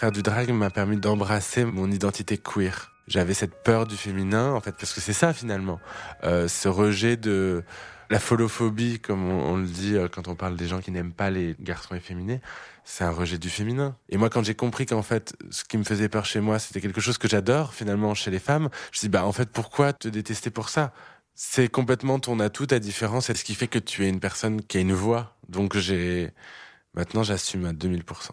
Faire 0.00 0.12
du 0.12 0.22
drag 0.22 0.50
m'a 0.50 0.70
permis 0.70 0.96
d'embrasser 0.96 1.66
mon 1.66 1.90
identité 1.90 2.38
queer. 2.38 2.90
J'avais 3.06 3.34
cette 3.34 3.62
peur 3.62 3.86
du 3.86 3.98
féminin, 3.98 4.54
en 4.54 4.60
fait, 4.62 4.72
parce 4.72 4.94
que 4.94 5.00
c'est 5.02 5.12
ça 5.12 5.34
finalement, 5.34 5.78
euh, 6.24 6.48
ce 6.48 6.68
rejet 6.68 7.18
de 7.18 7.62
la 8.08 8.18
folophobie, 8.18 8.98
comme 8.98 9.28
on, 9.28 9.58
le 9.58 9.66
dit 9.66 9.96
euh, 9.96 10.08
quand 10.08 10.26
on 10.26 10.34
parle 10.34 10.56
des 10.56 10.66
gens 10.66 10.80
qui 10.80 10.90
n'aiment 10.90 11.12
pas 11.12 11.28
les 11.28 11.54
garçons 11.60 11.94
efféminés, 11.94 12.40
c'est 12.82 13.04
un 13.04 13.10
rejet 13.10 13.36
du 13.36 13.50
féminin. 13.50 13.94
Et 14.08 14.16
moi, 14.16 14.30
quand 14.30 14.42
j'ai 14.42 14.54
compris 14.54 14.86
qu'en 14.86 15.02
fait, 15.02 15.36
ce 15.50 15.64
qui 15.64 15.76
me 15.76 15.84
faisait 15.84 16.08
peur 16.08 16.24
chez 16.24 16.40
moi, 16.40 16.58
c'était 16.58 16.80
quelque 16.80 17.02
chose 17.02 17.18
que 17.18 17.28
j'adore 17.28 17.74
finalement 17.74 18.14
chez 18.14 18.30
les 18.30 18.38
femmes, 18.38 18.70
je 18.72 18.96
me 18.96 18.98
suis 19.00 19.08
dit, 19.08 19.10
bah 19.10 19.26
en 19.26 19.32
fait, 19.32 19.50
pourquoi 19.50 19.92
te 19.92 20.08
détester 20.08 20.48
pour 20.48 20.70
ça? 20.70 20.94
C'est 21.34 21.68
complètement 21.68 22.18
ton 22.20 22.40
atout, 22.40 22.64
ta 22.64 22.78
différence, 22.78 23.26
c'est 23.26 23.36
ce 23.36 23.44
qui 23.44 23.54
fait 23.54 23.68
que 23.68 23.78
tu 23.78 24.06
es 24.06 24.08
une 24.08 24.20
personne 24.20 24.62
qui 24.62 24.78
a 24.78 24.80
une 24.80 24.94
voix. 24.94 25.36
Donc 25.50 25.76
j'ai, 25.76 26.30
maintenant, 26.94 27.22
j'assume 27.22 27.66
à 27.66 27.74
2000%. 27.74 28.30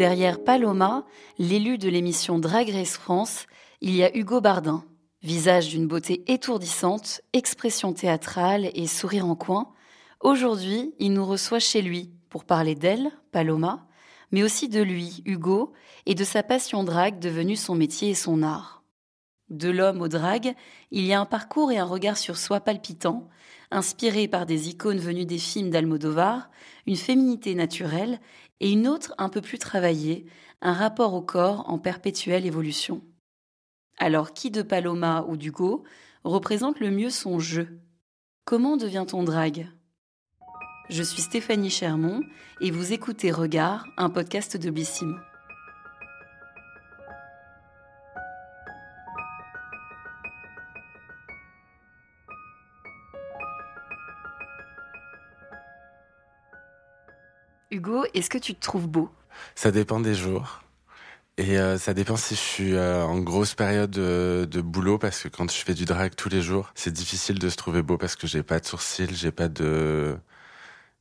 Derrière 0.00 0.42
Paloma, 0.42 1.04
l'élu 1.38 1.76
de 1.76 1.90
l'émission 1.90 2.38
Drag 2.38 2.70
Race 2.70 2.96
France, 2.96 3.44
il 3.82 3.94
y 3.94 4.02
a 4.02 4.16
Hugo 4.16 4.40
Bardin. 4.40 4.82
Visage 5.22 5.68
d'une 5.68 5.86
beauté 5.86 6.24
étourdissante, 6.26 7.20
expression 7.34 7.92
théâtrale 7.92 8.70
et 8.72 8.86
sourire 8.86 9.26
en 9.26 9.36
coin, 9.36 9.74
aujourd'hui, 10.20 10.94
il 11.00 11.12
nous 11.12 11.26
reçoit 11.26 11.58
chez 11.58 11.82
lui 11.82 12.14
pour 12.30 12.46
parler 12.46 12.74
d'elle, 12.74 13.10
Paloma, 13.30 13.86
mais 14.32 14.42
aussi 14.42 14.70
de 14.70 14.80
lui, 14.80 15.22
Hugo, 15.26 15.74
et 16.06 16.14
de 16.14 16.24
sa 16.24 16.42
passion 16.42 16.82
drag 16.82 17.18
devenue 17.18 17.56
son 17.56 17.74
métier 17.74 18.08
et 18.08 18.14
son 18.14 18.42
art. 18.42 18.82
De 19.50 19.68
l'homme 19.68 20.00
au 20.00 20.08
drag, 20.08 20.54
il 20.92 21.04
y 21.04 21.12
a 21.12 21.20
un 21.20 21.26
parcours 21.26 21.72
et 21.72 21.78
un 21.78 21.84
regard 21.84 22.16
sur 22.16 22.38
soi 22.38 22.60
palpitant, 22.60 23.28
inspiré 23.70 24.28
par 24.28 24.46
des 24.46 24.70
icônes 24.70 24.98
venues 24.98 25.26
des 25.26 25.38
films 25.38 25.68
d'Almodovar, 25.68 26.48
une 26.86 26.96
féminité 26.96 27.54
naturelle 27.54 28.18
et 28.60 28.70
une 28.70 28.86
autre 28.86 29.14
un 29.18 29.28
peu 29.28 29.40
plus 29.40 29.58
travaillée, 29.58 30.26
un 30.60 30.72
rapport 30.72 31.14
au 31.14 31.22
corps 31.22 31.68
en 31.68 31.78
perpétuelle 31.78 32.46
évolution. 32.46 33.02
Alors 33.98 34.32
qui 34.32 34.50
de 34.50 34.62
Paloma 34.62 35.24
ou 35.28 35.36
d'Hugo 35.36 35.84
représente 36.24 36.80
le 36.80 36.90
mieux 36.90 37.10
son 37.10 37.38
jeu? 37.38 37.80
Comment 38.44 38.76
devient-on 38.76 39.22
drague 39.22 39.68
Je 40.88 41.02
suis 41.02 41.22
Stéphanie 41.22 41.70
Chermont 41.70 42.22
et 42.60 42.70
vous 42.70 42.92
écoutez 42.92 43.30
Regard, 43.30 43.86
un 43.96 44.10
podcast 44.10 44.56
de 44.56 44.70
Blissim. 44.70 45.16
Hugo, 57.70 58.04
est-ce 58.14 58.28
que 58.28 58.38
tu 58.38 58.54
te 58.54 58.60
trouves 58.60 58.88
beau? 58.88 59.08
Ça 59.54 59.70
dépend 59.70 60.00
des 60.00 60.14
jours. 60.14 60.62
Et 61.38 61.56
euh, 61.56 61.78
ça 61.78 61.94
dépend 61.94 62.16
si 62.16 62.34
je 62.34 62.40
suis 62.40 62.74
euh, 62.74 63.04
en 63.04 63.20
grosse 63.20 63.54
période 63.54 63.92
de, 63.92 64.60
boulot 64.60 64.98
parce 64.98 65.22
que 65.22 65.28
quand 65.28 65.50
je 65.50 65.56
fais 65.56 65.74
du 65.74 65.84
drag 65.84 66.14
tous 66.16 66.28
les 66.28 66.42
jours, 66.42 66.72
c'est 66.74 66.92
difficile 66.92 67.38
de 67.38 67.48
se 67.48 67.56
trouver 67.56 67.82
beau 67.82 67.96
parce 67.96 68.16
que 68.16 68.26
j'ai 68.26 68.42
pas 68.42 68.58
de 68.58 68.66
sourcils, 68.66 69.14
j'ai 69.14 69.30
pas 69.30 69.48
de 69.48 70.16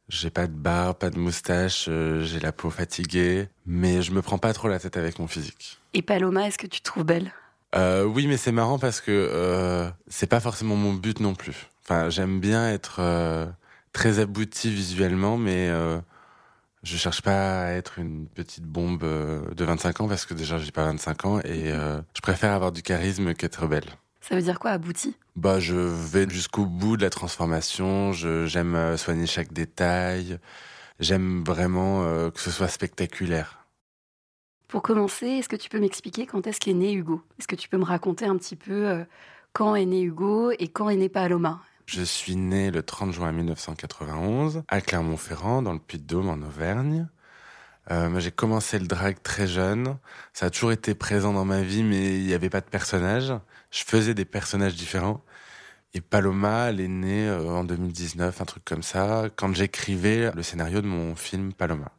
j'ai 0.07 0.29
pas 0.29 0.47
de 0.47 0.53
barbe, 0.53 0.97
pas 0.97 1.09
de 1.09 1.19
moustache, 1.19 1.87
euh, 1.89 2.23
j'ai 2.23 2.39
la 2.39 2.51
peau 2.51 2.69
fatiguée, 2.69 3.49
mais 3.65 4.01
je 4.01 4.11
me 4.11 4.21
prends 4.21 4.37
pas 4.37 4.53
trop 4.53 4.67
la 4.67 4.79
tête 4.79 4.95
avec 4.95 5.19
mon 5.19 5.27
physique. 5.27 5.79
Et 5.93 6.01
Paloma, 6.01 6.47
est-ce 6.47 6.57
que 6.57 6.67
tu 6.67 6.79
te 6.79 6.85
trouves 6.85 7.03
belle? 7.03 7.31
Oui, 7.75 8.25
mais 8.27 8.37
c'est 8.37 8.51
marrant 8.51 8.79
parce 8.79 9.01
que 9.01 9.91
c'est 10.07 10.27
pas 10.27 10.39
forcément 10.39 10.75
mon 10.75 10.93
but 10.93 11.19
non 11.19 11.35
plus. 11.35 11.67
Enfin, 11.83 12.09
j'aime 12.09 12.39
bien 12.39 12.69
être 12.69 13.01
très 13.93 14.19
abouti 14.19 14.71
visuellement, 14.71 15.37
mais 15.37 15.69
je 16.83 16.97
cherche 16.97 17.21
pas 17.21 17.65
à 17.65 17.71
être 17.71 17.99
une 17.99 18.27
petite 18.27 18.63
bombe 18.65 19.03
euh, 19.03 19.41
de 19.53 19.65
25 19.65 20.01
ans 20.01 20.07
parce 20.07 20.25
que 20.25 20.33
déjà 20.33 20.57
j'ai 20.57 20.71
pas 20.71 20.85
25 20.85 21.25
ans 21.25 21.39
et 21.39 21.71
euh, 21.71 22.01
je 22.15 22.21
préfère 22.21 22.53
avoir 22.53 22.71
du 22.71 22.81
charisme 22.81 23.33
qu'être 23.33 23.67
belle. 23.67 23.85
Ça 24.21 24.35
veut 24.35 24.41
dire 24.41 24.59
quoi 24.59 24.71
abouti? 24.71 25.15
Bah 25.35 25.59
je 25.59 25.75
vais 25.75 26.29
jusqu'au 26.29 26.65
bout 26.65 26.97
de 26.97 27.01
la 27.01 27.09
transformation, 27.09 28.13
j'aime 28.13 28.75
euh, 28.75 28.97
soigner 28.97 29.27
chaque 29.27 29.51
détail, 29.53 30.39
j'aime 30.99 31.43
vraiment 31.43 32.29
que 32.31 32.39
ce 32.39 32.51
soit 32.51 32.67
spectaculaire. 32.67 33.65
Pour 34.67 34.83
commencer, 34.83 35.25
est-ce 35.25 35.49
que 35.49 35.55
tu 35.55 35.69
peux 35.69 35.79
m'expliquer 35.79 36.27
quand 36.27 36.45
est-ce 36.45 36.59
qu'est 36.59 36.73
né 36.73 36.93
Hugo? 36.93 37.23
Est-ce 37.39 37.47
que 37.47 37.55
tu 37.55 37.69
peux 37.69 37.77
me 37.77 37.85
raconter 37.85 38.25
un 38.25 38.37
petit 38.37 38.55
peu 38.55 39.03
quand 39.53 39.73
est 39.75 39.85
né 39.85 40.01
Hugo 40.01 40.51
et 40.51 40.67
quand 40.67 40.89
est 40.89 40.95
né 40.95 41.09
Paloma? 41.09 41.61
Je 41.89 42.03
suis 42.03 42.35
né 42.35 42.69
le 42.69 42.83
30 42.83 43.11
juin 43.11 43.31
1991 43.31 44.63
à 44.67 44.79
Clermont-Ferrand, 44.79 45.63
dans 45.63 45.73
le 45.73 45.79
Puy-de-Dôme, 45.79 46.29
en 46.29 46.45
Auvergne. 46.45 47.07
Euh, 47.89 48.19
j'ai 48.19 48.29
commencé 48.29 48.77
le 48.77 48.85
drag 48.85 49.17
très 49.23 49.47
jeune. 49.47 49.97
Ça 50.33 50.47
a 50.47 50.49
toujours 50.51 50.71
été 50.71 50.93
présent 50.93 51.33
dans 51.33 51.45
ma 51.45 51.63
vie, 51.63 51.81
mais 51.81 52.19
il 52.19 52.27
n'y 52.27 52.33
avait 52.35 52.51
pas 52.51 52.61
de 52.61 52.67
personnage. 52.67 53.33
Je 53.71 53.83
faisais 53.83 54.13
des 54.13 54.25
personnages 54.25 54.75
différents. 54.75 55.23
Et 55.95 56.01
Paloma, 56.01 56.69
elle 56.69 56.79
est 56.79 56.87
née 56.87 57.27
euh, 57.27 57.49
en 57.49 57.63
2019, 57.63 58.39
un 58.39 58.45
truc 58.45 58.63
comme 58.63 58.83
ça, 58.83 59.25
quand 59.35 59.51
j'écrivais 59.55 60.31
le 60.35 60.43
scénario 60.43 60.81
de 60.81 60.87
mon 60.87 61.15
film 61.15 61.53
Paloma. 61.53 61.91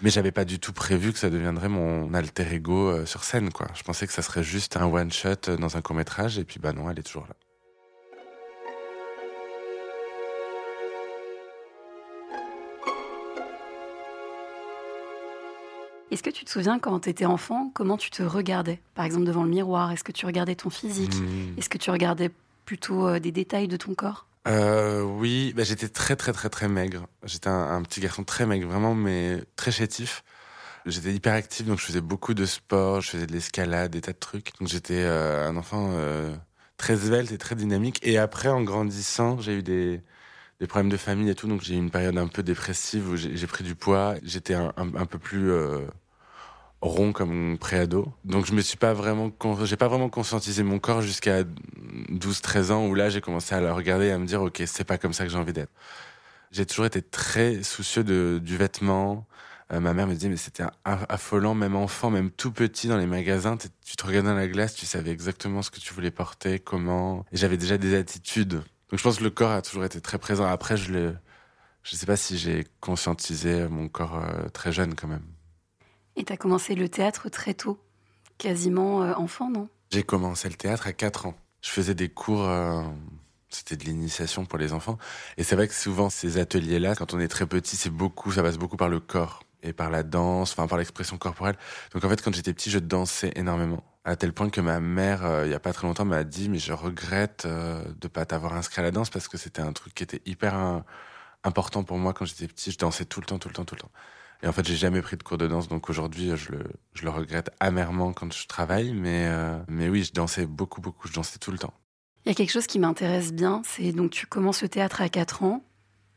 Mais 0.00 0.10
j'avais 0.10 0.30
pas 0.30 0.44
du 0.44 0.60
tout 0.60 0.72
prévu 0.72 1.12
que 1.12 1.18
ça 1.18 1.28
deviendrait 1.28 1.68
mon 1.68 2.14
alter 2.14 2.46
ego 2.52 2.90
euh, 2.90 3.04
sur 3.04 3.24
scène, 3.24 3.50
quoi. 3.50 3.66
Je 3.74 3.82
pensais 3.82 4.06
que 4.06 4.12
ça 4.12 4.22
serait 4.22 4.44
juste 4.44 4.76
un 4.76 4.86
one 4.86 5.10
shot 5.10 5.56
dans 5.58 5.76
un 5.76 5.82
court 5.82 5.96
métrage, 5.96 6.38
et 6.38 6.44
puis 6.44 6.60
bah 6.60 6.72
non, 6.72 6.88
elle 6.88 7.00
est 7.00 7.02
toujours 7.02 7.26
là. 7.26 7.34
Est-ce 16.10 16.22
que 16.22 16.30
tu 16.30 16.44
te 16.44 16.50
souviens 16.50 16.78
quand 16.78 17.00
tu 17.00 17.10
étais 17.10 17.26
enfant, 17.26 17.70
comment 17.74 17.96
tu 17.96 18.10
te 18.10 18.22
regardais? 18.22 18.80
Par 18.94 19.04
exemple 19.04 19.24
devant 19.24 19.42
le 19.42 19.50
miroir, 19.50 19.92
est-ce 19.92 20.04
que 20.04 20.12
tu 20.12 20.24
regardais 20.26 20.54
ton 20.54 20.70
physique? 20.70 21.14
Hmm. 21.14 21.58
Est-ce 21.58 21.68
que 21.68 21.78
tu 21.78 21.90
regardais 21.90 22.30
plutôt 22.64 23.06
euh, 23.06 23.18
des 23.18 23.32
détails 23.32 23.68
de 23.68 23.76
ton 23.76 23.94
corps? 23.94 24.26
Euh, 24.46 25.02
Oui, 25.02 25.52
bah, 25.54 25.64
j'étais 25.64 25.88
très 25.88 26.16
très 26.16 26.32
très 26.32 26.48
très 26.48 26.68
maigre. 26.68 27.06
J'étais 27.24 27.48
un, 27.48 27.82
petit 27.82 28.00
garçon 28.00 28.24
très 28.24 28.46
maigre, 28.46 28.68
vraiment, 28.68 28.94
mais 28.94 29.42
très 29.56 29.70
chétif. 29.70 30.24
J'étais 30.86 31.12
hyper 31.12 31.34
actif, 31.34 31.66
donc 31.66 31.78
je 31.78 31.84
faisais 31.84 32.00
beaucoup 32.00 32.32
de 32.32 32.46
sport, 32.46 33.02
je 33.02 33.10
faisais 33.10 33.26
de 33.26 33.32
l'escalade, 33.32 33.90
des 33.90 34.00
tas 34.00 34.12
de 34.12 34.18
trucs. 34.18 34.52
Donc 34.58 34.68
j'étais 34.68 35.02
euh, 35.02 35.48
un 35.48 35.56
enfant 35.56 35.92
très 36.78 36.96
svelte 36.96 37.32
et 37.32 37.38
très 37.38 37.54
dynamique. 37.54 37.98
Et 38.02 38.16
après, 38.16 38.48
en 38.48 38.62
grandissant, 38.62 39.38
j'ai 39.38 39.58
eu 39.58 39.62
des, 39.62 40.00
des 40.60 40.66
problèmes 40.66 40.90
de 40.90 40.96
famille 40.96 41.30
et 41.30 41.34
tout, 41.34 41.46
donc 41.46 41.62
j'ai 41.62 41.74
eu 41.74 41.78
une 41.78 41.90
période 41.90 42.18
un 42.18 42.26
peu 42.26 42.42
dépressive 42.42 43.08
où 43.08 43.16
j'ai 43.16 43.46
pris 43.46 43.62
du 43.62 43.74
poids. 43.74 44.14
J'étais 44.24 44.54
un, 44.54 44.72
un, 44.76 45.06
peu 45.06 45.18
plus 45.18 45.52
euh, 45.52 45.86
rond 46.80 47.12
comme 47.12 47.58
préado. 47.58 48.12
Donc 48.24 48.46
je 48.46 48.52
me 48.52 48.60
suis 48.60 48.76
pas 48.76 48.92
vraiment, 48.92 49.30
j'ai 49.64 49.76
pas 49.76 49.88
vraiment 49.88 50.08
conscientisé 50.08 50.64
mon 50.64 50.80
corps 50.80 51.02
jusqu'à 51.02 51.44
12-13 52.10 52.72
ans 52.72 52.86
où 52.86 52.94
là 52.94 53.08
j'ai 53.08 53.20
commencé 53.20 53.54
à 53.54 53.60
le 53.60 53.72
regarder 53.72 54.06
et 54.06 54.12
à 54.12 54.18
me 54.18 54.26
dire 54.26 54.42
ok 54.42 54.62
c'est 54.66 54.84
pas 54.84 54.98
comme 54.98 55.12
ça 55.12 55.24
que 55.24 55.30
j'ai 55.30 55.38
envie 55.38 55.52
d'être. 55.52 55.72
J'ai 56.50 56.66
toujours 56.66 56.86
été 56.86 57.02
très 57.02 57.62
soucieux 57.62 58.02
de, 58.02 58.40
du 58.42 58.56
vêtement. 58.56 59.26
Euh, 59.72 59.80
ma 59.80 59.92
mère 59.94 60.06
me 60.06 60.14
disait 60.14 60.28
mais 60.28 60.36
c'était 60.36 60.64
affolant 60.84 61.54
même 61.54 61.76
enfant, 61.76 62.10
même 62.10 62.30
tout 62.30 62.52
petit 62.52 62.88
dans 62.88 62.96
les 62.96 63.06
magasins, 63.06 63.56
tu 63.56 63.96
te 63.96 64.06
regardais 64.06 64.30
dans 64.30 64.34
la 64.34 64.48
glace, 64.48 64.74
tu 64.74 64.86
savais 64.86 65.10
exactement 65.10 65.62
ce 65.62 65.70
que 65.70 65.78
tu 65.78 65.94
voulais 65.94 66.10
porter, 66.10 66.58
comment. 66.58 67.24
J'avais 67.32 67.58
déjà 67.58 67.78
des 67.78 67.94
attitudes 67.94 68.62
donc 68.90 68.98
je 68.98 69.02
pense 69.02 69.18
que 69.18 69.24
le 69.24 69.30
corps 69.30 69.50
a 69.50 69.62
toujours 69.62 69.84
été 69.84 70.00
très 70.00 70.18
présent. 70.18 70.44
Après, 70.46 70.76
je 70.76 70.92
ne 70.92 71.14
je 71.82 71.96
sais 71.96 72.06
pas 72.06 72.16
si 72.16 72.38
j'ai 72.38 72.66
conscientisé 72.80 73.68
mon 73.68 73.88
corps 73.88 74.16
euh, 74.16 74.48
très 74.48 74.72
jeune 74.72 74.94
quand 74.94 75.08
même. 75.08 75.24
Et 76.16 76.24
tu 76.24 76.32
as 76.32 76.36
commencé 76.36 76.74
le 76.74 76.88
théâtre 76.88 77.28
très 77.28 77.54
tôt, 77.54 77.78
quasiment 78.38 79.02
euh, 79.02 79.14
enfant, 79.14 79.50
non? 79.50 79.68
J'ai 79.90 80.02
commencé 80.02 80.48
le 80.48 80.54
théâtre 80.54 80.86
à 80.86 80.92
4 80.92 81.26
ans. 81.26 81.34
Je 81.62 81.70
faisais 81.70 81.94
des 81.94 82.08
cours, 82.08 82.44
euh, 82.44 82.82
c'était 83.48 83.76
de 83.76 83.84
l'initiation 83.84 84.44
pour 84.44 84.58
les 84.58 84.72
enfants. 84.72 84.98
Et 85.36 85.44
c'est 85.44 85.56
vrai 85.56 85.68
que 85.68 85.74
souvent 85.74 86.10
ces 86.10 86.38
ateliers-là, 86.38 86.94
quand 86.94 87.14
on 87.14 87.20
est 87.20 87.28
très 87.28 87.46
petit, 87.46 87.76
c'est 87.76 87.90
beaucoup, 87.90 88.32
ça 88.32 88.42
passe 88.42 88.58
beaucoup 88.58 88.76
par 88.76 88.88
le 88.88 89.00
corps 89.00 89.42
et 89.62 89.72
par 89.72 89.90
la 89.90 90.02
danse, 90.02 90.52
enfin 90.52 90.66
par 90.66 90.78
l'expression 90.78 91.18
corporelle. 91.18 91.56
Donc 91.92 92.04
en 92.04 92.08
fait, 92.08 92.22
quand 92.22 92.34
j'étais 92.34 92.52
petit, 92.52 92.70
je 92.70 92.78
dansais 92.78 93.32
énormément 93.36 93.82
à 94.04 94.16
tel 94.16 94.32
point 94.32 94.48
que 94.48 94.60
ma 94.60 94.80
mère, 94.80 95.24
euh, 95.24 95.46
il 95.46 95.50
y 95.50 95.54
a 95.54 95.60
pas 95.60 95.72
très 95.72 95.86
longtemps, 95.86 96.06
m'a 96.06 96.24
dit 96.24 96.48
mais 96.48 96.58
je 96.58 96.72
regrette 96.72 97.44
euh, 97.44 97.84
de 98.00 98.08
pas 98.08 98.24
t'avoir 98.24 98.54
inscrit 98.54 98.80
à 98.80 98.84
la 98.84 98.90
danse 98.90 99.10
parce 99.10 99.28
que 99.28 99.36
c'était 99.36 99.60
un 99.60 99.72
truc 99.72 99.94
qui 99.94 100.02
était 100.02 100.22
hyper 100.24 100.82
important 101.44 101.84
pour 101.84 101.98
moi 101.98 102.12
quand 102.14 102.24
j'étais 102.24 102.46
petit. 102.46 102.70
Je 102.70 102.78
dansais 102.78 103.04
tout 103.04 103.20
le 103.20 103.26
temps, 103.26 103.38
tout 103.38 103.48
le 103.48 103.54
temps, 103.54 103.64
tout 103.64 103.74
le 103.74 103.80
temps. 103.80 103.90
Et 104.42 104.46
en 104.46 104.52
fait, 104.52 104.66
j'ai 104.66 104.76
jamais 104.76 105.02
pris 105.02 105.16
de 105.16 105.22
cours 105.22 105.38
de 105.38 105.48
danse, 105.48 105.68
donc 105.68 105.90
aujourd'hui, 105.90 106.32
je 106.36 106.52
le, 107.02 107.10
regrette 107.10 107.50
amèrement 107.58 108.12
quand 108.12 108.32
je 108.32 108.46
travaille. 108.46 108.92
Mais, 108.92 109.26
euh, 109.26 109.58
mais 109.68 109.88
oui, 109.88 110.04
je 110.04 110.12
dansais 110.12 110.46
beaucoup, 110.46 110.80
beaucoup. 110.80 111.08
Je 111.08 111.12
dansais 111.12 111.38
tout 111.38 111.50
le 111.50 111.58
temps. 111.58 111.74
Il 112.24 112.28
y 112.28 112.32
a 112.32 112.34
quelque 112.34 112.52
chose 112.52 112.66
qui 112.66 112.78
m'intéresse 112.78 113.32
bien, 113.32 113.62
c'est 113.64 113.92
donc 113.92 114.10
tu 114.10 114.26
commences 114.26 114.62
le 114.62 114.68
théâtre 114.68 115.00
à 115.00 115.08
4 115.08 115.42
ans. 115.42 115.64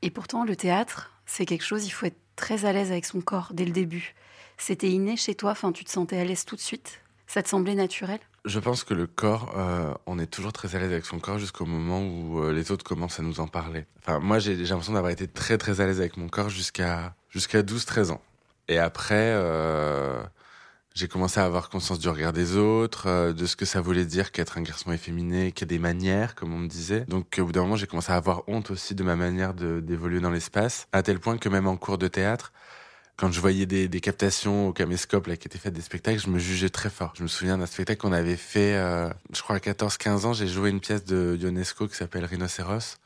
Et 0.02 0.12
pourtant, 0.12 0.44
le 0.44 0.56
théâtre, 0.56 1.12
c'est 1.26 1.46
quelque 1.46 1.64
chose, 1.64 1.86
il 1.86 1.92
faut 1.92 2.06
être 2.06 2.20
très 2.42 2.66
à 2.66 2.74
l'aise 2.74 2.92
avec 2.92 3.06
son 3.06 3.22
corps 3.22 3.52
dès 3.54 3.66
le 3.66 3.72
début. 3.72 4.16
C'était 4.58 4.90
inné 4.90 5.16
chez 5.16 5.36
toi, 5.36 5.52
enfin, 5.52 5.72
tu 5.72 5.86
te 5.86 5.92
sentais 5.92 6.20
à 6.20 6.26
l'aise 6.26 6.44
tout 6.44 6.56
de 6.56 6.62
suite? 6.62 7.00
Ça 7.28 7.42
te 7.44 7.48
semblait 7.48 7.76
naturel? 7.76 8.20
Je 8.46 8.60
pense 8.60 8.84
que 8.84 8.96
le 8.96 9.06
corps, 9.06 9.54
euh, 9.56 9.94
on 10.08 10.18
est 10.18 10.26
toujours 10.26 10.52
très 10.52 10.76
à 10.76 10.80
l'aise 10.80 10.92
avec 10.92 11.06
son 11.06 11.20
corps 11.20 11.38
jusqu'au 11.38 11.66
moment 11.66 12.02
où 12.02 12.42
euh, 12.42 12.52
les 12.52 12.72
autres 12.72 12.84
commencent 12.84 13.20
à 13.20 13.24
nous 13.24 13.40
en 13.40 13.48
parler. 13.48 13.86
Enfin, 14.00 14.20
moi, 14.20 14.40
j'ai 14.40 14.56
l'impression 14.56 14.94
d'avoir 14.94 15.12
été 15.12 15.28
très 15.28 15.60
très 15.60 15.80
à 15.82 15.86
l'aise 15.86 16.00
avec 16.00 16.18
mon 16.18 16.28
corps 16.28 16.50
jusqu'à 16.50 17.14
jusqu'à 17.30 17.62
12-13 17.62 18.12
ans. 18.12 18.22
Et 18.68 18.80
après, 18.80 19.34
euh, 19.36 20.24
j'ai 20.94 21.08
commencé 21.08 21.40
à 21.40 21.46
avoir 21.46 21.70
conscience 21.70 22.00
du 22.00 22.10
regard 22.10 22.34
des 22.34 22.58
autres, 22.58 23.08
euh, 23.08 23.34
de 23.34 23.46
ce 23.46 23.56
que 23.56 23.66
ça 23.66 23.82
voulait 23.82 24.06
dire 24.06 24.32
qu'être 24.32 24.58
un 24.58 24.62
garçon 24.62 24.92
efféminé, 24.92 25.52
qu'il 25.52 25.68
y 25.68 25.70
a 25.70 25.74
des 25.76 25.80
manières, 25.80 26.36
comme 26.36 26.54
on 26.54 26.60
me 26.60 26.68
disait. 26.68 27.02
Donc 27.08 27.38
au 27.40 27.46
bout 27.46 27.52
d'un 27.52 27.62
moment, 27.62 27.76
j'ai 27.76 27.88
commencé 27.88 28.12
à 28.12 28.16
avoir 28.16 28.44
honte 28.48 28.72
aussi 28.72 28.96
de 28.96 29.04
ma 29.04 29.16
manière 29.16 29.54
d'évoluer 29.54 30.20
dans 30.20 30.32
l'espace, 30.32 30.88
à 30.92 31.04
tel 31.04 31.20
point 31.20 31.38
que 31.38 31.50
même 31.50 31.68
en 31.68 31.78
cours 31.78 31.98
de 31.98 32.08
théâtre, 32.08 32.52
quand 33.18 33.32
je 33.32 33.40
voyais 33.40 33.66
des, 33.66 33.88
des 33.88 34.02
captations 34.02 34.68
au 34.68 34.74
caméscope 34.74 35.28
là, 35.28 35.38
qui 35.38 35.48
étaient 35.48 35.60
faites 35.60 35.74
des 35.74 35.82
spectacles, 35.82 36.20
je 36.20 36.30
me 36.30 36.40
jugeais 36.40 36.70
très 36.70 36.90
fort. 36.90 37.14
Je 37.16 37.24
me 37.24 37.28
souviens 37.28 37.58
d'un 37.58 37.68
spectacle 37.68 38.02
qu'on 38.02 38.14
avait 38.14 38.36
fait, 38.36 38.76
euh, 38.76 39.10
je 39.32 39.42
crois 39.42 39.58
à 39.58 39.60
14-15 39.60 40.26
ans, 40.26 40.34
j'ai 40.34 40.48
joué 40.48 40.72
une 40.72 40.80
pièce 40.80 41.06
de 41.06 41.38
Ionesco 41.40 41.88
qui 41.88 41.96
s'appelle 41.96 42.26
Rhinocéros. 42.26 42.98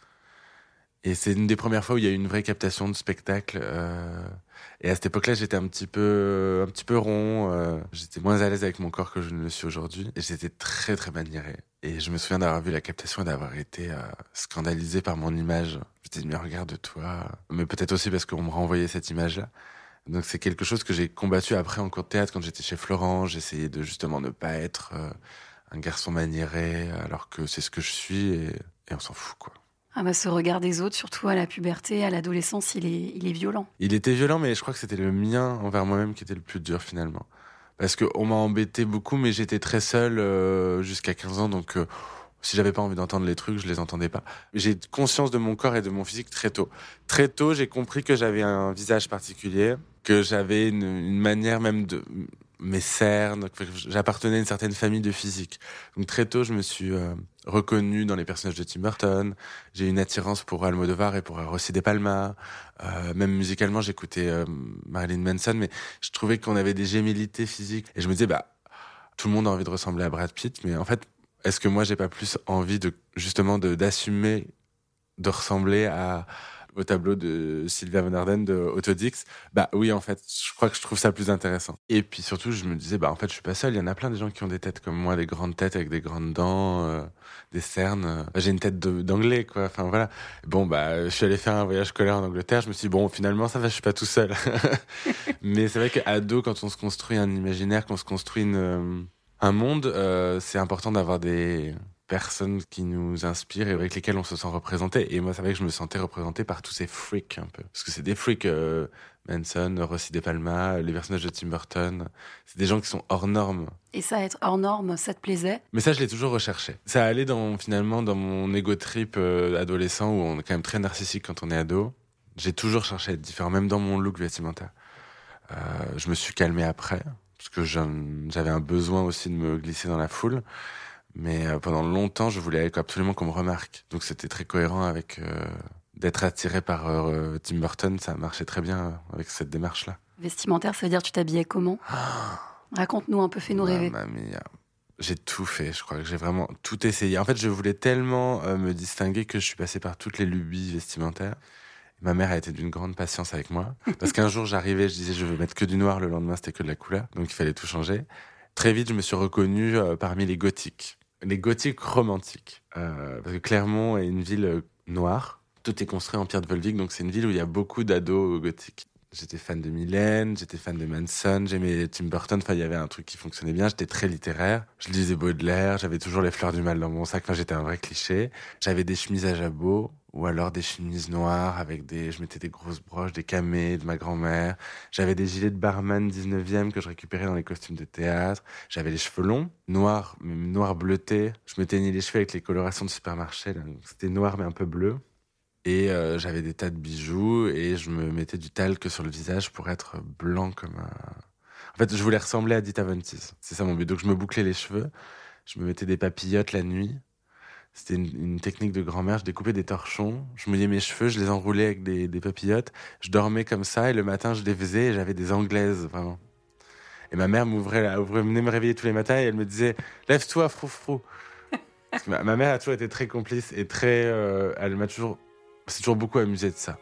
Et 1.05 1.13
c'est 1.13 1.33
une 1.33 1.45
des 1.45 1.55
premières 1.55 1.85
fois 1.85 1.95
où 1.95 1.97
il 1.99 2.03
y 2.03 2.07
a 2.07 2.09
eu 2.09 2.15
une 2.15 2.27
vraie 2.27 2.41
captation 2.41 2.89
de 2.89 2.95
spectacle. 2.95 3.59
Euh, 3.61 4.27
et 4.81 4.89
à 4.89 4.95
cette 4.95 5.05
époque-là, 5.05 5.35
j'étais 5.35 5.55
un 5.55 5.67
petit 5.67 5.85
peu, 5.85 6.63
un 6.67 6.71
petit 6.71 6.83
peu 6.83 6.97
rond. 6.97 7.51
Euh, 7.51 7.79
j'étais 7.91 8.19
moins 8.19 8.41
à 8.41 8.49
l'aise 8.49 8.63
avec 8.63 8.79
mon 8.79 8.89
corps 8.89 9.13
que 9.13 9.21
je 9.21 9.29
ne 9.29 9.43
le 9.43 9.49
suis 9.49 9.67
aujourd'hui. 9.67 10.11
Et 10.15 10.21
j'étais 10.21 10.49
très, 10.49 10.95
très 10.95 11.11
maniéré. 11.11 11.57
Et 11.83 11.99
je 11.99 12.09
me 12.09 12.17
souviens 12.17 12.39
d'avoir 12.39 12.59
vu 12.59 12.71
la 12.71 12.81
captation 12.81 13.21
et 13.21 13.25
d'avoir 13.25 13.55
été 13.55 13.91
euh, 13.91 13.97
scandalisé 14.33 15.03
par 15.03 15.15
mon 15.15 15.35
image. 15.35 15.79
J'étais 16.01 16.21
dit, 16.21 16.27
mais 16.27 16.37
regarde-toi. 16.37 17.29
Mais 17.51 17.67
peut-être 17.67 17.91
aussi 17.91 18.09
parce 18.09 18.25
qu'on 18.25 18.41
me 18.41 18.49
renvoyait 18.49 18.87
cette 18.87 19.11
image-là. 19.11 19.49
Donc 20.07 20.25
c'est 20.25 20.39
quelque 20.39 20.65
chose 20.65 20.83
que 20.83 20.93
j'ai 20.93 21.07
combattu 21.07 21.55
après 21.55 21.81
en 21.81 21.89
cours 21.91 22.03
de 22.03 22.09
théâtre 22.09 22.33
quand 22.33 22.41
j'étais 22.41 22.63
chez 22.63 22.77
Florent. 22.77 23.27
J'essayais 23.27 23.69
de 23.69 23.83
justement 23.83 24.21
ne 24.21 24.29
pas 24.29 24.53
être 24.53 24.91
euh, 24.95 25.11
un 25.69 25.77
garçon 25.79 26.09
maniéré 26.11 26.89
alors 26.91 27.29
que 27.29 27.45
c'est 27.45 27.61
ce 27.61 27.69
que 27.69 27.81
je 27.81 27.91
suis 27.91 28.29
et, 28.33 28.47
et 28.89 28.93
on 28.93 28.99
s'en 28.99 29.13
fout 29.13 29.37
quoi. 29.37 29.53
Ah 29.97 30.03
bah 30.03 30.13
ce 30.13 30.27
regard 30.27 30.59
des 30.59 30.81
autres, 30.81 30.95
surtout 30.95 31.29
à 31.29 31.35
la 31.35 31.47
puberté, 31.47 32.03
à 32.03 32.09
l'adolescence, 32.09 32.75
il 32.75 32.85
est, 32.85 33.13
il 33.15 33.27
est 33.27 33.31
violent. 33.31 33.65
Il 33.79 33.93
était 33.93 34.13
violent, 34.13 34.39
mais 34.39 34.53
je 34.53 34.61
crois 34.61 34.73
que 34.73 34.79
c'était 34.79 34.97
le 34.97 35.13
mien 35.13 35.57
envers 35.63 35.85
moi-même 35.85 36.13
qui 36.13 36.25
était 36.25 36.35
le 36.35 36.41
plus 36.41 36.59
dur 36.59 36.81
finalement. 36.81 37.25
Parce 37.77 37.95
qu'on 37.95 38.25
m'a 38.25 38.35
embêté 38.35 38.83
beaucoup, 38.83 39.15
mais 39.15 39.31
j'étais 39.31 39.59
très 39.59 39.79
seul 39.79 40.19
euh, 40.19 40.81
jusqu'à 40.83 41.13
15 41.13 41.39
ans, 41.39 41.49
donc 41.49 41.77
euh, 41.77 41.85
si 42.41 42.57
j'avais 42.57 42.73
pas 42.73 42.81
envie 42.81 42.95
d'entendre 42.95 43.25
les 43.25 43.35
trucs, 43.35 43.57
je 43.57 43.67
les 43.67 43.79
entendais 43.79 44.09
pas. 44.09 44.23
J'ai 44.53 44.77
conscience 44.91 45.31
de 45.31 45.37
mon 45.37 45.55
corps 45.55 45.77
et 45.77 45.81
de 45.81 45.89
mon 45.89 46.03
physique 46.03 46.29
très 46.29 46.49
tôt. 46.49 46.69
Très 47.07 47.29
tôt, 47.29 47.53
j'ai 47.53 47.67
compris 47.67 48.03
que 48.03 48.17
j'avais 48.17 48.41
un 48.41 48.73
visage 48.73 49.07
particulier, 49.07 49.75
que 50.03 50.21
j'avais 50.21 50.67
une, 50.67 50.83
une 50.83 51.19
manière 51.19 51.61
même 51.61 51.85
de 51.85 52.03
mes 52.59 52.81
cernes, 52.81 53.49
j'appartenais 53.87 54.35
à 54.35 54.39
une 54.39 54.45
certaine 54.45 54.73
famille 54.73 55.01
de 55.01 55.11
physique. 55.11 55.59
Donc 55.95 56.05
très 56.05 56.25
tôt, 56.25 56.43
je 56.43 56.53
me 56.53 56.61
suis 56.61 56.91
euh, 56.91 57.13
reconnu 57.45 58.05
dans 58.05 58.15
les 58.15 58.25
personnages 58.25 58.57
de 58.57 58.63
Tim 58.63 58.79
Burton. 58.79 59.35
J'ai 59.73 59.87
une 59.87 59.99
attirance 59.99 60.43
pour 60.43 60.65
Almodovar 60.65 61.15
et 61.15 61.21
pour 61.21 61.39
Rossi 61.39 61.71
De 61.71 61.79
Palma. 61.79 62.35
Euh, 62.83 63.13
même 63.13 63.31
musicalement, 63.31 63.81
j'écoutais 63.81 64.27
euh, 64.27 64.45
Marilyn 64.87 65.19
Manson, 65.19 65.53
mais 65.55 65.69
je 66.01 66.11
trouvais 66.11 66.37
qu'on 66.37 66.55
avait 66.55 66.73
des 66.73 66.85
gémillités 66.85 67.45
physiques. 67.45 67.87
Et 67.95 68.01
je 68.01 68.07
me 68.07 68.13
disais, 68.13 68.27
bah, 68.27 68.55
tout 69.17 69.27
le 69.27 69.33
monde 69.33 69.47
a 69.47 69.51
envie 69.51 69.63
de 69.63 69.69
ressembler 69.69 70.03
à 70.03 70.09
Brad 70.09 70.31
Pitt, 70.31 70.63
mais 70.63 70.75
en 70.75 70.85
fait, 70.85 71.01
est-ce 71.43 71.59
que 71.59 71.67
moi, 71.67 71.83
j'ai 71.83 71.95
pas 71.95 72.09
plus 72.09 72.37
envie 72.47 72.79
de 72.79 72.93
justement 73.15 73.59
d'assumer 73.59 74.47
de 75.17 75.29
ressembler 75.29 75.85
à 75.85 76.25
au 76.75 76.83
tableau 76.83 77.15
de 77.15 77.65
Sylvia 77.67 78.01
Van 78.01 78.13
Arden 78.13 78.45
de 78.45 78.53
Autodix, 78.53 79.25
bah 79.53 79.69
oui, 79.73 79.91
en 79.91 80.01
fait, 80.01 80.21
je 80.27 80.53
crois 80.55 80.69
que 80.69 80.75
je 80.75 80.81
trouve 80.81 80.97
ça 80.99 81.11
plus 81.11 81.29
intéressant. 81.29 81.77
Et 81.89 82.03
puis 82.03 82.21
surtout, 82.21 82.51
je 82.51 82.65
me 82.65 82.75
disais, 82.75 82.97
bah 82.97 83.11
en 83.11 83.15
fait, 83.15 83.27
je 83.27 83.33
suis 83.33 83.41
pas 83.41 83.55
seul. 83.55 83.73
Il 83.73 83.77
y 83.77 83.79
en 83.79 83.87
a 83.87 83.95
plein 83.95 84.09
de 84.09 84.15
gens 84.15 84.29
qui 84.29 84.43
ont 84.43 84.47
des 84.47 84.59
têtes 84.59 84.79
comme 84.79 84.95
moi, 84.95 85.15
des 85.15 85.25
grandes 85.25 85.55
têtes 85.55 85.75
avec 85.75 85.89
des 85.89 86.01
grandes 86.01 86.33
dents, 86.33 86.85
euh, 86.85 87.03
des 87.51 87.61
cernes. 87.61 88.25
J'ai 88.35 88.51
une 88.51 88.59
tête 88.59 88.79
d'anglais, 88.79 89.45
quoi. 89.45 89.65
Enfin 89.65 89.83
voilà. 89.83 90.09
Bon, 90.47 90.65
bah, 90.65 91.05
je 91.05 91.09
suis 91.09 91.25
allé 91.25 91.37
faire 91.37 91.55
un 91.55 91.65
voyage 91.65 91.87
scolaire 91.87 92.17
en 92.17 92.23
Angleterre. 92.23 92.61
Je 92.61 92.67
me 92.67 92.73
suis 92.73 92.87
dit, 92.87 92.91
bon, 92.91 93.07
finalement, 93.09 93.47
ça 93.47 93.59
va, 93.59 93.67
je 93.67 93.73
suis 93.73 93.81
pas 93.81 93.93
tout 93.93 94.05
seul. 94.05 94.33
Mais 95.41 95.67
c'est 95.67 95.79
vrai 95.79 95.89
qu'à 95.89 96.19
dos, 96.19 96.41
quand 96.41 96.63
on 96.63 96.69
se 96.69 96.77
construit 96.77 97.17
un 97.17 97.29
imaginaire, 97.29 97.85
qu'on 97.85 97.97
se 97.97 98.03
construit 98.03 98.45
euh, 98.45 99.01
un 99.41 99.51
monde, 99.51 99.85
euh, 99.85 100.39
c'est 100.39 100.57
important 100.57 100.91
d'avoir 100.91 101.19
des 101.19 101.75
personnes 102.07 102.61
qui 102.69 102.83
nous 102.83 103.25
inspirent 103.25 103.67
et 103.67 103.71
avec 103.71 103.95
lesquelles 103.95 104.17
on 104.17 104.23
se 104.23 104.35
sent 104.35 104.47
représenté. 104.47 105.15
Et 105.15 105.19
moi, 105.19 105.33
c'est 105.33 105.41
vrai 105.41 105.53
que 105.53 105.59
je 105.59 105.63
me 105.63 105.69
sentais 105.69 105.99
représenté 105.99 106.43
par 106.43 106.61
tous 106.61 106.71
ces 106.71 106.87
freaks 106.87 107.37
un 107.37 107.47
peu. 107.47 107.63
Parce 107.63 107.83
que 107.83 107.91
c'est 107.91 108.03
des 108.03 108.15
freaks, 108.15 108.45
euh, 108.45 108.87
Manson, 109.27 109.75
Rossi 109.79 110.11
De 110.11 110.19
Palma, 110.19 110.79
les 110.79 110.93
personnages 110.93 111.23
de 111.23 111.29
Tim 111.29 111.47
Burton. 111.47 112.07
C'est 112.45 112.57
des 112.57 112.65
gens 112.65 112.79
qui 112.79 112.87
sont 112.87 113.03
hors 113.09 113.27
normes. 113.27 113.67
Et 113.93 114.01
ça, 114.01 114.21
être 114.21 114.37
hors 114.41 114.57
norme, 114.57 114.97
ça 114.97 115.13
te 115.13 115.19
plaisait? 115.19 115.61
Mais 115.73 115.81
ça, 115.81 115.93
je 115.93 115.99
l'ai 115.99 116.07
toujours 116.07 116.31
recherché. 116.31 116.75
Ça 116.85 117.05
allait 117.05 117.25
dans, 117.25 117.57
finalement 117.57 118.03
dans 118.03 118.15
mon 118.15 118.53
ego 118.53 118.75
trip 118.75 119.15
euh, 119.17 119.59
adolescent 119.59 120.09
où 120.09 120.21
on 120.21 120.39
est 120.39 120.43
quand 120.43 120.53
même 120.53 120.61
très 120.61 120.79
narcissique 120.79 121.25
quand 121.25 121.43
on 121.43 121.49
est 121.49 121.57
ado. 121.57 121.93
J'ai 122.37 122.53
toujours 122.53 122.85
cherché 122.85 123.11
à 123.11 123.13
être 123.15 123.21
différent, 123.21 123.49
même 123.49 123.67
dans 123.67 123.79
mon 123.79 123.97
look 123.97 124.19
vestimentaire. 124.19 124.69
Euh, 125.51 125.55
je 125.95 126.09
me 126.09 126.15
suis 126.15 126.33
calmé 126.33 126.63
après, 126.63 127.01
parce 127.37 127.49
que 127.49 127.63
j'avais 127.63 128.49
un 128.49 128.59
besoin 128.59 129.03
aussi 129.03 129.29
de 129.29 129.35
me 129.35 129.57
glisser 129.57 129.87
dans 129.87 129.97
la 129.97 130.07
foule. 130.07 130.43
Mais 131.15 131.47
euh, 131.47 131.59
pendant 131.59 131.81
longtemps, 131.81 132.29
je 132.29 132.39
voulais 132.39 132.69
absolument 132.77 133.13
qu'on 133.13 133.25
me 133.25 133.31
remarque. 133.31 133.85
Donc 133.89 134.03
c'était 134.03 134.27
très 134.27 134.43
cohérent 134.43 134.83
avec 134.83 135.19
euh, 135.19 135.45
d'être 135.95 136.23
attiré 136.23 136.61
par 136.61 136.87
euh, 136.87 137.37
Tim 137.41 137.55
Burton. 137.55 137.97
Ça 137.99 138.15
marchait 138.15 138.45
très 138.45 138.61
bien 138.61 139.01
avec 139.13 139.29
cette 139.29 139.49
démarche-là. 139.49 139.97
Vestimentaire, 140.19 140.75
ça 140.75 140.85
veut 140.85 140.89
dire 140.89 141.01
tu 141.01 141.11
t'habillais 141.11 141.45
comment? 141.45 141.79
Raconte-nous 142.75 143.21
un 143.21 143.29
peu, 143.29 143.39
fais-nous 143.39 143.63
rêver. 143.63 143.91
J'ai 144.97 145.15
tout 145.15 145.45
fait, 145.45 145.73
je 145.73 145.83
crois 145.83 145.97
que 145.97 146.05
j'ai 146.05 146.15
vraiment 146.15 146.49
tout 146.63 146.87
essayé. 146.87 147.17
En 147.17 147.25
fait, 147.25 147.35
je 147.35 147.49
voulais 147.49 147.73
tellement 147.73 148.41
me 148.57 148.73
distinguer 148.73 149.25
que 149.25 149.39
je 149.39 149.45
suis 149.45 149.57
passé 149.57 149.79
par 149.81 149.97
toutes 149.97 150.17
les 150.17 150.25
lubies 150.25 150.71
vestimentaires. 150.71 151.35
Ma 152.01 152.13
mère 152.13 152.31
a 152.31 152.37
été 152.37 152.53
d'une 152.53 152.69
grande 152.69 152.95
patience 152.95 153.33
avec 153.33 153.49
moi. 153.49 153.75
Parce 153.99 154.13
qu'un 154.13 154.29
jour, 154.29 154.45
j'arrivais, 154.45 154.87
je 154.87 154.95
disais, 154.95 155.13
je 155.13 155.25
veux 155.25 155.37
mettre 155.37 155.53
que 155.53 155.65
du 155.65 155.75
noir. 155.75 155.99
Le 155.99 156.07
lendemain, 156.07 156.37
c'était 156.37 156.53
que 156.53 156.63
de 156.63 156.69
la 156.69 156.75
couleur. 156.75 157.07
Donc, 157.13 157.29
il 157.29 157.33
fallait 157.33 157.53
tout 157.53 157.67
changer. 157.67 158.05
Très 158.55 158.71
vite, 158.71 158.87
je 158.87 158.93
me 158.93 159.01
suis 159.01 159.17
reconnu 159.17 159.75
parmi 159.99 160.25
les 160.25 160.37
gothiques 160.37 160.97
les 161.23 161.37
gothiques 161.37 161.79
romantiques. 161.79 162.63
Euh, 162.77 163.21
parce 163.21 163.35
que 163.35 163.41
Clermont 163.41 163.97
est 163.97 164.07
une 164.07 164.21
ville 164.21 164.45
euh, 164.45 164.61
noire. 164.87 165.41
Tout 165.63 165.81
est 165.81 165.85
construit 165.85 166.19
en 166.19 166.25
pierre 166.25 166.41
de 166.41 166.47
Volvic, 166.47 166.75
donc 166.75 166.91
c'est 166.91 167.03
une 167.03 167.11
ville 167.11 167.25
où 167.25 167.29
il 167.29 167.35
y 167.35 167.39
a 167.39 167.45
beaucoup 167.45 167.83
d'ados 167.83 168.41
gothiques. 168.41 168.87
J'étais 169.17 169.37
fan 169.37 169.61
de 169.61 169.69
Mylène, 169.69 170.35
j'étais 170.35 170.57
fan 170.57 170.77
de 170.77 170.85
Manson, 170.85 171.45
j'aimais 171.47 171.87
Tim 171.87 172.05
Burton. 172.05 172.41
Enfin, 172.43 172.53
il 172.53 172.59
y 172.59 172.63
avait 172.63 172.75
un 172.75 172.87
truc 172.87 173.05
qui 173.05 173.15
fonctionnait 173.15 173.53
bien. 173.53 173.69
J'étais 173.69 173.85
très 173.85 174.09
littéraire. 174.09 174.65
Je 174.77 174.89
lisais 174.89 175.15
Baudelaire. 175.15 175.77
J'avais 175.77 175.99
toujours 175.99 176.21
les 176.21 176.31
fleurs 176.31 176.51
du 176.51 176.61
mal 176.61 176.81
dans 176.81 176.89
mon 176.89 177.05
sac. 177.05 177.23
Enfin, 177.23 177.33
j'étais 177.33 177.53
un 177.53 177.63
vrai 177.63 177.77
cliché. 177.77 178.29
J'avais 178.59 178.83
des 178.83 178.95
chemises 178.95 179.25
à 179.25 179.33
jabot 179.33 179.91
ou 180.11 180.25
alors 180.25 180.51
des 180.51 180.61
chemises 180.61 181.09
noires 181.09 181.57
avec 181.59 181.85
des, 181.85 182.11
je 182.11 182.19
mettais 182.19 182.39
des 182.39 182.49
grosses 182.49 182.81
broches, 182.81 183.13
des 183.13 183.23
camées 183.23 183.77
de 183.77 183.85
ma 183.85 183.95
grand-mère. 183.95 184.57
J'avais 184.91 185.15
des 185.15 185.27
gilets 185.27 185.49
de 185.49 185.57
barman 185.57 186.09
19e 186.09 186.71
que 186.71 186.81
je 186.81 186.89
récupérais 186.89 187.25
dans 187.25 187.35
les 187.35 187.43
costumes 187.43 187.77
de 187.77 187.85
théâtre. 187.85 188.43
J'avais 188.67 188.91
les 188.91 188.97
cheveux 188.97 189.25
longs, 189.25 189.49
noirs, 189.69 190.17
noirs 190.21 190.75
bleutés. 190.75 191.31
Je 191.45 191.61
me 191.61 191.65
teignais 191.65 191.91
les 191.91 192.01
cheveux 192.01 192.17
avec 192.17 192.33
les 192.33 192.41
colorations 192.41 192.83
de 192.83 192.89
supermarché. 192.89 193.53
C'était 193.85 194.09
noir 194.09 194.37
mais 194.37 194.43
un 194.43 194.51
peu 194.51 194.65
bleu. 194.65 194.97
Et 195.65 195.89
euh, 195.89 196.19
j'avais 196.19 196.43
des 196.43 196.53
tas 196.53 196.69
de 196.69 196.77
bijoux 196.77 197.47
et 197.47 197.75
je 197.75 197.89
me 197.89 198.11
mettais 198.11 198.37
du 198.37 198.51
talc 198.51 198.89
sur 198.89 199.03
le 199.03 199.09
visage 199.09 199.51
pour 199.51 199.67
être 199.69 199.97
blanc 200.19 200.51
comme 200.51 200.75
un... 200.77 201.15
En 201.73 201.77
fait, 201.77 201.93
je 201.93 202.01
voulais 202.01 202.19
ressembler 202.19 202.55
à 202.55 202.61
Dita 202.61 202.83
Von 202.83 202.99
C'est 203.03 203.55
ça 203.55 203.63
mon 203.63 203.73
but. 203.73 203.85
Donc 203.85 203.99
je 203.99 204.05
me 204.05 204.13
bouclais 204.13 204.43
les 204.43 204.53
cheveux, 204.53 204.91
je 205.45 205.59
me 205.59 205.65
mettais 205.65 205.87
des 205.87 205.97
papillotes 205.97 206.51
la 206.51 206.61
nuit. 206.61 206.95
C'était 207.73 207.95
une, 207.95 208.39
technique 208.39 208.71
de 208.71 208.81
grand-mère. 208.81 209.17
Je 209.17 209.25
découpais 209.25 209.51
des 209.51 209.65
torchons, 209.65 210.25
je 210.35 210.49
mouillais 210.49 210.67
mes 210.67 210.79
cheveux, 210.79 211.09
je 211.09 211.19
les 211.19 211.29
enroulais 211.29 211.65
avec 211.65 211.83
des, 211.83 212.07
des 212.07 212.21
papillotes. 212.21 212.71
Je 213.01 213.09
dormais 213.09 213.43
comme 213.43 213.63
ça 213.65 213.89
et 213.89 213.93
le 213.93 214.03
matin 214.03 214.33
je 214.33 214.43
les 214.43 214.55
faisais 214.55 214.85
et 214.85 214.93
j'avais 214.93 215.15
des 215.15 215.31
anglaises 215.31 215.87
vraiment. 215.87 216.19
Et 217.11 217.15
ma 217.15 217.27
mère 217.27 217.45
m'ouvrait, 217.45 217.81
là, 217.81 217.99
venait 217.99 218.41
me 218.41 218.51
réveiller 218.51 218.75
tous 218.75 218.85
les 218.85 218.93
matins 218.93 219.17
et 219.17 219.23
elle 219.23 219.35
me 219.35 219.45
disait 219.45 219.75
lève-toi, 220.07 220.47
frou 220.47 221.01
Ma, 222.07 222.23
ma, 222.23 222.35
mère 222.35 222.53
a 222.53 222.59
toujours 222.59 222.73
été 222.73 222.89
très 222.89 223.07
complice 223.07 223.53
et 223.53 223.67
très, 223.67 224.05
euh, 224.05 224.53
elle 224.57 224.75
m'a 224.75 224.85
toujours 224.85 225.17
c'est 225.67 225.79
toujours 225.79 225.95
beaucoup 225.95 226.19
amusé 226.19 226.49
de 226.49 226.55
ça. 226.55 226.77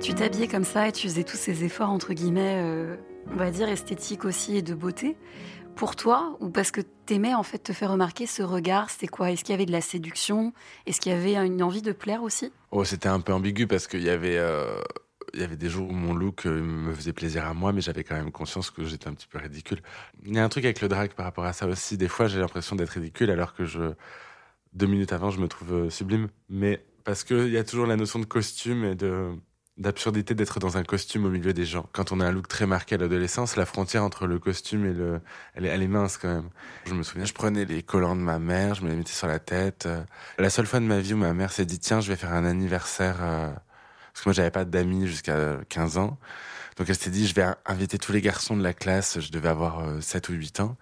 Tu 0.00 0.14
t'habillais 0.14 0.48
comme 0.48 0.64
ça 0.64 0.88
et 0.88 0.92
tu 0.92 1.06
faisais 1.06 1.22
tous 1.22 1.36
ces 1.36 1.64
efforts, 1.64 1.90
entre 1.90 2.12
guillemets, 2.12 2.60
euh, 2.62 2.96
on 3.30 3.36
va 3.36 3.50
dire 3.50 3.68
esthétiques 3.68 4.24
aussi 4.24 4.56
et 4.56 4.62
de 4.62 4.74
beauté. 4.74 5.16
Pour 5.76 5.96
toi, 5.96 6.36
ou 6.40 6.50
parce 6.50 6.70
que 6.70 6.80
t'aimais 6.80 7.34
en 7.34 7.42
fait 7.42 7.58
te 7.58 7.72
faire 7.72 7.92
remarquer 7.92 8.26
ce 8.26 8.42
regard, 8.42 8.90
c'était 8.90 9.06
quoi? 9.06 9.30
Est-ce 9.30 9.42
qu'il 9.42 9.52
y 9.52 9.54
avait 9.54 9.64
de 9.64 9.72
la 9.72 9.80
séduction? 9.80 10.52
Est-ce 10.86 11.00
qu'il 11.00 11.12
y 11.12 11.14
avait 11.14 11.34
une 11.36 11.62
envie 11.62 11.80
de 11.80 11.92
plaire 11.92 12.22
aussi? 12.22 12.52
Oh, 12.72 12.84
c'était 12.84 13.08
un 13.08 13.20
peu 13.20 13.32
ambigu 13.32 13.66
parce 13.66 13.86
qu'il 13.86 14.02
y 14.02 14.10
avait. 14.10 14.36
Euh 14.36 14.76
il 15.34 15.40
y 15.40 15.44
avait 15.44 15.56
des 15.56 15.68
jours 15.68 15.88
où 15.88 15.92
mon 15.92 16.14
look 16.14 16.46
euh, 16.46 16.62
me 16.62 16.92
faisait 16.94 17.12
plaisir 17.12 17.46
à 17.46 17.54
moi, 17.54 17.72
mais 17.72 17.80
j'avais 17.80 18.04
quand 18.04 18.14
même 18.14 18.32
conscience 18.32 18.70
que 18.70 18.84
j'étais 18.84 19.08
un 19.08 19.14
petit 19.14 19.26
peu 19.26 19.38
ridicule. 19.38 19.80
Il 20.24 20.34
y 20.34 20.38
a 20.38 20.44
un 20.44 20.48
truc 20.48 20.64
avec 20.64 20.80
le 20.80 20.88
drag 20.88 21.12
par 21.12 21.24
rapport 21.24 21.44
à 21.44 21.52
ça 21.52 21.66
aussi. 21.66 21.96
Des 21.96 22.08
fois, 22.08 22.26
j'ai 22.26 22.38
l'impression 22.38 22.76
d'être 22.76 22.90
ridicule 22.90 23.30
alors 23.30 23.54
que 23.54 23.64
je, 23.64 23.94
deux 24.72 24.86
minutes 24.86 25.12
avant, 25.12 25.30
je 25.30 25.40
me 25.40 25.48
trouve 25.48 25.72
euh, 25.72 25.90
sublime. 25.90 26.28
Mais 26.48 26.84
parce 27.04 27.24
qu'il 27.24 27.48
y 27.48 27.58
a 27.58 27.64
toujours 27.64 27.86
la 27.86 27.96
notion 27.96 28.18
de 28.18 28.26
costume 28.26 28.84
et 28.84 28.94
de 28.94 29.30
d'absurdité 29.78 30.34
d'être 30.34 30.58
dans 30.60 30.76
un 30.76 30.84
costume 30.84 31.24
au 31.24 31.30
milieu 31.30 31.54
des 31.54 31.64
gens. 31.64 31.88
Quand 31.92 32.12
on 32.12 32.20
a 32.20 32.26
un 32.26 32.30
look 32.30 32.46
très 32.46 32.66
marqué 32.66 32.94
à 32.94 32.98
l'adolescence, 32.98 33.56
la 33.56 33.64
frontière 33.64 34.04
entre 34.04 34.26
le 34.26 34.38
costume 34.38 34.84
et 34.84 34.92
le, 34.92 35.20
elle 35.54 35.64
est, 35.64 35.68
elle 35.68 35.82
est 35.82 35.88
mince 35.88 36.18
quand 36.18 36.28
même. 36.28 36.50
Je 36.86 36.92
me 36.92 37.02
souviens, 37.02 37.24
je 37.24 37.32
prenais 37.32 37.64
les 37.64 37.82
collants 37.82 38.14
de 38.14 38.20
ma 38.20 38.38
mère, 38.38 38.74
je 38.74 38.84
me 38.84 38.90
les 38.90 38.96
mettais 38.96 39.14
sur 39.14 39.26
la 39.28 39.38
tête. 39.38 39.88
La 40.38 40.50
seule 40.50 40.66
fois 40.66 40.78
de 40.78 40.84
ma 40.84 41.00
vie 41.00 41.14
où 41.14 41.16
ma 41.16 41.32
mère 41.32 41.52
s'est 41.52 41.64
dit, 41.64 41.78
tiens, 41.78 42.00
je 42.00 42.08
vais 42.08 42.16
faire 42.16 42.34
un 42.34 42.44
anniversaire, 42.44 43.16
euh, 43.22 43.50
parce 44.12 44.24
que 44.24 44.28
moi 44.28 44.34
j'avais 44.34 44.50
pas 44.50 44.64
d'amis 44.64 45.06
jusqu'à 45.06 45.58
15 45.68 45.98
ans. 45.98 46.18
Donc 46.76 46.88
elle 46.88 46.96
s'est 46.96 47.10
dit, 47.10 47.26
je 47.26 47.34
vais 47.34 47.46
inviter 47.66 47.98
tous 47.98 48.12
les 48.12 48.20
garçons 48.20 48.56
de 48.56 48.62
la 48.62 48.72
classe, 48.74 49.20
je 49.20 49.30
devais 49.30 49.48
avoir 49.48 50.02
7 50.02 50.30
euh, 50.30 50.32
ou 50.32 50.36
8 50.36 50.60
ans, 50.60 50.76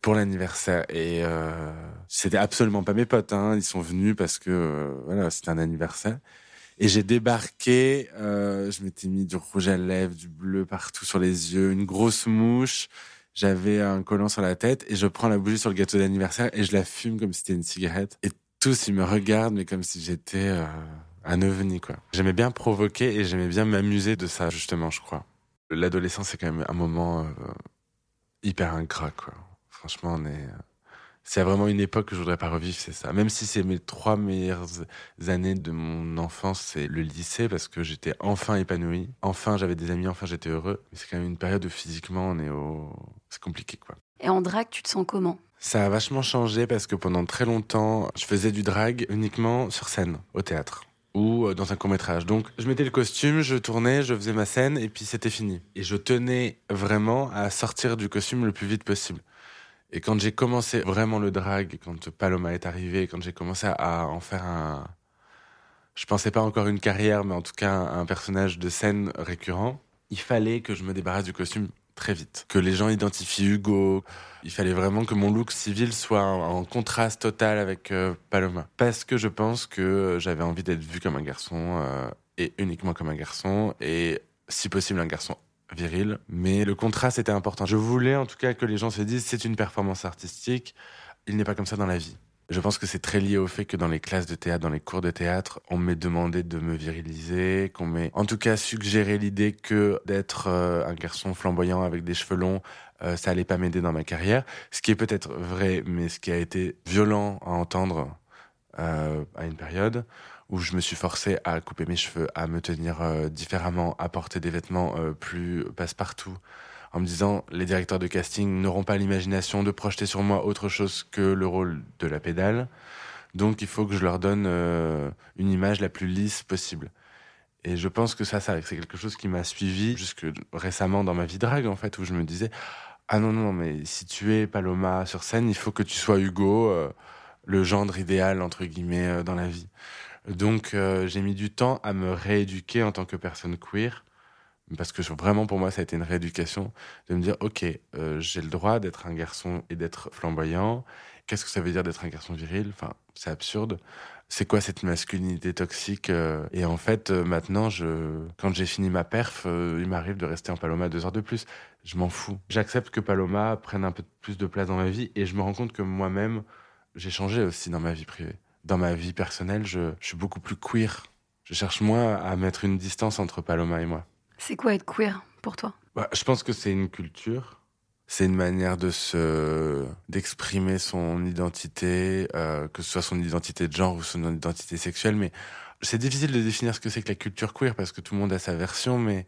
pour 0.00 0.14
l'anniversaire. 0.14 0.84
Et 0.88 1.22
euh, 1.24 1.72
c'était 2.08 2.38
absolument 2.38 2.82
pas 2.82 2.94
mes 2.94 3.06
potes, 3.06 3.32
hein. 3.32 3.54
ils 3.56 3.62
sont 3.62 3.80
venus 3.80 4.14
parce 4.16 4.38
que 4.38 4.50
euh, 4.50 4.94
voilà, 5.06 5.30
c'était 5.30 5.50
un 5.50 5.58
anniversaire. 5.58 6.18
Et 6.82 6.88
j'ai 6.88 7.02
débarqué, 7.02 8.08
euh, 8.14 8.70
je 8.70 8.82
m'étais 8.82 9.08
mis 9.08 9.26
du 9.26 9.36
rouge 9.36 9.68
à 9.68 9.76
lèvres, 9.76 10.14
du 10.14 10.28
bleu 10.28 10.64
partout 10.64 11.04
sur 11.04 11.18
les 11.18 11.54
yeux, 11.54 11.72
une 11.72 11.84
grosse 11.84 12.26
mouche. 12.26 12.88
J'avais 13.34 13.82
un 13.82 14.02
collant 14.02 14.30
sur 14.30 14.40
la 14.40 14.56
tête 14.56 14.86
et 14.88 14.96
je 14.96 15.06
prends 15.06 15.28
la 15.28 15.38
bougie 15.38 15.58
sur 15.58 15.68
le 15.68 15.76
gâteau 15.76 15.98
d'anniversaire 15.98 16.48
et 16.54 16.64
je 16.64 16.72
la 16.72 16.84
fume 16.84 17.20
comme 17.20 17.34
si 17.34 17.40
c'était 17.40 17.52
une 17.52 17.62
cigarette. 17.62 18.18
Et 18.22 18.30
tous, 18.60 18.88
ils 18.88 18.94
me 18.94 19.04
regardent, 19.04 19.54
mais 19.54 19.66
comme 19.66 19.82
si 19.82 20.00
j'étais 20.00 20.48
euh, 20.48 20.64
un 21.30 21.42
ovni, 21.42 21.80
quoi. 21.80 21.96
J'aimais 22.12 22.32
bien 22.32 22.50
provoquer 22.50 23.14
et 23.16 23.24
j'aimais 23.24 23.48
bien 23.48 23.64
m'amuser 23.64 24.16
de 24.16 24.26
ça, 24.26 24.50
justement, 24.50 24.90
je 24.90 25.00
crois. 25.00 25.24
L'adolescence, 25.70 26.28
c'est 26.28 26.38
quand 26.38 26.52
même 26.52 26.64
un 26.68 26.74
moment 26.74 27.20
euh, 27.20 27.52
hyper 28.42 28.74
ingrat, 28.74 29.12
quoi. 29.12 29.34
Franchement, 29.70 30.16
on 30.18 30.26
est 30.26 30.48
c'est 31.22 31.42
vraiment 31.42 31.68
une 31.68 31.80
époque 31.80 32.06
que 32.06 32.14
je 32.16 32.20
voudrais 32.20 32.36
pas 32.36 32.48
revivre, 32.48 32.76
c'est 32.76 32.92
ça. 32.92 33.12
Même 33.12 33.28
si 33.28 33.46
c'est 33.46 33.62
mes 33.62 33.78
trois 33.78 34.16
meilleures 34.16 34.66
années 35.28 35.54
de 35.54 35.70
mon 35.70 36.18
enfance, 36.18 36.60
c'est 36.60 36.88
le 36.88 37.02
lycée 37.02 37.48
parce 37.48 37.68
que 37.68 37.84
j'étais 37.84 38.14
enfin 38.18 38.56
épanoui. 38.56 39.10
Enfin, 39.22 39.56
j'avais 39.56 39.76
des 39.76 39.92
amis, 39.92 40.08
enfin, 40.08 40.26
j'étais 40.26 40.48
heureux. 40.48 40.82
Mais 40.90 40.98
c'est 40.98 41.08
quand 41.08 41.18
même 41.18 41.26
une 41.26 41.36
période 41.36 41.64
où 41.64 41.70
physiquement, 41.70 42.30
on 42.30 42.38
est 42.40 42.48
au. 42.48 42.92
C'est 43.28 43.40
compliqué, 43.40 43.76
quoi. 43.76 43.96
Et 44.20 44.28
en 44.28 44.40
drague, 44.40 44.70
tu 44.70 44.82
te 44.82 44.88
sens 44.88 45.04
comment? 45.06 45.38
Ça 45.58 45.84
a 45.84 45.88
vachement 45.88 46.22
changé 46.22 46.66
parce 46.66 46.86
que 46.86 46.96
pendant 46.96 47.24
très 47.26 47.44
longtemps, 47.44 48.08
je 48.16 48.24
faisais 48.24 48.50
du 48.50 48.62
drag 48.62 49.06
uniquement 49.08 49.70
sur 49.70 49.88
scène, 49.88 50.18
au 50.34 50.42
théâtre 50.42 50.82
ou 51.14 51.46
euh, 51.46 51.54
dans 51.54 51.72
un 51.72 51.76
court 51.76 51.90
métrage. 51.90 52.26
Donc 52.26 52.46
je 52.58 52.66
mettais 52.68 52.84
le 52.84 52.90
costume, 52.90 53.40
je 53.40 53.56
tournais, 53.56 54.02
je 54.02 54.14
faisais 54.14 54.32
ma 54.32 54.46
scène 54.46 54.78
et 54.78 54.88
puis 54.88 55.04
c'était 55.04 55.30
fini. 55.30 55.60
Et 55.74 55.82
je 55.82 55.96
tenais 55.96 56.58
vraiment 56.70 57.30
à 57.32 57.50
sortir 57.50 57.96
du 57.96 58.08
costume 58.08 58.44
le 58.44 58.52
plus 58.52 58.66
vite 58.66 58.84
possible. 58.84 59.20
Et 59.92 60.00
quand 60.00 60.20
j'ai 60.20 60.32
commencé 60.32 60.80
vraiment 60.80 61.18
le 61.18 61.30
drag, 61.30 61.78
quand 61.84 62.10
Paloma 62.10 62.52
est 62.54 62.66
arrivé, 62.66 63.08
quand 63.08 63.20
j'ai 63.22 63.32
commencé 63.32 63.66
à 63.66 64.06
en 64.06 64.20
faire 64.20 64.44
un, 64.44 64.84
je 65.94 66.06
pensais 66.06 66.30
pas 66.30 66.40
encore 66.40 66.68
une 66.68 66.80
carrière, 66.80 67.24
mais 67.24 67.34
en 67.34 67.42
tout 67.42 67.52
cas 67.56 67.72
un, 67.72 68.06
personnage 68.06 68.58
de 68.58 68.68
scène 68.68 69.12
récurrent, 69.16 69.80
il 70.10 70.18
fallait 70.18 70.60
que 70.60 70.74
je 70.74 70.84
me 70.84 70.94
débarrasse 70.94 71.24
du 71.24 71.32
costume 71.32 71.68
très 72.00 72.14
vite, 72.14 72.46
que 72.48 72.58
les 72.58 72.72
gens 72.72 72.88
identifient 72.88 73.46
Hugo. 73.46 74.02
Il 74.42 74.50
fallait 74.50 74.72
vraiment 74.72 75.04
que 75.04 75.14
mon 75.14 75.30
look 75.30 75.52
civil 75.52 75.92
soit 75.92 76.22
en, 76.22 76.64
contraste 76.64 77.20
total 77.20 77.58
avec 77.58 77.92
euh, 77.92 78.14
Paloma, 78.30 78.66
parce 78.78 79.04
que 79.04 79.18
je 79.18 79.28
pense 79.28 79.66
que 79.66 80.16
j'avais 80.18 80.42
envie 80.42 80.62
d'être 80.62 80.82
vu 80.82 80.98
comme 80.98 81.16
un 81.16 81.22
garçon 81.22 81.78
euh, 81.82 82.10
et 82.38 82.54
uniquement 82.56 82.94
comme 82.94 83.10
un 83.10 83.14
garçon, 83.14 83.74
et 83.80 84.22
si 84.48 84.70
possible 84.70 84.98
un 84.98 85.06
garçon 85.06 85.36
viril, 85.76 86.18
mais 86.28 86.64
le 86.64 86.74
contraste 86.74 87.18
était 87.18 87.32
important. 87.32 87.66
Je 87.66 87.76
voulais 87.76 88.16
en 88.16 88.24
tout 88.24 88.36
cas 88.38 88.54
que 88.54 88.64
les 88.64 88.78
gens 88.78 88.90
se 88.90 89.02
disent 89.02 89.26
c'est 89.26 89.44
une 89.44 89.54
performance 89.54 90.06
artistique, 90.06 90.74
il 91.26 91.36
n'est 91.36 91.44
pas 91.44 91.54
comme 91.54 91.66
ça 91.66 91.76
dans 91.76 91.86
la 91.86 91.98
vie. 91.98 92.16
Je 92.50 92.58
pense 92.58 92.78
que 92.78 92.86
c'est 92.86 92.98
très 92.98 93.20
lié 93.20 93.38
au 93.38 93.46
fait 93.46 93.64
que 93.64 93.76
dans 93.76 93.86
les 93.86 94.00
classes 94.00 94.26
de 94.26 94.34
théâtre, 94.34 94.60
dans 94.60 94.70
les 94.70 94.80
cours 94.80 95.00
de 95.00 95.12
théâtre, 95.12 95.60
on 95.70 95.78
m'ait 95.78 95.94
demandé 95.94 96.42
de 96.42 96.58
me 96.58 96.74
viriliser, 96.74 97.70
qu'on 97.72 97.86
m'ait 97.86 98.10
en 98.12 98.24
tout 98.24 98.38
cas 98.38 98.56
suggéré 98.56 99.18
l'idée 99.18 99.52
que 99.52 100.00
d'être 100.04 100.48
euh, 100.48 100.84
un 100.84 100.94
garçon 100.94 101.32
flamboyant 101.32 101.84
avec 101.84 102.02
des 102.02 102.12
cheveux 102.12 102.34
longs, 102.34 102.60
euh, 103.02 103.16
ça 103.16 103.30
allait 103.30 103.44
pas 103.44 103.56
m'aider 103.56 103.80
dans 103.80 103.92
ma 103.92 104.02
carrière. 104.02 104.44
Ce 104.72 104.82
qui 104.82 104.90
est 104.90 104.96
peut-être 104.96 105.32
vrai, 105.32 105.84
mais 105.86 106.08
ce 106.08 106.18
qui 106.18 106.32
a 106.32 106.36
été 106.36 106.76
violent 106.86 107.38
à 107.46 107.50
entendre 107.50 108.16
euh, 108.80 109.24
à 109.36 109.46
une 109.46 109.56
période 109.56 110.04
où 110.48 110.58
je 110.58 110.74
me 110.74 110.80
suis 110.80 110.96
forcé 110.96 111.38
à 111.44 111.60
couper 111.60 111.86
mes 111.86 111.94
cheveux, 111.94 112.26
à 112.34 112.48
me 112.48 112.60
tenir 112.60 113.00
euh, 113.00 113.28
différemment, 113.28 113.94
à 114.00 114.08
porter 114.08 114.40
des 114.40 114.50
vêtements 114.50 114.96
plus 115.20 115.64
passe-partout, 115.76 116.36
en 116.92 117.00
me 117.00 117.06
disant 117.06 117.44
les 117.50 117.64
directeurs 117.64 117.98
de 117.98 118.06
casting 118.06 118.60
n'auront 118.60 118.84
pas 118.84 118.96
l'imagination 118.96 119.62
de 119.62 119.70
projeter 119.70 120.06
sur 120.06 120.22
moi 120.22 120.44
autre 120.44 120.68
chose 120.68 121.04
que 121.10 121.20
le 121.20 121.46
rôle 121.46 121.82
de 121.98 122.06
la 122.06 122.20
pédale. 122.20 122.68
Donc 123.34 123.62
il 123.62 123.68
faut 123.68 123.86
que 123.86 123.94
je 123.94 124.02
leur 124.02 124.18
donne 124.18 124.44
euh, 124.46 125.10
une 125.36 125.50
image 125.50 125.80
la 125.80 125.88
plus 125.88 126.06
lisse 126.06 126.42
possible. 126.42 126.90
Et 127.64 127.76
je 127.76 127.88
pense 127.88 128.14
que 128.14 128.24
ça, 128.24 128.40
c'est 128.40 128.62
quelque 128.62 128.96
chose 128.96 129.16
qui 129.16 129.28
m'a 129.28 129.44
suivi 129.44 129.96
jusque 129.96 130.26
récemment 130.52 131.04
dans 131.04 131.14
ma 131.14 131.26
vie 131.26 131.38
drague, 131.38 131.66
en 131.66 131.76
fait, 131.76 131.98
où 131.98 132.04
je 132.04 132.14
me 132.14 132.24
disais, 132.24 132.50
ah 133.06 133.18
non, 133.18 133.32
non, 133.32 133.52
mais 133.52 133.84
si 133.84 134.06
tu 134.06 134.32
es 134.32 134.46
Paloma 134.46 135.04
sur 135.04 135.22
scène, 135.22 135.48
il 135.48 135.54
faut 135.54 135.70
que 135.70 135.82
tu 135.82 135.94
sois 135.94 136.18
Hugo, 136.18 136.74
le 137.44 137.62
gendre 137.62 137.98
idéal, 137.98 138.40
entre 138.40 138.64
guillemets, 138.64 139.22
dans 139.24 139.34
la 139.34 139.46
vie. 139.46 139.68
Donc 140.28 140.74
euh, 140.74 141.06
j'ai 141.06 141.22
mis 141.22 141.34
du 141.34 141.50
temps 141.50 141.80
à 141.82 141.92
me 141.92 142.12
rééduquer 142.12 142.82
en 142.82 142.92
tant 142.92 143.04
que 143.04 143.16
personne 143.16 143.56
queer, 143.56 144.04
parce 144.76 144.92
que 144.92 145.02
vraiment 145.14 145.46
pour 145.46 145.58
moi 145.58 145.70
ça 145.70 145.80
a 145.80 145.82
été 145.82 145.96
une 145.96 146.02
rééducation, 146.02 146.72
de 147.08 147.14
me 147.14 147.22
dire 147.22 147.36
ok, 147.40 147.64
euh, 147.94 148.20
j'ai 148.20 148.40
le 148.40 148.48
droit 148.48 148.80
d'être 148.80 149.06
un 149.06 149.14
garçon 149.14 149.62
et 149.70 149.76
d'être 149.76 150.10
flamboyant. 150.12 150.84
Qu'est-ce 151.26 151.44
que 151.44 151.50
ça 151.50 151.60
veut 151.60 151.70
dire 151.72 151.82
d'être 151.82 152.04
un 152.04 152.08
garçon 152.08 152.34
viril? 152.34 152.72
Enfin, 152.74 152.94
c'est 153.14 153.30
absurde. 153.30 153.78
C'est 154.28 154.46
quoi 154.46 154.60
cette 154.60 154.82
masculinité 154.82 155.54
toxique 155.54 156.10
euh? 156.10 156.46
Et 156.52 156.64
en 156.64 156.76
fait, 156.76 157.10
maintenant, 157.10 157.68
je, 157.70 158.26
quand 158.38 158.54
j'ai 158.54 158.66
fini 158.66 158.90
ma 158.90 159.04
perf, 159.04 159.46
il 159.46 159.86
m'arrive 159.88 160.16
de 160.16 160.26
rester 160.26 160.52
en 160.52 160.56
Paloma 160.56 160.88
deux 160.88 161.04
heures 161.04 161.12
de 161.12 161.20
plus. 161.20 161.46
Je 161.84 161.96
m'en 161.96 162.08
fous. 162.08 162.38
J'accepte 162.48 162.90
que 162.90 163.00
Paloma 163.00 163.56
prenne 163.56 163.84
un 163.84 163.92
peu 163.92 164.04
plus 164.20 164.38
de 164.38 164.46
place 164.46 164.68
dans 164.68 164.76
ma 164.76 164.90
vie 164.90 165.10
et 165.14 165.26
je 165.26 165.34
me 165.34 165.42
rends 165.42 165.54
compte 165.54 165.72
que 165.72 165.82
moi-même, 165.82 166.42
j'ai 166.96 167.10
changé 167.10 167.42
aussi 167.42 167.70
dans 167.70 167.80
ma 167.80 167.92
vie 167.92 168.04
privée 168.04 168.36
dans 168.64 168.78
ma 168.78 168.94
vie 168.94 169.12
personnelle, 169.12 169.66
je, 169.66 169.92
suis 170.00 170.16
beaucoup 170.16 170.40
plus 170.40 170.56
queer. 170.56 171.04
Je 171.44 171.54
cherche 171.54 171.80
moins 171.80 172.16
à 172.16 172.36
mettre 172.36 172.64
une 172.64 172.78
distance 172.78 173.18
entre 173.18 173.40
Paloma 173.40 173.80
et 173.80 173.86
moi. 173.86 174.06
C'est 174.40 174.56
quoi 174.56 174.74
être 174.74 174.86
queer 174.86 175.22
pour 175.42 175.56
toi? 175.56 175.74
Bah, 175.94 176.08
Je 176.12 176.24
pense 176.24 176.42
que 176.42 176.52
c'est 176.52 176.72
une 176.72 176.88
culture. 176.88 177.60
C'est 178.06 178.24
une 178.24 178.34
manière 178.34 178.76
de 178.76 178.90
se 178.90 179.84
d'exprimer 180.08 180.78
son 180.78 181.24
identité, 181.24 182.26
euh, 182.34 182.66
que 182.68 182.82
ce 182.82 182.90
soit 182.90 183.02
son 183.02 183.20
identité 183.20 183.68
de 183.68 183.72
genre 183.72 183.94
ou 183.94 184.02
son 184.02 184.34
identité 184.34 184.76
sexuelle. 184.78 185.14
Mais 185.14 185.30
c'est 185.82 185.98
difficile 185.98 186.32
de 186.32 186.40
définir 186.40 186.74
ce 186.74 186.80
que 186.80 186.88
c'est 186.88 187.02
que 187.02 187.08
la 187.08 187.14
culture 187.14 187.54
queer 187.54 187.74
parce 187.76 187.92
que 187.92 188.00
tout 188.00 188.14
le 188.14 188.20
monde 188.20 188.32
a 188.32 188.40
sa 188.40 188.56
version. 188.56 188.98
Mais 188.98 189.26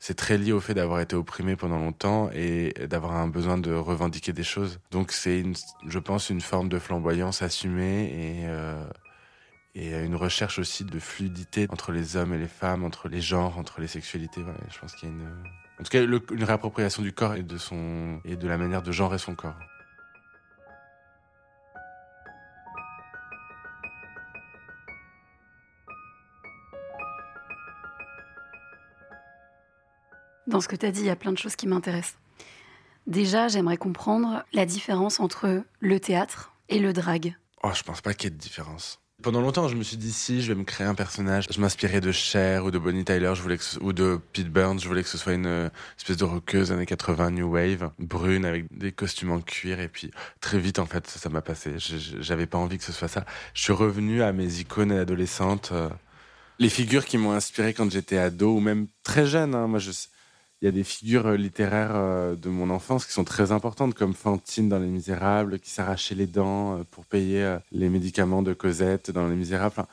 c'est 0.00 0.14
très 0.14 0.36
lié 0.36 0.52
au 0.52 0.60
fait 0.60 0.74
d'avoir 0.74 1.00
été 1.00 1.14
opprimé 1.14 1.56
pendant 1.56 1.78
longtemps 1.78 2.28
et 2.34 2.74
d'avoir 2.88 3.12
un 3.14 3.28
besoin 3.28 3.56
de 3.56 3.72
revendiquer 3.72 4.32
des 4.32 4.42
choses. 4.42 4.80
Donc 4.90 5.12
c'est, 5.12 5.44
je 5.86 5.98
pense, 5.98 6.28
une 6.28 6.40
forme 6.40 6.68
de 6.68 6.78
flamboyance 6.78 7.40
assumée 7.40 8.04
et, 8.04 8.48
euh, 8.48 8.84
et 9.74 9.96
une 9.98 10.16
recherche 10.16 10.58
aussi 10.58 10.84
de 10.84 10.98
fluidité 10.98 11.66
entre 11.70 11.92
les 11.92 12.16
hommes 12.16 12.34
et 12.34 12.38
les 12.38 12.48
femmes, 12.48 12.84
entre 12.84 13.08
les 13.08 13.20
genres, 13.20 13.58
entre 13.58 13.80
les 13.80 13.86
sexualités. 13.86 14.42
je 14.68 14.78
pense 14.78 14.94
qu'il 14.94 15.08
y 15.08 15.12
a 15.12 15.14
une, 15.14 15.28
en 15.80 15.82
tout 15.82 15.90
cas, 15.90 16.02
une 16.34 16.44
réappropriation 16.44 17.02
du 17.02 17.12
corps 17.12 17.34
et 17.34 17.42
de 17.42 17.56
son 17.56 18.20
et 18.24 18.36
de 18.36 18.48
la 18.48 18.58
manière 18.58 18.82
de 18.82 18.92
genrer 18.92 19.18
son 19.18 19.34
corps. 19.34 19.56
Dans 30.46 30.60
ce 30.60 30.66
que 30.66 30.74
tu 30.74 30.84
as 30.84 30.90
dit, 30.90 31.00
il 31.00 31.06
y 31.06 31.10
a 31.10 31.16
plein 31.16 31.30
de 31.30 31.38
choses 31.38 31.54
qui 31.54 31.68
m'intéressent. 31.68 32.18
Déjà, 33.06 33.46
j'aimerais 33.46 33.76
comprendre 33.76 34.44
la 34.52 34.66
différence 34.66 35.20
entre 35.20 35.62
le 35.78 36.00
théâtre 36.00 36.52
et 36.68 36.80
le 36.80 36.92
drag. 36.92 37.36
Oh, 37.62 37.70
je 37.72 37.84
pense 37.84 38.00
pas 38.00 38.14
qu'il 38.14 38.24
y 38.24 38.32
ait 38.32 38.36
de 38.36 38.40
différence. 38.40 39.00
Pendant 39.22 39.42
longtemps, 39.42 39.68
je 39.68 39.76
me 39.76 39.82
suis 39.82 39.98
dit 39.98 40.12
si 40.12 40.40
je 40.40 40.52
vais 40.52 40.58
me 40.58 40.64
créer 40.64 40.86
un 40.86 40.94
personnage, 40.94 41.44
je 41.50 41.60
m'inspirais 41.60 42.00
de 42.00 42.10
Cher 42.10 42.64
ou 42.64 42.70
de 42.70 42.78
Bonnie 42.78 43.04
Tyler, 43.04 43.32
je 43.34 43.42
voulais 43.42 43.58
ou 43.82 43.92
de 43.92 44.18
Pete 44.32 44.48
Burns, 44.48 44.80
je 44.80 44.88
voulais 44.88 45.02
que 45.02 45.10
ce 45.10 45.18
soit 45.18 45.34
une 45.34 45.46
euh, 45.46 45.68
espèce 45.98 46.16
de 46.16 46.24
rockeuse 46.24 46.72
années 46.72 46.86
80 46.86 47.32
new 47.32 47.52
wave, 47.52 47.90
brune 47.98 48.46
avec 48.46 48.66
des 48.74 48.92
costumes 48.92 49.32
en 49.32 49.40
cuir 49.40 49.78
et 49.78 49.88
puis 49.88 50.10
très 50.40 50.58
vite 50.58 50.78
en 50.78 50.86
fait 50.86 51.06
ça 51.06 51.28
m'a 51.28 51.42
passé. 51.42 51.74
J'avais 51.78 52.46
pas 52.46 52.56
envie 52.56 52.78
que 52.78 52.84
ce 52.84 52.92
soit 52.92 53.08
ça. 53.08 53.26
Je 53.52 53.62
suis 53.62 53.74
revenu 53.74 54.22
à 54.22 54.32
mes 54.32 54.60
icônes 54.60 54.92
adolescentes, 54.92 55.70
euh, 55.72 55.90
les 56.58 56.70
figures 56.70 57.04
qui 57.04 57.18
m'ont 57.18 57.32
inspiré 57.32 57.74
quand 57.74 57.90
j'étais 57.90 58.16
ado 58.16 58.56
ou 58.56 58.60
même 58.60 58.86
très 59.02 59.26
jeune. 59.26 59.54
Hein. 59.54 59.66
Il 60.60 60.66
y 60.66 60.68
a 60.68 60.72
des 60.72 60.84
figures 60.84 61.26
euh, 61.26 61.36
littéraires 61.36 61.94
euh, 61.94 62.36
de 62.36 62.48
mon 62.50 62.70
enfance 62.70 63.06
qui 63.06 63.12
sont 63.12 63.24
très 63.24 63.50
importantes, 63.52 63.94
comme 63.94 64.14
Fantine 64.14 64.68
dans 64.68 64.78
Les 64.78 64.88
Misérables, 64.88 65.58
qui 65.58 65.70
s'arrachait 65.70 66.14
les 66.14 66.26
dents 66.26 66.78
euh, 66.78 66.84
pour 66.90 67.06
payer 67.06 67.56
les 67.72 67.88
médicaments 67.88 68.42
de 68.42 68.52
Cosette 68.52 69.10
dans 69.10 69.26
Les 69.26 69.36
Misérables. 69.36 69.84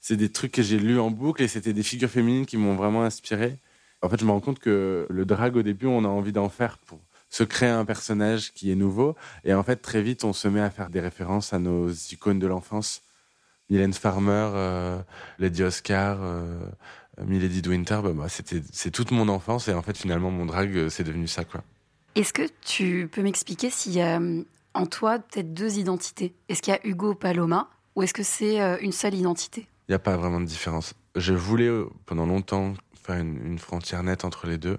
c'est 0.00 0.16
des 0.16 0.30
trucs 0.30 0.52
que 0.52 0.62
j'ai 0.62 0.78
lus 0.78 0.98
en 0.98 1.10
boucle 1.10 1.42
et 1.42 1.48
c'était 1.48 1.72
des 1.72 1.82
figures 1.82 2.10
féminines 2.10 2.46
qui 2.46 2.56
m'ont 2.56 2.74
vraiment 2.74 3.04
inspiré. 3.04 3.58
En 4.02 4.08
fait, 4.08 4.20
je 4.20 4.24
me 4.24 4.30
rends 4.30 4.40
compte 4.40 4.58
que 4.58 5.06
le 5.08 5.24
drag, 5.24 5.56
au 5.56 5.62
début, 5.62 5.86
on 5.86 6.04
a 6.04 6.08
envie 6.08 6.32
d'en 6.32 6.48
faire 6.48 6.78
pour 6.78 7.00
se 7.30 7.44
créer 7.44 7.70
un 7.70 7.84
personnage 7.84 8.52
qui 8.52 8.70
est 8.70 8.74
nouveau. 8.74 9.16
Et 9.44 9.54
en 9.54 9.62
fait, 9.62 9.76
très 9.76 10.02
vite, 10.02 10.24
on 10.24 10.32
se 10.32 10.48
met 10.48 10.60
à 10.60 10.70
faire 10.70 10.90
des 10.90 11.00
références 11.00 11.52
à 11.52 11.58
nos 11.58 11.90
icônes 11.90 12.38
de 12.38 12.46
l'enfance. 12.46 13.02
Mylène 13.70 13.94
Farmer, 13.94 15.00
Lady 15.38 15.62
Oscar, 15.62 16.18
Milady 17.22 17.62
de 17.62 17.70
Winter, 17.70 18.00
bah, 18.02 18.12
bah, 18.12 18.28
c'était, 18.28 18.62
c'est 18.72 18.90
toute 18.90 19.10
mon 19.10 19.28
enfance. 19.28 19.68
Et 19.68 19.74
en 19.74 19.82
fait, 19.82 19.96
finalement, 19.96 20.30
mon 20.30 20.46
drag, 20.46 20.76
euh, 20.76 20.88
c'est 20.88 21.04
devenu 21.04 21.26
ça. 21.26 21.44
quoi. 21.44 21.62
Est-ce 22.14 22.32
que 22.32 22.48
tu 22.64 23.08
peux 23.10 23.22
m'expliquer 23.22 23.70
s'il 23.70 23.92
y 23.92 24.02
a 24.02 24.20
en 24.74 24.86
toi 24.86 25.18
peut-être 25.18 25.52
deux 25.52 25.78
identités? 25.78 26.34
Est-ce 26.48 26.62
qu'il 26.62 26.72
y 26.72 26.76
a 26.76 26.80
Hugo 26.86 27.14
Paloma? 27.14 27.68
Ou 27.96 28.02
est-ce 28.02 28.14
que 28.14 28.24
c'est 28.24 28.58
une 28.82 28.92
seule 28.92 29.14
identité? 29.14 29.68
Il 29.88 29.92
n'y 29.92 29.94
a 29.94 30.00
pas 30.00 30.16
vraiment 30.16 30.40
de 30.40 30.46
différence. 30.46 30.94
Je 31.14 31.32
voulais 31.32 31.70
pendant 32.06 32.26
longtemps 32.26 32.74
faire 33.04 33.16
une, 33.16 33.58
frontière 33.58 34.02
nette 34.02 34.24
entre 34.24 34.46
les 34.46 34.58
deux. 34.58 34.78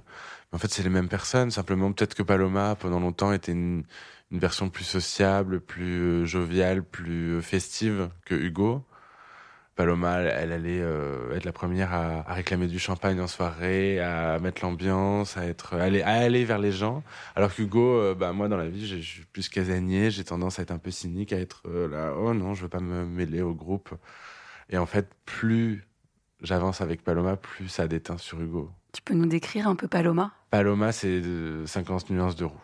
Mais 0.52 0.56
en 0.56 0.58
fait, 0.58 0.72
c'est 0.72 0.84
les 0.84 0.90
mêmes 0.90 1.08
personnes. 1.08 1.52
Simplement, 1.52 1.92
peut-être 1.92 2.16
que 2.16 2.24
Paloma, 2.24 2.76
pendant 2.76 3.00
longtemps, 3.00 3.32
était 3.32 3.52
une, 3.52 3.84
version 4.32 4.70
plus 4.70 4.84
sociable, 4.84 5.62
plus 5.62 6.02
euh, 6.02 6.26
joviale, 6.26 6.84
plus 6.84 7.36
euh, 7.36 7.42
festive 7.42 8.10
que 8.26 8.36
Hugo. 8.36 8.84
Paloma, 9.76 10.22
elle, 10.22 10.54
allait 10.54 10.80
euh, 10.82 11.36
être 11.36 11.44
la 11.44 11.52
première 11.52 11.94
à, 11.94 12.22
réclamer 12.34 12.68
du 12.68 12.80
champagne 12.80 13.20
en 13.20 13.28
soirée, 13.28 14.00
à 14.00 14.40
mettre 14.40 14.64
l'ambiance, 14.64 15.36
à 15.38 15.46
être, 15.46 15.76
aller, 15.76 16.02
à 16.02 16.12
aller 16.12 16.46
vers 16.46 16.60
les 16.60 16.72
gens. 16.72 17.04
Alors 17.36 17.54
qu'Hugo, 17.54 18.16
bah, 18.16 18.32
moi, 18.32 18.48
dans 18.48 18.58
la 18.58 18.70
vie, 18.70 18.88
je 18.88 18.96
suis 18.98 19.26
plus 19.26 19.50
casanier, 19.50 20.12
j'ai 20.12 20.24
tendance 20.24 20.60
à 20.60 20.62
être 20.62 20.72
un 20.72 20.78
peu 20.78 20.92
cynique, 20.92 21.34
à 21.34 21.40
être 21.40 21.64
là, 21.68 22.14
oh 22.18 22.34
non, 22.34 22.54
je 22.54 22.64
veux 22.64 22.70
pas 22.70 22.80
me 22.80 23.06
mêler 23.06 23.42
au 23.42 23.54
groupe. 23.54 23.94
Et 24.70 24.78
en 24.78 24.86
fait, 24.86 25.10
plus 25.26 25.86
j'avance 26.42 26.82
avec 26.82 27.04
Paloma, 27.04 27.38
plus 27.38 27.68
ça 27.68 27.88
déteint 27.88 28.18
sur 28.18 28.40
Hugo. 28.42 28.72
Tu 28.92 29.02
peux 29.02 29.14
nous 29.14 29.26
décrire 29.26 29.68
un 29.68 29.76
peu 29.76 29.88
Paloma? 29.88 30.32
Paloma, 30.50 30.92
c'est 30.92 31.22
50 31.66 32.10
nuances 32.12 32.36
de 32.36 32.46
roux. 32.46 32.62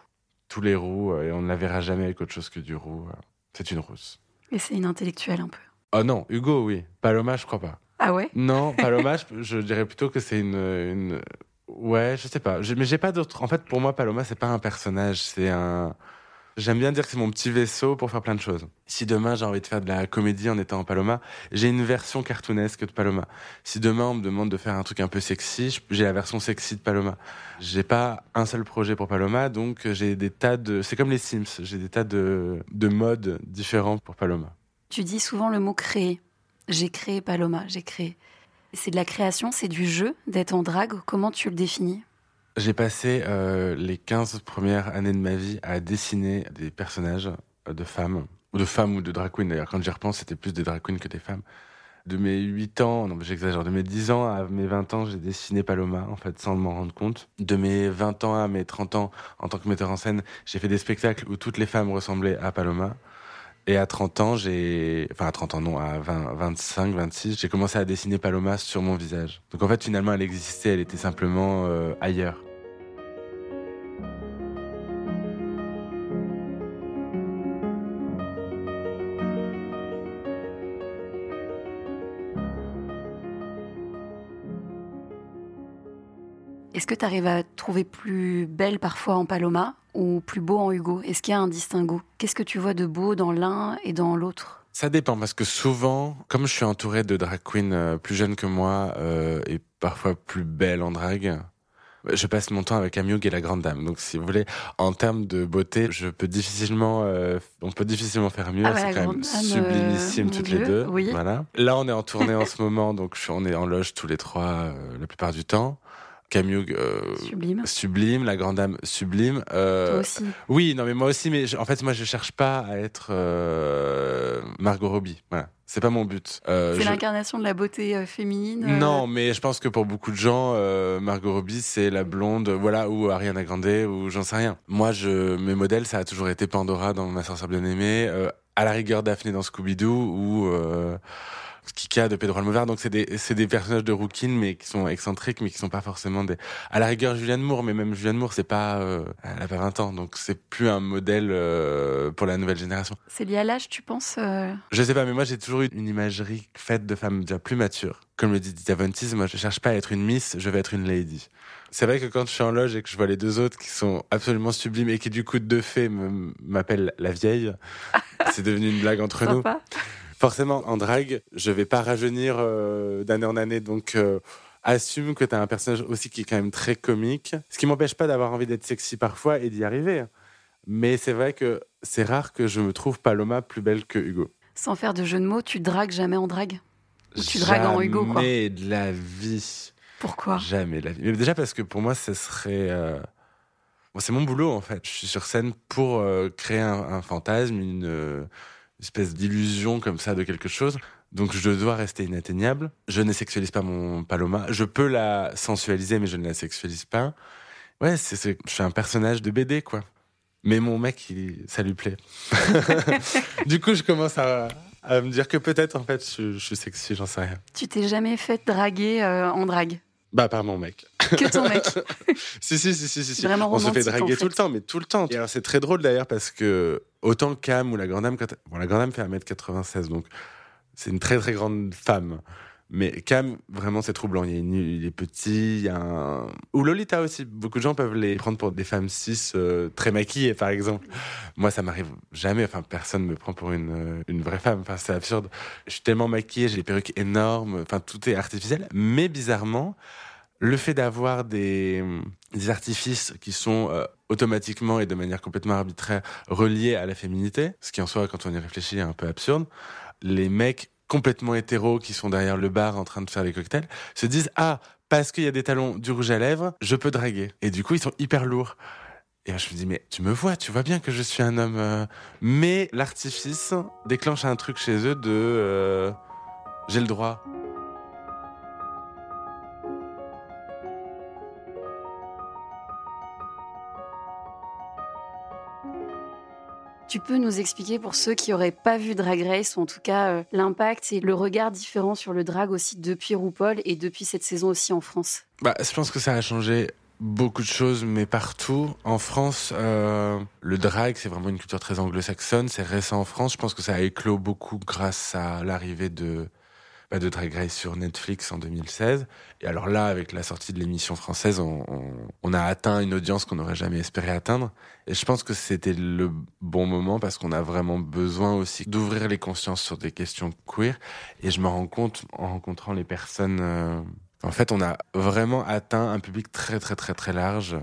Tous 0.47 0.61
les 0.61 0.75
roux, 0.75 1.11
euh, 1.11 1.23
et 1.27 1.31
on 1.31 1.41
ne 1.41 1.47
la 1.47 1.55
verra 1.55 1.81
jamais 1.81 2.05
avec 2.05 2.21
autre 2.21 2.33
chose 2.33 2.49
que 2.49 2.59
du 2.59 2.75
roux. 2.75 3.07
Euh, 3.09 3.13
c'est 3.53 3.71
une 3.71 3.79
rousse. 3.79 4.19
Et 4.51 4.59
c'est 4.59 4.75
une 4.75 4.85
intellectuelle 4.85 5.41
un 5.41 5.47
peu. 5.47 5.59
Oh 5.93 6.03
non, 6.03 6.25
Hugo, 6.29 6.65
oui. 6.65 6.85
Paloma, 7.01 7.35
je 7.37 7.45
crois 7.45 7.59
pas. 7.59 7.79
Ah 7.99 8.13
ouais? 8.13 8.29
Non, 8.33 8.73
Paloma, 8.77 9.17
je, 9.39 9.57
dirais 9.57 9.85
plutôt 9.85 10.09
que 10.09 10.19
c'est 10.19 10.39
une, 10.39 10.55
une, 10.55 11.21
Ouais, 11.67 12.15
je 12.17 12.27
sais 12.27 12.39
pas. 12.39 12.59
mais 12.77 12.85
j'ai 12.85 12.97
pas 12.97 13.11
d'autre. 13.11 13.43
En 13.43 13.47
fait, 13.47 13.63
pour 13.63 13.79
moi, 13.81 13.95
Paloma, 13.95 14.23
c'est 14.23 14.37
pas 14.37 14.47
un 14.47 14.59
personnage, 14.59 15.21
c'est 15.21 15.49
un. 15.49 15.95
J'aime 16.57 16.79
bien 16.79 16.91
dire 16.91 17.05
que 17.05 17.09
c'est 17.11 17.17
mon 17.17 17.31
petit 17.31 17.49
vaisseau 17.49 17.95
pour 17.95 18.11
faire 18.11 18.21
plein 18.21 18.35
de 18.35 18.41
choses. 18.41 18.67
Si 18.85 19.05
demain 19.05 19.35
j'ai 19.35 19.45
envie 19.45 19.61
de 19.61 19.67
faire 19.67 19.79
de 19.79 19.87
la 19.87 20.05
comédie 20.05 20.49
en 20.49 20.57
étant 20.57 20.79
en 20.79 20.83
Paloma, 20.83 21.21
j'ai 21.53 21.69
une 21.69 21.83
version 21.83 22.23
cartoonesque 22.23 22.85
de 22.85 22.91
Paloma. 22.91 23.25
Si 23.63 23.79
demain 23.79 24.03
on 24.03 24.15
me 24.15 24.21
demande 24.21 24.49
de 24.51 24.57
faire 24.57 24.75
un 24.75 24.83
truc 24.83 24.99
un 24.99 25.07
peu 25.07 25.21
sexy, 25.21 25.79
j'ai 25.89 26.03
la 26.03 26.11
version 26.11 26.41
sexy 26.41 26.75
de 26.75 26.81
Paloma. 26.81 27.17
J'ai 27.61 27.83
pas 27.83 28.23
un 28.35 28.45
seul 28.45 28.65
projet 28.65 28.97
pour 28.97 29.07
Paloma, 29.07 29.47
donc 29.47 29.87
j'ai 29.93 30.17
des 30.17 30.29
tas 30.29 30.57
de. 30.57 30.81
C'est 30.81 30.97
comme 30.97 31.09
les 31.09 31.17
Sims, 31.17 31.61
j'ai 31.61 31.77
des 31.77 31.89
tas 31.89 32.03
de, 32.03 32.61
de 32.69 32.87
modes 32.89 33.39
différents 33.43 33.97
pour 33.97 34.15
Paloma. 34.17 34.53
Tu 34.91 35.05
dis 35.05 35.21
souvent 35.21 35.47
le 35.47 35.61
mot 35.61 35.73
créer. 35.73 36.19
J'ai 36.67 36.89
créé 36.89 37.21
Paloma, 37.21 37.63
j'ai 37.69 37.81
créé. 37.81 38.17
C'est 38.73 38.91
de 38.91 38.97
la 38.97 39.05
création, 39.05 39.49
c'est 39.53 39.69
du 39.69 39.87
jeu 39.87 40.17
d'être 40.27 40.53
en 40.53 40.63
drague. 40.63 40.95
Comment 41.05 41.31
tu 41.31 41.49
le 41.49 41.55
définis? 41.55 42.03
J'ai 42.57 42.73
passé 42.73 43.23
euh, 43.25 43.73
les 43.73 43.97
15 43.97 44.39
premières 44.39 44.89
années 44.93 45.13
de 45.13 45.17
ma 45.17 45.35
vie 45.35 45.59
à 45.63 45.79
dessiner 45.79 46.45
des 46.51 46.71
personnages 46.71 47.31
euh, 47.69 47.73
de 47.73 47.85
femmes, 47.85 48.25
ou 48.51 48.57
de 48.57 48.65
femmes 48.65 48.97
ou 48.97 49.01
de 49.01 49.13
drag 49.13 49.31
queens 49.31 49.45
d'ailleurs. 49.45 49.69
Quand 49.69 49.81
j'y 49.81 49.89
repense, 49.89 50.17
c'était 50.17 50.35
plus 50.35 50.51
des 50.51 50.63
drag 50.63 50.81
queens 50.81 50.97
que 50.97 51.07
des 51.07 51.19
femmes. 51.19 51.43
De 52.05 52.17
mes 52.17 52.41
8 52.41 52.81
ans, 52.81 53.07
non 53.07 53.17
j'exagère, 53.21 53.63
de 53.63 53.69
mes 53.69 53.83
10 53.83 54.11
ans 54.11 54.27
à 54.27 54.43
mes 54.43 54.67
20 54.67 54.93
ans, 54.93 55.05
j'ai 55.05 55.15
dessiné 55.15 55.63
Paloma, 55.63 56.05
en 56.11 56.17
fait, 56.17 56.37
sans 56.37 56.57
m'en 56.57 56.73
rendre 56.73 56.93
compte. 56.93 57.29
De 57.39 57.55
mes 57.55 57.87
20 57.87 58.25
ans 58.25 58.35
à 58.35 58.49
mes 58.49 58.65
30 58.65 58.95
ans, 58.95 59.11
en 59.39 59.47
tant 59.47 59.57
que 59.57 59.69
metteur 59.69 59.89
en 59.89 59.95
scène, 59.95 60.21
j'ai 60.45 60.59
fait 60.59 60.67
des 60.67 60.77
spectacles 60.77 61.29
où 61.29 61.37
toutes 61.37 61.57
les 61.57 61.65
femmes 61.65 61.93
ressemblaient 61.93 62.37
à 62.39 62.51
Paloma. 62.51 62.97
Et 63.67 63.77
à 63.77 63.85
30 63.85 64.19
ans, 64.21 64.35
j'ai, 64.35 65.07
enfin 65.11 65.27
à 65.27 65.31
30 65.31 65.55
ans 65.55 65.61
non, 65.61 65.77
à 65.77 65.99
20, 65.99 66.33
25, 66.33 66.95
26, 66.95 67.39
j'ai 67.39 67.47
commencé 67.47 67.77
à 67.77 67.85
dessiner 67.85 68.17
Paloma 68.17 68.57
sur 68.57 68.81
mon 68.81 68.95
visage. 68.95 69.41
Donc 69.51 69.61
en 69.61 69.67
fait, 69.67 69.83
finalement, 69.83 70.13
elle 70.13 70.23
existait, 70.23 70.69
elle 70.69 70.79
était 70.79 70.97
simplement 70.97 71.67
euh, 71.67 71.93
ailleurs. 72.01 72.43
Est-ce 86.73 86.87
que 86.87 86.95
tu 86.95 87.05
arrives 87.05 87.27
à 87.27 87.43
trouver 87.43 87.83
plus 87.83 88.47
belle 88.47 88.79
parfois 88.79 89.15
en 89.15 89.25
Paloma? 89.25 89.75
Ou 89.93 90.21
plus 90.25 90.41
beau 90.41 90.57
en 90.57 90.71
Hugo? 90.71 91.01
Est-ce 91.03 91.21
qu'il 91.21 91.31
y 91.31 91.35
a 91.35 91.39
un 91.39 91.47
distinguo? 91.47 92.01
Qu'est-ce 92.17 92.35
que 92.35 92.43
tu 92.43 92.59
vois 92.59 92.73
de 92.73 92.85
beau 92.85 93.15
dans 93.15 93.31
l'un 93.31 93.77
et 93.83 93.93
dans 93.93 94.15
l'autre? 94.15 94.65
Ça 94.73 94.89
dépend 94.89 95.17
parce 95.17 95.33
que 95.33 95.43
souvent, 95.43 96.17
comme 96.29 96.47
je 96.47 96.53
suis 96.53 96.65
entouré 96.65 97.03
de 97.03 97.17
drag 97.17 97.39
queens 97.43 97.71
euh, 97.73 97.97
plus 97.97 98.15
jeunes 98.15 98.35
que 98.35 98.45
moi 98.45 98.93
euh, 98.97 99.41
et 99.45 99.59
parfois 99.79 100.15
plus 100.15 100.45
belles 100.45 100.81
en 100.81 100.91
drag, 100.91 101.39
je 102.11 102.25
passe 102.25 102.51
mon 102.51 102.63
temps 102.63 102.77
avec 102.77 102.97
Amiog 102.97 103.25
et 103.25 103.29
la 103.29 103.41
grande 103.41 103.61
dame. 103.61 103.85
Donc, 103.85 103.99
si 103.99 104.17
vous 104.17 104.25
voulez, 104.25 104.45
en 104.77 104.93
termes 104.93 105.25
de 105.25 105.45
beauté, 105.45 105.87
je 105.91 106.07
peux 106.07 106.27
difficilement, 106.27 107.01
euh, 107.03 107.37
on 107.61 107.71
peut 107.71 107.85
difficilement 107.85 108.29
faire 108.29 108.53
mieux. 108.53 108.65
Ah 108.65 108.75
c'est 108.75 108.93
quand 108.93 109.11
même 109.11 109.23
sublimissime 109.23 110.31
toutes 110.31 110.49
les 110.49 110.65
deux. 110.65 110.83
Voilà. 110.83 111.45
Là, 111.55 111.77
on 111.77 111.87
est 111.87 111.91
en 111.91 112.01
tournée 112.01 112.33
en 112.33 112.45
ce 112.45 112.61
moment, 112.61 112.93
donc 112.93 113.17
on 113.29 113.45
est 113.45 113.53
en 113.53 113.65
loge 113.65 113.93
tous 113.93 114.07
les 114.07 114.17
trois 114.17 114.73
la 114.99 115.05
plupart 115.05 115.31
du 115.31 115.43
temps. 115.43 115.77
Camille 116.31 116.65
euh, 116.71 117.17
sublime. 117.17 117.61
sublime, 117.65 118.23
la 118.23 118.37
grande 118.37 118.55
dame 118.55 118.77
sublime. 118.83 119.43
Euh, 119.51 119.91
Toi 119.91 119.99
aussi. 119.99 120.25
Oui, 120.47 120.73
non 120.75 120.85
mais 120.85 120.93
moi 120.93 121.09
aussi, 121.09 121.29
mais 121.29 121.53
en 121.55 121.65
fait 121.65 121.83
moi 121.83 121.91
je 121.91 122.05
cherche 122.05 122.31
pas 122.31 122.59
à 122.59 122.77
être 122.77 123.07
euh, 123.09 124.41
Margot 124.57 124.89
Robbie. 124.89 125.21
Voilà. 125.29 125.49
C'est 125.65 125.81
pas 125.81 125.89
mon 125.89 126.05
but. 126.05 126.41
Euh, 126.47 126.77
c'est 126.77 126.85
l'incarnation 126.85 127.37
de 127.37 127.43
la 127.43 127.53
beauté 127.53 128.05
féminine. 128.05 128.77
Non, 128.77 129.07
mais 129.07 129.33
je 129.33 129.41
pense 129.41 129.59
que 129.59 129.67
pour 129.67 129.85
beaucoup 129.85 130.11
de 130.11 130.17
gens, 130.17 130.53
Margot 130.99 131.31
Robbie, 131.33 131.61
c'est 131.61 131.89
la 131.89 132.03
blonde, 132.03 132.49
voilà, 132.49 132.89
ou 132.89 133.09
Ariana 133.09 133.43
Grande, 133.45 133.65
ou 133.65 134.09
j'en 134.09 134.23
sais 134.23 134.35
rien. 134.35 134.57
Moi, 134.67 134.91
je, 134.91 135.37
mes 135.37 135.55
modèles, 135.55 135.85
ça 135.85 135.99
a 135.99 136.03
toujours 136.03 136.27
été 136.27 136.45
Pandora 136.45 136.91
dans 136.91 137.07
Ma 137.07 137.23
sorcière 137.23 137.47
bien 137.47 137.63
aimée, 137.63 138.09
à 138.57 138.65
la 138.65 138.71
rigueur 138.71 139.01
Daphné 139.01 139.31
dans 139.31 139.43
Scooby-Doo, 139.43 139.87
ou 139.87 140.51
Kika 141.75 142.07
de 142.09 142.15
Pedro 142.15 142.39
Almovar. 142.39 142.65
Donc 142.65 142.79
c'est 142.79 142.89
des, 142.89 143.17
c'est 143.17 143.35
des 143.35 143.47
personnages 143.47 143.83
de 143.83 143.91
Rookin, 143.91 144.29
mais 144.29 144.55
qui 144.55 144.67
sont 144.67 144.87
excentriques, 144.87 145.41
mais 145.41 145.49
qui 145.49 145.57
sont 145.57 145.69
pas 145.69 145.81
forcément 145.81 146.23
des. 146.23 146.35
À 146.69 146.79
la 146.79 146.87
rigueur, 146.87 147.15
Julianne 147.15 147.41
Moore, 147.41 147.63
mais 147.63 147.73
même 147.73 147.93
Julianne 147.93 148.17
Moore, 148.17 148.33
c'est 148.33 148.43
pas, 148.43 148.79
euh, 148.79 149.03
elle 149.23 149.41
a 149.41 149.47
pas 149.47 149.57
20 149.57 149.79
ans, 149.79 149.93
donc 149.93 150.15
c'est 150.17 150.41
plus 150.49 150.69
un 150.69 150.79
modèle 150.79 151.29
euh, 151.31 152.11
pour 152.11 152.27
la 152.27 152.37
nouvelle 152.37 152.57
génération. 152.57 152.95
C'est 153.07 153.25
lié 153.25 153.37
à 153.37 153.43
l'âge, 153.43 153.69
tu 153.69 153.81
penses 153.81 154.15
euh? 154.17 154.53
Je 154.71 154.83
sais 154.83 154.93
pas, 154.93 155.05
mais 155.05 155.13
moi 155.13 155.23
j'ai 155.23 155.37
toujours 155.37 155.61
eu 155.61 155.67
une 155.67 155.87
imagerie 155.87 156.49
faite 156.55 156.85
de 156.85 156.95
femmes 156.95 157.21
déjà 157.21 157.39
plus 157.39 157.55
matures. 157.55 157.99
Comme 158.17 158.33
le 158.33 158.39
dit 158.39 158.53
Diavantis, 158.53 159.15
moi 159.15 159.27
je 159.27 159.37
cherche 159.37 159.59
pas 159.59 159.71
à 159.71 159.73
être 159.73 159.91
une 159.91 160.03
Miss, 160.03 160.35
je 160.37 160.49
veux 160.49 160.59
être 160.59 160.73
une 160.73 160.87
Lady. 160.87 161.29
C'est 161.71 161.85
vrai 161.85 161.99
que 161.99 162.05
quand 162.05 162.27
je 162.27 162.31
suis 162.31 162.43
en 162.43 162.51
loge 162.51 162.75
et 162.75 162.83
que 162.83 162.89
je 162.89 162.97
vois 162.97 163.07
les 163.07 163.17
deux 163.17 163.39
autres 163.39 163.57
qui 163.57 163.69
sont 163.69 164.03
absolument 164.11 164.51
sublimes 164.51 164.89
et 164.89 164.99
qui 164.99 165.09
du 165.09 165.23
coup 165.23 165.39
de 165.39 165.61
fait 165.61 165.89
m'appellent 165.89 166.93
la 166.99 167.11
vieille, 167.11 167.53
c'est 168.31 168.43
devenu 168.43 168.69
une 168.69 168.81
blague 168.81 168.99
entre 168.99 169.25
nous 169.25 169.41
forcément, 170.21 170.61
en 170.67 170.77
drague, 170.77 171.23
je 171.33 171.51
vais 171.51 171.65
pas 171.65 171.81
rajeunir 171.81 172.35
euh, 172.37 173.03
d'année 173.03 173.25
en 173.25 173.35
année. 173.35 173.59
Donc, 173.59 173.95
euh, 173.95 174.19
assume 174.61 175.15
que 175.15 175.25
tu 175.25 175.33
as 175.33 175.41
un 175.41 175.47
personnage 175.47 175.81
aussi 175.81 176.11
qui 176.11 176.21
est 176.21 176.23
quand 176.25 176.35
même 176.35 176.51
très 176.51 176.75
comique. 176.75 177.35
Ce 177.49 177.57
qui 177.57 177.65
m'empêche 177.65 177.95
pas 177.95 178.05
d'avoir 178.05 178.31
envie 178.31 178.45
d'être 178.45 178.63
sexy 178.63 178.97
parfois 178.97 179.39
et 179.39 179.49
d'y 179.49 179.63
arriver. 179.63 180.05
Mais 180.67 180.97
c'est 180.97 181.13
vrai 181.13 181.33
que 181.33 181.59
c'est 181.81 182.03
rare 182.03 182.33
que 182.33 182.45
je 182.45 182.61
me 182.61 182.71
trouve 182.71 182.99
Paloma 182.99 183.41
plus 183.41 183.63
belle 183.63 183.83
que 183.85 183.97
Hugo. 183.97 184.31
Sans 184.53 184.75
faire 184.75 184.93
de 184.93 185.03
jeu 185.03 185.19
de 185.19 185.25
mots, 185.25 185.41
tu 185.41 185.59
dragues 185.59 185.91
jamais 185.91 186.17
en 186.17 186.27
drague? 186.27 186.59
Ou 187.17 187.21
tu 187.21 187.39
dragues 187.39 187.65
en 187.65 187.81
Hugo, 187.81 188.05
quoi? 188.05 188.21
Jamais 188.21 188.49
de 188.51 188.69
la 188.69 188.91
vie. 188.91 189.73
Pourquoi? 189.99 190.37
Jamais 190.37 190.81
de 190.81 190.85
la 190.85 190.91
vie. 190.91 191.01
Mais 191.01 191.13
déjà 191.13 191.33
parce 191.33 191.55
que 191.55 191.63
pour 191.63 191.81
moi, 191.81 191.95
ce 191.95 192.13
serait. 192.13 192.69
Euh, 192.69 192.99
c'est 193.97 194.13
mon 194.13 194.21
boulot, 194.21 194.51
en 194.51 194.61
fait. 194.61 194.85
Je 194.85 194.91
suis 194.91 195.07
sur 195.07 195.23
scène 195.25 195.53
pour 195.67 196.05
créer 196.37 196.59
un, 196.59 197.01
fantasme, 197.01 197.59
une 197.59 198.27
espèce 198.81 199.13
d'illusion 199.13 199.79
comme 199.79 199.97
ça 199.97 200.15
de 200.15 200.23
quelque 200.23 200.49
chose. 200.49 200.77
Donc 201.11 201.33
je 201.33 201.51
dois 201.51 201.75
rester 201.75 202.03
inatteignable. 202.03 202.71
Je 202.87 203.01
ne 203.01 203.13
sexualise 203.13 203.51
pas 203.51 203.61
mon 203.61 204.03
paloma. 204.03 204.45
Je 204.49 204.63
peux 204.63 204.87
la 204.87 205.35
sensualiser, 205.35 205.99
mais 205.99 206.07
je 206.07 206.17
ne 206.17 206.25
la 206.25 206.33
sexualise 206.33 206.85
pas. 206.85 207.13
Ouais, 207.81 207.97
c'est, 207.97 208.37
je 208.45 208.51
suis 208.51 208.63
un 208.63 208.71
personnage 208.71 209.21
de 209.21 209.31
BD, 209.31 209.61
quoi. 209.61 209.81
Mais 210.43 210.59
mon 210.59 210.77
mec, 210.77 211.09
il, 211.09 211.45
ça 211.47 211.63
lui 211.63 211.73
plaît. 211.73 211.97
du 213.45 213.59
coup, 213.59 213.73
je 213.73 213.83
commence 213.83 214.17
à, 214.17 214.47
me 214.83 215.09
dire 215.09 215.27
que 215.27 215.37
peut-être, 215.37 215.75
en 215.75 215.83
fait, 215.83 216.03
je, 216.17 216.37
suis 216.37 216.55
sexy, 216.55 216.95
j'en 216.95 217.05
sais 217.05 217.21
rien. 217.21 217.37
Tu 217.53 217.67
t'es 217.67 217.87
jamais 217.87 218.17
fait 218.17 218.41
draguer 218.45 219.03
euh, 219.03 219.31
en 219.31 219.45
drague? 219.45 219.79
Bah, 220.13 220.27
par 220.29 220.43
mon 220.43 220.57
mec. 220.57 220.85
Que 220.99 221.29
ton 221.29 221.47
mec. 221.47 221.63
si, 222.41 222.57
si, 222.57 222.73
si, 222.73 222.87
si, 222.87 223.03
si. 223.03 223.21
Vraiment 223.21 223.51
On 223.51 223.59
se 223.59 223.71
fait 223.71 223.83
draguer 223.83 224.17
tout 224.17 224.25
le 224.25 224.33
temps, 224.33 224.49
mais 224.49 224.61
tout 224.61 224.79
le 224.79 224.85
temps. 224.85 225.07
Et 225.09 225.15
alors, 225.15 225.29
c'est 225.29 225.41
très 225.41 225.59
drôle 225.59 225.81
d'ailleurs 225.81 226.07
parce 226.07 226.31
que 226.31 226.83
autant 227.01 227.35
Cam 227.35 227.71
ou 227.71 227.77
la 227.77 227.87
grande 227.87 228.03
dame, 228.03 228.17
bon, 228.49 228.57
la 228.57 228.67
grande 228.67 228.79
dame 228.79 228.91
fait 228.91 229.03
1m96, 229.03 229.87
donc 229.87 230.05
c'est 230.75 230.89
une 230.89 230.99
très 230.99 231.17
très 231.17 231.33
grande 231.33 231.73
femme. 231.73 232.21
Mais 232.73 233.01
Cam, 233.01 233.37
vraiment, 233.49 233.81
c'est 233.81 233.91
troublant. 233.91 234.23
Il, 234.23 234.33
est, 234.33 234.39
il 234.39 234.85
est 234.85 234.91
petit, 234.91 235.57
il 235.57 235.63
y 235.63 235.69
a 235.69 235.75
un... 235.75 236.27
Ou 236.53 236.63
Lolita 236.63 237.01
aussi. 237.01 237.25
Beaucoup 237.25 237.57
de 237.57 237.63
gens 237.63 237.75
peuvent 237.75 237.93
les 237.93 238.15
prendre 238.15 238.37
pour 238.37 238.53
des 238.53 238.63
femmes 238.63 238.87
cis 238.87 239.33
euh, 239.35 239.67
très 239.75 239.91
maquillées, 239.91 240.33
par 240.33 240.47
exemple. 240.47 240.87
Moi, 241.35 241.51
ça 241.51 241.63
m'arrive 241.63 241.87
jamais. 242.13 242.45
Enfin, 242.45 242.61
personne 242.61 243.05
me 243.05 243.15
prend 243.15 243.33
pour 243.33 243.51
une, 243.51 243.71
euh, 243.71 244.03
une 244.07 244.21
vraie 244.21 244.39
femme. 244.39 244.61
Enfin, 244.61 244.77
c'est 244.77 244.93
absurde. 244.93 245.27
Je 245.67 245.73
suis 245.73 245.81
tellement 245.81 246.07
maquillée, 246.07 246.47
j'ai 246.47 246.55
les 246.55 246.63
perruques 246.63 246.97
énormes. 246.97 247.59
Enfin, 247.61 247.81
tout 247.81 248.09
est 248.09 248.15
artificiel. 248.15 248.69
Mais 248.73 249.09
bizarrement, 249.09 249.75
le 250.39 250.55
fait 250.55 250.73
d'avoir 250.73 251.25
des, 251.25 251.83
des, 252.31 252.49
artifices 252.49 253.13
qui 253.19 253.33
sont 253.33 253.67
euh, 253.69 253.83
automatiquement 254.07 254.79
et 254.79 254.85
de 254.85 254.95
manière 254.95 255.19
complètement 255.19 255.55
arbitraire 255.55 256.01
reliés 256.29 256.75
à 256.75 256.85
la 256.85 256.95
féminité, 256.95 257.51
ce 257.59 257.73
qui 257.73 257.81
en 257.81 257.85
soi, 257.85 258.07
quand 258.07 258.25
on 258.25 258.31
y 258.33 258.37
réfléchit, 258.37 258.77
est 258.77 258.81
un 258.81 258.93
peu 258.93 259.07
absurde, 259.07 259.45
les 260.01 260.29
mecs 260.29 260.71
complètement 260.91 261.35
hétéros 261.35 261.79
qui 261.79 261.93
sont 261.93 262.09
derrière 262.09 262.35
le 262.35 262.49
bar 262.49 262.77
en 262.77 262.83
train 262.83 263.01
de 263.01 263.09
faire 263.09 263.23
les 263.23 263.31
cocktails 263.31 263.65
se 263.95 264.05
disent 264.05 264.29
ah 264.35 264.59
parce 264.89 265.13
qu'il 265.13 265.23
y 265.23 265.27
a 265.27 265.31
des 265.31 265.41
talons 265.41 265.77
du 265.77 265.89
rouge 265.89 266.11
à 266.11 266.19
lèvres 266.19 266.51
je 266.59 266.75
peux 266.75 266.91
draguer 266.91 267.31
et 267.41 267.49
du 267.49 267.63
coup 267.63 267.75
ils 267.75 267.81
sont 267.81 267.93
hyper 267.97 268.25
lourds. 268.25 268.57
Et 269.25 269.37
je 269.37 269.49
me 269.51 269.55
dis 269.55 269.65
mais 269.65 269.85
tu 269.89 270.01
me 270.01 270.11
vois 270.11 270.35
tu 270.35 270.51
vois 270.51 270.63
bien 270.63 270.79
que 270.79 270.91
je 270.91 271.01
suis 271.01 271.23
un 271.23 271.37
homme 271.37 271.55
euh. 271.57 271.85
mais 272.19 272.67
l'artifice 272.73 273.53
déclenche 273.85 274.25
un 274.25 274.35
truc 274.35 274.57
chez 274.57 274.85
eux 274.85 274.95
de 274.95 275.09
euh, 275.09 275.91
j'ai 276.67 276.81
le 276.81 276.87
droit 276.87 277.23
Tu 286.91 286.99
peux 286.99 287.17
nous 287.17 287.39
expliquer 287.39 287.79
pour 287.79 287.95
ceux 287.95 288.15
qui 288.15 288.31
n'auraient 288.31 288.51
pas 288.51 288.77
vu 288.77 288.95
Drag 288.95 289.21
Race, 289.25 289.55
ou 289.55 289.61
en 289.61 289.65
tout 289.65 289.79
cas 289.79 290.09
euh, 290.09 290.23
l'impact 290.33 290.91
et 290.91 290.99
le 290.99 291.13
regard 291.13 291.49
différent 291.49 291.95
sur 291.95 292.11
le 292.11 292.25
drag 292.25 292.51
aussi 292.51 292.75
depuis 292.75 293.15
RuPaul 293.15 293.61
et 293.63 293.77
depuis 293.77 294.03
cette 294.03 294.23
saison 294.23 294.49
aussi 294.49 294.73
en 294.73 294.81
France? 294.81 295.21
Bah, 295.41 295.53
Je 295.57 295.71
pense 295.71 295.89
que 295.89 295.99
ça 295.99 296.13
a 296.13 296.19
changé 296.19 296.67
beaucoup 296.99 297.43
de 297.43 297.47
choses, 297.47 297.85
mais 297.85 298.05
partout. 298.05 298.75
En 298.83 298.97
France, 298.97 299.53
euh, 299.55 300.19
le 300.41 300.57
drag, 300.57 300.97
c'est 300.97 301.07
vraiment 301.07 301.29
une 301.29 301.39
culture 301.39 301.61
très 301.61 301.79
anglo-saxonne. 301.79 302.49
C'est 302.49 302.61
récent 302.61 302.99
en 302.99 303.05
France. 303.05 303.31
Je 303.31 303.37
pense 303.37 303.53
que 303.53 303.61
ça 303.61 303.75
a 303.75 303.79
éclos 303.79 304.17
beaucoup 304.17 304.59
grâce 304.59 305.15
à 305.15 305.45
l'arrivée 305.45 305.87
de 305.87 306.27
de 306.99 307.09
Drag 307.09 307.33
Race 307.33 307.53
sur 307.53 307.75
Netflix 307.75 308.31
en 308.31 308.37
2016. 308.37 309.07
Et 309.41 309.47
alors 309.47 309.67
là, 309.67 309.85
avec 309.85 310.11
la 310.11 310.23
sortie 310.23 310.53
de 310.53 310.59
l'émission 310.59 310.95
française, 310.95 311.39
on, 311.39 312.33
a 312.33 312.41
atteint 312.41 312.79
une 312.81 312.93
audience 312.93 313.25
qu'on 313.25 313.35
n'aurait 313.35 313.55
jamais 313.55 313.79
espéré 313.79 314.11
atteindre. 314.11 314.51
Et 314.87 314.93
je 314.93 315.05
pense 315.05 315.23
que 315.23 315.33
c'était 315.33 315.73
le 315.73 316.11
bon 316.41 316.65
moment 316.65 316.99
parce 316.99 317.17
qu'on 317.17 317.31
a 317.31 317.41
vraiment 317.41 317.79
besoin 317.79 318.33
aussi 318.33 318.69
d'ouvrir 318.69 319.07
les 319.07 319.17
consciences 319.17 319.61
sur 319.61 319.77
des 319.77 319.91
questions 319.91 320.31
queer. 320.45 320.79
Et 321.23 321.31
je 321.31 321.41
me 321.41 321.47
rends 321.47 321.67
compte 321.67 322.05
en 322.13 322.27
rencontrant 322.27 322.73
les 322.73 322.83
personnes. 322.83 323.39
Euh, 323.41 323.81
en 324.23 324.31
fait, 324.31 324.51
on 324.51 324.61
a 324.61 324.77
vraiment 324.93 325.45
atteint 325.45 325.91
un 325.91 325.99
public 325.99 326.31
très 326.31 326.59
très 326.59 326.75
très 326.75 326.93
très 326.93 327.13
large. 327.13 327.57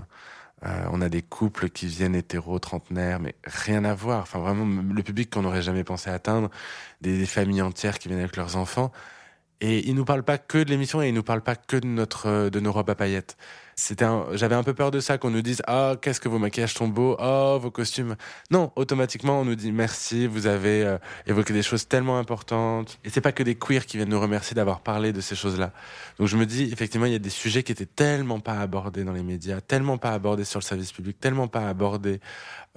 Euh, 0.65 0.85
on 0.91 1.01
a 1.01 1.09
des 1.09 1.21
couples 1.21 1.69
qui 1.69 1.87
viennent 1.87 2.15
hétéro, 2.15 2.59
trentenaires, 2.59 3.19
mais 3.19 3.35
rien 3.45 3.85
à 3.85 3.93
voir. 3.93 4.21
Enfin, 4.21 4.39
vraiment, 4.39 4.65
le 4.93 5.03
public 5.03 5.29
qu'on 5.29 5.43
n'aurait 5.43 5.61
jamais 5.61 5.83
pensé 5.83 6.09
atteindre, 6.09 6.49
des, 7.01 7.25
familles 7.25 7.61
entières 7.61 7.97
qui 7.99 8.09
viennent 8.09 8.19
avec 8.19 8.35
leurs 8.35 8.57
enfants. 8.57 8.91
Et 9.61 9.87
il 9.89 9.95
nous 9.95 10.05
parle 10.05 10.23
pas 10.23 10.37
que 10.37 10.57
de 10.57 10.69
l'émission 10.69 11.01
et 11.01 11.09
il 11.09 11.13
nous 11.13 11.23
parle 11.23 11.41
pas 11.41 11.55
que 11.55 11.75
de 11.75 11.87
notre 11.87 12.27
euh, 12.27 12.49
de 12.49 12.59
nos 12.59 12.71
robes 12.71 12.89
à 12.89 12.95
paillettes. 12.95 13.37
C'était 13.75 14.05
j'avais 14.33 14.55
un 14.55 14.63
peu 14.63 14.73
peur 14.73 14.91
de 14.91 14.99
ça 14.99 15.17
qu'on 15.17 15.29
nous 15.29 15.41
dise 15.41 15.61
ah 15.65 15.95
qu'est-ce 16.01 16.19
que 16.19 16.27
vos 16.27 16.39
maquillages 16.39 16.73
sont 16.73 16.87
beaux 16.87 17.17
oh 17.19 17.59
vos 17.61 17.71
costumes. 17.71 18.15
Non 18.51 18.71
automatiquement 18.75 19.39
on 19.39 19.45
nous 19.45 19.55
dit 19.55 19.71
merci 19.71 20.27
vous 20.27 20.47
avez 20.47 20.83
euh, 20.83 20.97
évoqué 21.27 21.53
des 21.53 21.63
choses 21.63 21.87
tellement 21.87 22.17
importantes. 22.17 22.99
Et 23.03 23.09
c'est 23.09 23.21
pas 23.21 23.31
que 23.31 23.43
des 23.43 23.55
queers 23.55 23.85
qui 23.85 23.97
viennent 23.97 24.09
nous 24.09 24.19
remercier 24.19 24.55
d'avoir 24.55 24.81
parlé 24.81 25.11
de 25.13 25.21
ces 25.21 25.35
choses-là. 25.35 25.71
Donc 26.19 26.27
je 26.27 26.37
me 26.37 26.45
dis 26.45 26.69
effectivement 26.71 27.05
il 27.05 27.13
y 27.13 27.15
a 27.15 27.19
des 27.19 27.29
sujets 27.29 27.63
qui 27.63 27.71
étaient 27.71 27.85
tellement 27.85 28.39
pas 28.39 28.59
abordés 28.59 29.03
dans 29.03 29.13
les 29.13 29.23
médias 29.23 29.61
tellement 29.61 29.97
pas 29.97 30.11
abordés 30.11 30.45
sur 30.45 30.59
le 30.59 30.65
service 30.65 30.91
public 30.91 31.19
tellement 31.19 31.47
pas 31.47 31.67
abordés 31.67 32.19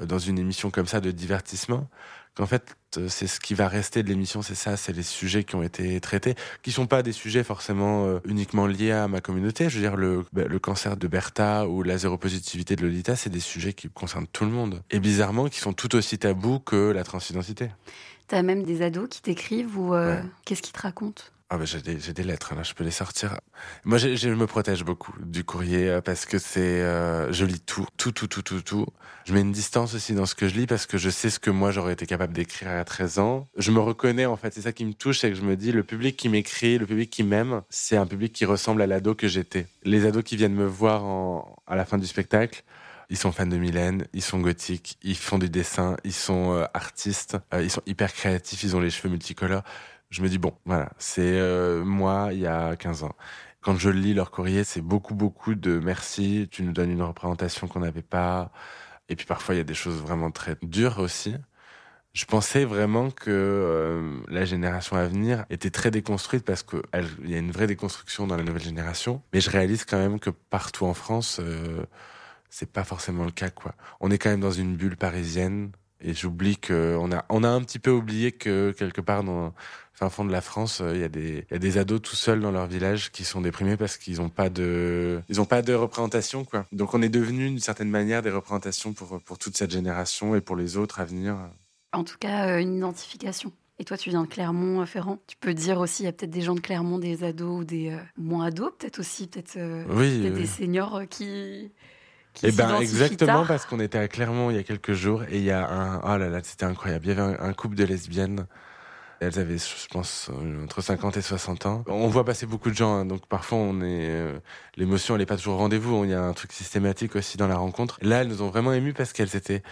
euh, 0.00 0.06
dans 0.06 0.18
une 0.18 0.38
émission 0.38 0.70
comme 0.70 0.86
ça 0.86 1.00
de 1.00 1.12
divertissement 1.12 1.88
qu'en 2.34 2.46
fait, 2.46 2.76
euh, 2.96 3.08
c'est 3.08 3.26
ce 3.26 3.40
qui 3.40 3.54
va 3.54 3.68
rester 3.68 4.02
de 4.02 4.08
l'émission, 4.08 4.42
c'est 4.42 4.54
ça, 4.54 4.76
c'est 4.76 4.92
les 4.92 5.02
sujets 5.02 5.44
qui 5.44 5.54
ont 5.54 5.62
été 5.62 6.00
traités, 6.00 6.34
qui 6.62 6.72
sont 6.72 6.86
pas 6.86 7.02
des 7.02 7.12
sujets 7.12 7.44
forcément 7.44 8.06
euh, 8.06 8.18
uniquement 8.24 8.66
liés 8.66 8.92
à 8.92 9.08
ma 9.08 9.20
communauté. 9.20 9.68
Je 9.68 9.76
veux 9.76 9.82
dire, 9.82 9.96
le, 9.96 10.24
bah, 10.32 10.44
le 10.46 10.58
cancer 10.58 10.96
de 10.96 11.06
Bertha 11.06 11.66
ou 11.68 11.82
la 11.82 11.98
zéropositivité 11.98 12.76
de 12.76 12.82
Lolita, 12.82 13.16
c'est 13.16 13.30
des 13.30 13.40
sujets 13.40 13.72
qui 13.72 13.88
concernent 13.88 14.26
tout 14.26 14.44
le 14.44 14.50
monde. 14.50 14.82
Et 14.90 15.00
bizarrement, 15.00 15.48
qui 15.48 15.60
sont 15.60 15.72
tout 15.72 15.94
aussi 15.94 16.18
tabous 16.18 16.60
que 16.60 16.90
la 16.90 17.04
transidentité. 17.04 17.70
T'as 18.28 18.42
même 18.42 18.62
des 18.62 18.82
ados 18.82 19.08
qui 19.10 19.20
t'écrivent 19.20 19.78
ou 19.78 19.94
euh, 19.94 20.22
qu'est-ce 20.44 20.62
qu'ils 20.62 20.72
te 20.72 20.80
racontent? 20.80 21.22
Ah 21.54 21.58
bah 21.58 21.66
j'ai 21.66 21.82
des, 21.82 21.96
des, 21.96 22.22
lettres, 22.22 22.54
là, 22.54 22.62
je 22.62 22.72
peux 22.72 22.82
les 22.82 22.90
sortir. 22.90 23.38
Moi, 23.84 23.98
je 23.98 24.28
me 24.30 24.46
protège 24.46 24.84
beaucoup 24.84 25.12
du 25.20 25.44
courrier 25.44 25.86
euh, 25.90 26.00
parce 26.00 26.24
que 26.24 26.38
c'est, 26.38 26.80
euh, 26.80 27.30
je 27.30 27.44
lis 27.44 27.60
tout, 27.60 27.84
tout, 27.98 28.10
tout, 28.10 28.26
tout, 28.26 28.40
tout, 28.40 28.62
tout. 28.62 28.86
Je 29.26 29.34
mets 29.34 29.42
une 29.42 29.52
distance 29.52 29.92
aussi 29.92 30.14
dans 30.14 30.24
ce 30.24 30.34
que 30.34 30.48
je 30.48 30.54
lis 30.54 30.66
parce 30.66 30.86
que 30.86 30.96
je 30.96 31.10
sais 31.10 31.28
ce 31.28 31.38
que 31.38 31.50
moi 31.50 31.70
j'aurais 31.70 31.92
été 31.92 32.06
capable 32.06 32.32
d'écrire 32.32 32.70
à 32.70 32.82
13 32.84 33.18
ans. 33.18 33.48
Je 33.58 33.70
me 33.70 33.80
reconnais 33.80 34.24
en 34.24 34.38
fait, 34.38 34.54
c'est 34.54 34.62
ça 34.62 34.72
qui 34.72 34.86
me 34.86 34.94
touche, 34.94 35.18
c'est 35.18 35.28
que 35.28 35.34
je 35.34 35.42
me 35.42 35.54
dis 35.54 35.72
le 35.72 35.82
public 35.82 36.16
qui 36.16 36.30
m'écrit, 36.30 36.78
le 36.78 36.86
public 36.86 37.10
qui 37.10 37.22
m'aime, 37.22 37.60
c'est 37.68 37.98
un 37.98 38.06
public 38.06 38.32
qui 38.32 38.46
ressemble 38.46 38.80
à 38.80 38.86
l'ado 38.86 39.14
que 39.14 39.28
j'étais. 39.28 39.66
Les 39.82 40.06
ados 40.06 40.24
qui 40.24 40.38
viennent 40.38 40.54
me 40.54 40.64
voir 40.64 41.04
à 41.66 41.76
la 41.76 41.84
fin 41.84 41.98
du 41.98 42.06
spectacle, 42.06 42.64
ils 43.10 43.18
sont 43.18 43.30
fans 43.30 43.46
de 43.46 43.58
Mylène, 43.58 44.06
ils 44.14 44.22
sont 44.22 44.40
gothiques, 44.40 44.96
ils 45.02 45.18
font 45.18 45.36
du 45.36 45.50
dessin, 45.50 45.98
ils 46.02 46.14
sont 46.14 46.54
euh, 46.54 46.64
artistes, 46.72 47.36
ils 47.60 47.70
sont 47.70 47.82
hyper 47.84 48.10
créatifs, 48.14 48.62
ils 48.62 48.74
ont 48.74 48.80
les 48.80 48.88
cheveux 48.88 49.10
multicolores 49.10 49.64
je 50.12 50.22
me 50.22 50.29
dis, 50.29 50.38
bon, 50.38 50.55
voilà, 50.66 50.92
c'est 50.98 51.22
euh, 51.40 51.85
moi 51.85 52.29
il 52.33 52.40
y 52.40 52.46
a 52.46 52.77
15 52.77 53.05
ans. 53.05 53.16
Quand 53.62 53.77
je 53.79 53.90
lis 53.90 54.14
leur 54.14 54.31
courrier, 54.31 54.64
c'est 54.64 54.83
beaucoup, 54.83 55.14
beaucoup 55.14 55.55
de 55.55 55.81
merci, 55.81 56.48
tu 56.51 56.62
nous 56.62 56.72
donnes 56.72 56.90
une 56.90 57.03
représentation 57.03 57.66
qu'on 57.66 57.81
n'avait 57.81 58.03
pas. 58.03 58.53
Et 59.09 59.16
puis 59.16 59.27
parfois, 59.27 59.55
il 59.55 59.59
y 59.59 59.61
a 59.61 59.64
des 59.64 59.75
choses 59.75 59.96
vraiment 60.03 60.31
très 60.31 60.57
dures 60.62 60.98
aussi. 60.98 61.35
Je 62.12 62.27
pensais 62.27 62.64
vraiment 62.66 63.11
que 63.11 63.31
euh, 63.31 64.20
la 64.29 64.44
génération 64.44 64.96
à 64.96 65.07
venir 65.07 65.46
était 65.48 65.70
très 65.70 65.90
déconstruite 65.90 66.44
parce 66.44 66.62
qu'il 66.62 66.83
y 67.25 67.35
a 67.35 67.38
une 67.38 67.53
vraie 67.53 67.66
déconstruction 67.66 68.27
dans 68.27 68.37
la 68.37 68.42
nouvelle 68.42 68.62
génération. 68.62 69.22
Mais 69.33 69.40
je 69.40 69.48
réalise 69.51 69.87
quand 69.87 69.98
même 69.98 70.20
que 70.20 70.29
partout 70.31 70.85
en 70.85 70.94
France, 70.94 71.40
euh, 71.42 71.87
c'est 72.51 72.70
pas 72.70 72.85
forcément 72.85 73.25
le 73.25 73.31
cas, 73.31 73.51
quoi. 73.51 73.75
On 74.01 74.11
est 74.11 74.18
quand 74.18 74.29
même 74.31 74.40
dans 74.40 74.51
une 74.51 74.77
bulle 74.77 74.96
parisienne. 74.96 75.72
Et 76.03 76.14
j'oublie 76.14 76.59
que 76.59 76.96
on 77.01 77.12
a, 77.12 77.25
on 77.31 77.44
a 77.44 77.48
un 77.48 77.62
petit 77.62 77.79
peu 77.79 77.90
oublié 77.92 78.33
que 78.33 78.72
quelque 78.72 79.01
part 79.01 79.25
dans, 79.25 79.55
fin 79.92 80.09
fond 80.09 80.24
de 80.24 80.33
la 80.33 80.40
France, 80.40 80.81
euh, 80.81 80.94
il 80.94 81.00
y, 81.00 81.05
a 81.05 81.09
des, 81.09 81.46
y 81.50 81.55
a 81.55 81.59
des 81.59 81.78
ados 81.78 82.00
tout 82.00 82.16
seuls 82.16 82.40
dans 82.40 82.50
leur 82.50 82.66
village 82.66 83.12
qui 83.12 83.24
sont 83.24 83.40
déprimés 83.40 83.76
parce 83.76 83.98
qu'ils 83.98 84.18
n'ont 84.18 84.31
pas 84.31 84.48
de, 84.48 85.20
ils 85.28 85.40
ont 85.40 85.44
pas 85.44 85.62
de 85.62 85.74
représentation, 85.74 86.44
quoi. 86.44 86.66
Donc 86.72 86.94
on 86.94 87.02
est 87.02 87.09
devenu 87.09 87.48
d'une 87.48 87.59
certaine 87.61 87.90
manière 87.90 88.22
des 88.22 88.31
représentations 88.31 88.92
pour, 88.92 89.20
pour 89.20 89.38
toute 89.38 89.57
cette 89.57 89.70
génération 89.70 90.35
et 90.35 90.40
pour 90.40 90.57
les 90.57 90.76
autres 90.76 91.00
à 91.00 91.05
venir. 91.05 91.37
En 91.92 92.05
tout 92.05 92.16
cas, 92.18 92.48
euh, 92.48 92.59
une 92.59 92.76
identification. 92.76 93.52
Et 93.78 93.85
toi, 93.85 93.96
tu 93.96 94.11
viens 94.11 94.22
de 94.22 94.28
Clermont-Ferrand. 94.28 95.18
Tu 95.26 95.37
peux 95.37 95.55
dire 95.55 95.78
aussi, 95.78 96.05
il 96.05 96.07
y 96.07 96.09
a 96.09 96.12
peut-être 96.12 96.31
des 96.31 96.40
gens 96.40 96.55
de 96.55 96.61
Clermont, 96.61 96.98
des 96.98 97.24
ados 97.24 97.61
ou 97.61 97.64
des 97.64 97.90
euh, 97.90 97.98
moins 98.16 98.46
ados, 98.46 98.72
peut-être 98.78 98.98
aussi, 98.98 99.26
peut-être 99.26 99.59
oui, 99.90 100.31
des 100.31 100.46
seniors 100.46 101.02
qui. 101.09 101.70
Qui 102.35 102.46
eh 102.46 102.52
ben 102.52 102.81
exactement 102.81 103.44
parce 103.44 103.66
qu'on 103.66 103.78
était 103.78 103.98
à 103.98 104.09
Clermont 104.09 104.48
il 104.48 104.57
y 104.57 104.59
a 104.59 104.62
quelques 104.62 104.94
jours 104.94 105.22
et 105.24 105.37
il 105.37 105.44
y 105.44 105.50
a 105.50 105.68
un 105.68 105.98
oh 105.98 106.16
là 106.16 106.31
là 106.31 106.40
c'était 106.42 106.64
incroyable 106.64 107.05
il 107.05 107.09
y 107.11 107.12
avait 107.12 107.38
un 107.38 107.52
couple 107.52 107.74
de 107.74 107.85
lesbiennes 107.85 108.46
elles 109.22 109.38
avaient, 109.38 109.58
je 109.58 109.88
pense, 109.88 110.30
entre 110.64 110.80
50 110.80 111.16
et 111.16 111.22
60 111.22 111.66
ans. 111.66 111.85
On 111.87 112.08
voit 112.08 112.24
passer 112.24 112.44
beaucoup 112.44 112.70
de 112.70 112.74
gens, 112.74 112.94
hein, 112.94 113.04
donc 113.04 113.26
parfois 113.26 113.58
on 113.58 113.80
est, 113.80 114.08
euh, 114.11 114.38
l'émotion, 114.76 115.14
elle 115.14 115.22
est 115.22 115.26
pas 115.26 115.37
toujours 115.37 115.54
au 115.54 115.58
rendez-vous. 115.58 116.04
Il 116.04 116.11
y 116.11 116.14
a 116.14 116.22
un 116.22 116.32
truc 116.32 116.52
systématique 116.52 117.14
aussi 117.14 117.37
dans 117.37 117.46
la 117.46 117.56
rencontre. 117.56 117.98
Là, 118.02 118.22
elles 118.22 118.28
nous 118.28 118.42
ont 118.42 118.48
vraiment 118.48 118.72
émus 118.72 118.94
parce 118.94 119.12
qu'elles 119.12 119.37
étaient, 119.37 119.62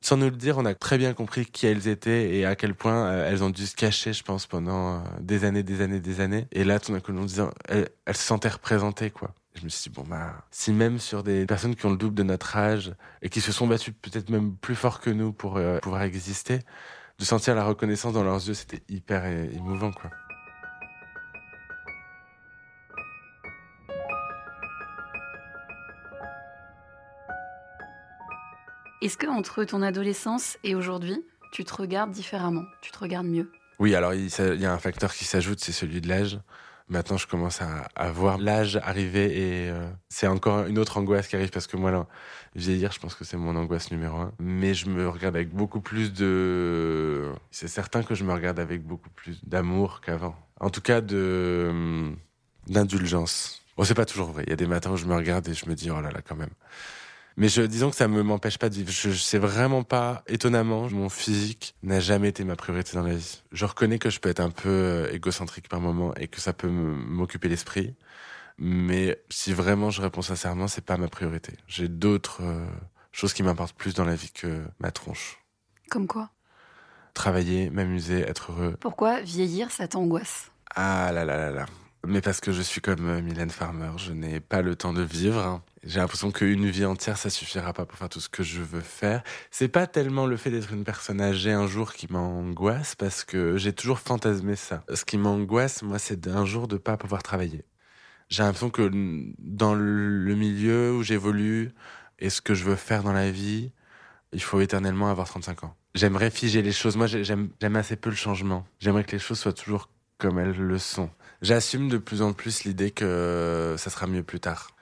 sans 0.00 0.16
nous 0.16 0.30
le 0.30 0.36
dire, 0.36 0.56
on 0.56 0.64
a 0.64 0.74
très 0.74 0.96
bien 0.96 1.12
compris 1.12 1.44
qui 1.44 1.66
elles 1.66 1.86
étaient 1.86 2.34
et 2.34 2.46
à 2.46 2.56
quel 2.56 2.74
point 2.74 3.06
euh, 3.06 3.30
elles 3.30 3.44
ont 3.44 3.50
dû 3.50 3.66
se 3.66 3.76
cacher, 3.76 4.14
je 4.14 4.22
pense, 4.22 4.46
pendant 4.46 4.96
euh, 4.96 5.00
des 5.20 5.44
années, 5.44 5.62
des 5.62 5.82
années, 5.82 6.00
des 6.00 6.20
années. 6.20 6.46
Et 6.52 6.64
là, 6.64 6.80
tout 6.80 6.92
d'un 6.92 7.00
coup, 7.00 7.12
on 7.14 7.24
disant, 7.24 7.50
elles, 7.68 7.88
elles, 8.06 8.16
se 8.16 8.22
sentaient 8.22 8.48
représentées, 8.48 9.10
quoi. 9.10 9.34
je 9.54 9.64
me 9.64 9.68
suis 9.68 9.90
dit, 9.90 9.94
bon, 9.94 10.06
bah, 10.08 10.32
si 10.50 10.72
même 10.72 10.98
sur 10.98 11.22
des 11.22 11.44
personnes 11.44 11.74
qui 11.74 11.84
ont 11.84 11.90
le 11.90 11.98
double 11.98 12.14
de 12.14 12.22
notre 12.22 12.56
âge 12.56 12.94
et 13.20 13.28
qui 13.28 13.42
se 13.42 13.52
sont 13.52 13.66
battues 13.66 13.92
peut-être 13.92 14.30
même 14.30 14.56
plus 14.56 14.76
fort 14.76 15.00
que 15.00 15.10
nous 15.10 15.34
pour 15.34 15.60
pouvoir 15.82 16.02
exister, 16.02 16.60
de 17.18 17.24
sentir 17.24 17.54
la 17.54 17.64
reconnaissance 17.64 18.12
dans 18.12 18.24
leurs 18.24 18.46
yeux, 18.46 18.54
c'était 18.54 18.82
hyper 18.88 19.24
émouvant, 19.26 19.92
quoi. 19.92 20.10
Est-ce 29.02 29.18
que 29.18 29.26
entre 29.26 29.64
ton 29.64 29.82
adolescence 29.82 30.56
et 30.64 30.74
aujourd'hui, 30.74 31.22
tu 31.52 31.64
te 31.64 31.74
regardes 31.74 32.10
différemment, 32.10 32.64
tu 32.80 32.90
te 32.90 32.98
regardes 32.98 33.26
mieux? 33.26 33.52
Oui, 33.78 33.94
alors 33.94 34.14
il 34.14 34.28
y 34.28 34.64
a 34.64 34.72
un 34.72 34.78
facteur 34.78 35.12
qui 35.12 35.24
s'ajoute, 35.24 35.60
c'est 35.60 35.72
celui 35.72 36.00
de 36.00 36.08
l'âge. 36.08 36.38
Maintenant, 36.88 37.16
je 37.16 37.26
commence 37.26 37.60
à, 37.62 38.10
voir 38.10 38.36
l'âge 38.36 38.76
arriver 38.76 39.24
et 39.24 39.70
euh, 39.70 39.88
c'est 40.10 40.26
encore 40.26 40.66
une 40.66 40.78
autre 40.78 40.98
angoisse 40.98 41.28
qui 41.28 41.36
arrive 41.36 41.50
parce 41.50 41.66
que 41.66 41.78
moi, 41.78 41.90
là, 41.90 42.06
vieillir, 42.54 42.92
je 42.92 43.00
pense 43.00 43.14
que 43.14 43.24
c'est 43.24 43.38
mon 43.38 43.56
angoisse 43.56 43.90
numéro 43.90 44.18
un. 44.18 44.32
Mais 44.38 44.74
je 44.74 44.90
me 44.90 45.08
regarde 45.08 45.34
avec 45.34 45.48
beaucoup 45.48 45.80
plus 45.80 46.12
de. 46.12 47.32
C'est 47.50 47.68
certain 47.68 48.02
que 48.02 48.14
je 48.14 48.22
me 48.22 48.34
regarde 48.34 48.60
avec 48.60 48.82
beaucoup 48.82 49.08
plus 49.10 49.42
d'amour 49.46 50.02
qu'avant. 50.02 50.36
En 50.60 50.68
tout 50.68 50.82
cas, 50.82 51.00
hum, 51.00 52.16
d'indulgence. 52.66 53.62
Bon, 53.78 53.84
c'est 53.84 53.94
pas 53.94 54.06
toujours 54.06 54.28
vrai. 54.28 54.44
Il 54.46 54.50
y 54.50 54.52
a 54.52 54.56
des 54.56 54.66
matins 54.66 54.90
où 54.90 54.96
je 54.96 55.06
me 55.06 55.14
regarde 55.14 55.48
et 55.48 55.54
je 55.54 55.66
me 55.66 55.74
dis, 55.74 55.90
oh 55.90 56.00
là 56.02 56.10
là, 56.10 56.20
quand 56.20 56.36
même. 56.36 56.52
Mais 57.36 57.48
je, 57.48 57.62
disons 57.62 57.90
que 57.90 57.96
ça 57.96 58.06
me 58.06 58.22
m'empêche 58.22 58.58
pas 58.58 58.68
de 58.68 58.74
vivre. 58.74 58.90
Je, 58.90 59.10
sais 59.10 59.38
vraiment 59.38 59.82
pas, 59.82 60.22
étonnamment, 60.28 60.88
mon 60.90 61.08
physique 61.08 61.74
n'a 61.82 61.98
jamais 61.98 62.28
été 62.28 62.44
ma 62.44 62.54
priorité 62.54 62.92
dans 62.96 63.02
la 63.02 63.14
vie. 63.14 63.42
Je 63.50 63.64
reconnais 63.64 63.98
que 63.98 64.10
je 64.10 64.20
peux 64.20 64.28
être 64.28 64.40
un 64.40 64.50
peu 64.50 64.68
euh, 64.68 65.12
égocentrique 65.12 65.68
par 65.68 65.80
moment 65.80 66.14
et 66.14 66.28
que 66.28 66.40
ça 66.40 66.52
peut 66.52 66.68
m'occuper 66.68 67.48
l'esprit. 67.48 67.94
Mais 68.56 69.20
si 69.30 69.52
vraiment 69.52 69.90
je 69.90 70.00
réponds 70.00 70.22
sincèrement, 70.22 70.68
c'est 70.68 70.84
pas 70.84 70.96
ma 70.96 71.08
priorité. 71.08 71.54
J'ai 71.66 71.88
d'autres 71.88 72.42
euh, 72.42 72.64
choses 73.10 73.32
qui 73.32 73.42
m'importent 73.42 73.76
plus 73.76 73.94
dans 73.94 74.04
la 74.04 74.14
vie 74.14 74.30
que 74.30 74.62
ma 74.78 74.92
tronche. 74.92 75.40
Comme 75.90 76.06
quoi? 76.06 76.30
Travailler, 77.14 77.68
m'amuser, 77.70 78.20
être 78.20 78.52
heureux. 78.52 78.76
Pourquoi 78.78 79.20
vieillir, 79.20 79.72
ça 79.72 79.88
t'angoisse? 79.88 80.52
Ah 80.76 81.10
là 81.12 81.24
là 81.24 81.36
là 81.36 81.50
là. 81.50 81.66
Mais 82.06 82.20
parce 82.20 82.40
que 82.40 82.52
je 82.52 82.62
suis 82.62 82.80
comme 82.80 83.08
euh, 83.08 83.22
Mylène 83.22 83.50
Farmer, 83.50 83.90
je 83.96 84.12
n'ai 84.12 84.38
pas 84.38 84.62
le 84.62 84.76
temps 84.76 84.92
de 84.92 85.02
vivre. 85.02 85.62
J'ai 85.86 86.00
l'impression 86.00 86.30
qu'une 86.30 86.66
vie 86.70 86.86
entière, 86.86 87.18
ça 87.18 87.28
suffira 87.28 87.74
pas 87.74 87.84
pour 87.84 87.98
faire 87.98 88.08
tout 88.08 88.20
ce 88.20 88.30
que 88.30 88.42
je 88.42 88.62
veux 88.62 88.80
faire. 88.80 89.22
C'est 89.50 89.68
pas 89.68 89.86
tellement 89.86 90.26
le 90.26 90.38
fait 90.38 90.50
d'être 90.50 90.72
une 90.72 90.82
personne 90.82 91.20
âgée 91.20 91.52
un 91.52 91.66
jour 91.66 91.92
qui 91.92 92.10
m'angoisse, 92.10 92.94
parce 92.94 93.22
que 93.22 93.58
j'ai 93.58 93.74
toujours 93.74 93.98
fantasmé 93.98 94.56
ça. 94.56 94.82
Ce 94.94 95.04
qui 95.04 95.18
m'angoisse, 95.18 95.82
moi, 95.82 95.98
c'est 95.98 96.18
d'un 96.18 96.46
jour 96.46 96.68
de 96.68 96.78
pas 96.78 96.96
pouvoir 96.96 97.22
travailler. 97.22 97.64
J'ai 98.30 98.42
l'impression 98.42 98.70
que 98.70 98.90
dans 99.38 99.74
le 99.74 100.34
milieu 100.34 100.94
où 100.94 101.02
j'évolue 101.02 101.72
et 102.18 102.30
ce 102.30 102.40
que 102.40 102.54
je 102.54 102.64
veux 102.64 102.76
faire 102.76 103.02
dans 103.02 103.12
la 103.12 103.30
vie, 103.30 103.70
il 104.32 104.42
faut 104.42 104.62
éternellement 104.62 105.10
avoir 105.10 105.28
35 105.28 105.64
ans. 105.64 105.76
J'aimerais 105.94 106.30
figer 106.30 106.62
les 106.62 106.72
choses. 106.72 106.96
Moi, 106.96 107.06
j'aime 107.06 107.50
assez 107.76 107.96
peu 107.96 108.08
le 108.08 108.16
changement. 108.16 108.66
J'aimerais 108.80 109.04
que 109.04 109.12
les 109.12 109.18
choses 109.18 109.38
soient 109.38 109.52
toujours 109.52 109.90
comme 110.16 110.38
elles 110.38 110.56
le 110.56 110.78
sont. 110.78 111.10
J'assume 111.42 111.90
de 111.90 111.98
plus 111.98 112.22
en 112.22 112.32
plus 112.32 112.64
l'idée 112.64 112.90
que 112.90 113.74
ça 113.76 113.90
sera 113.90 114.06
mieux 114.06 114.22
plus 114.22 114.40
tard. 114.40 114.73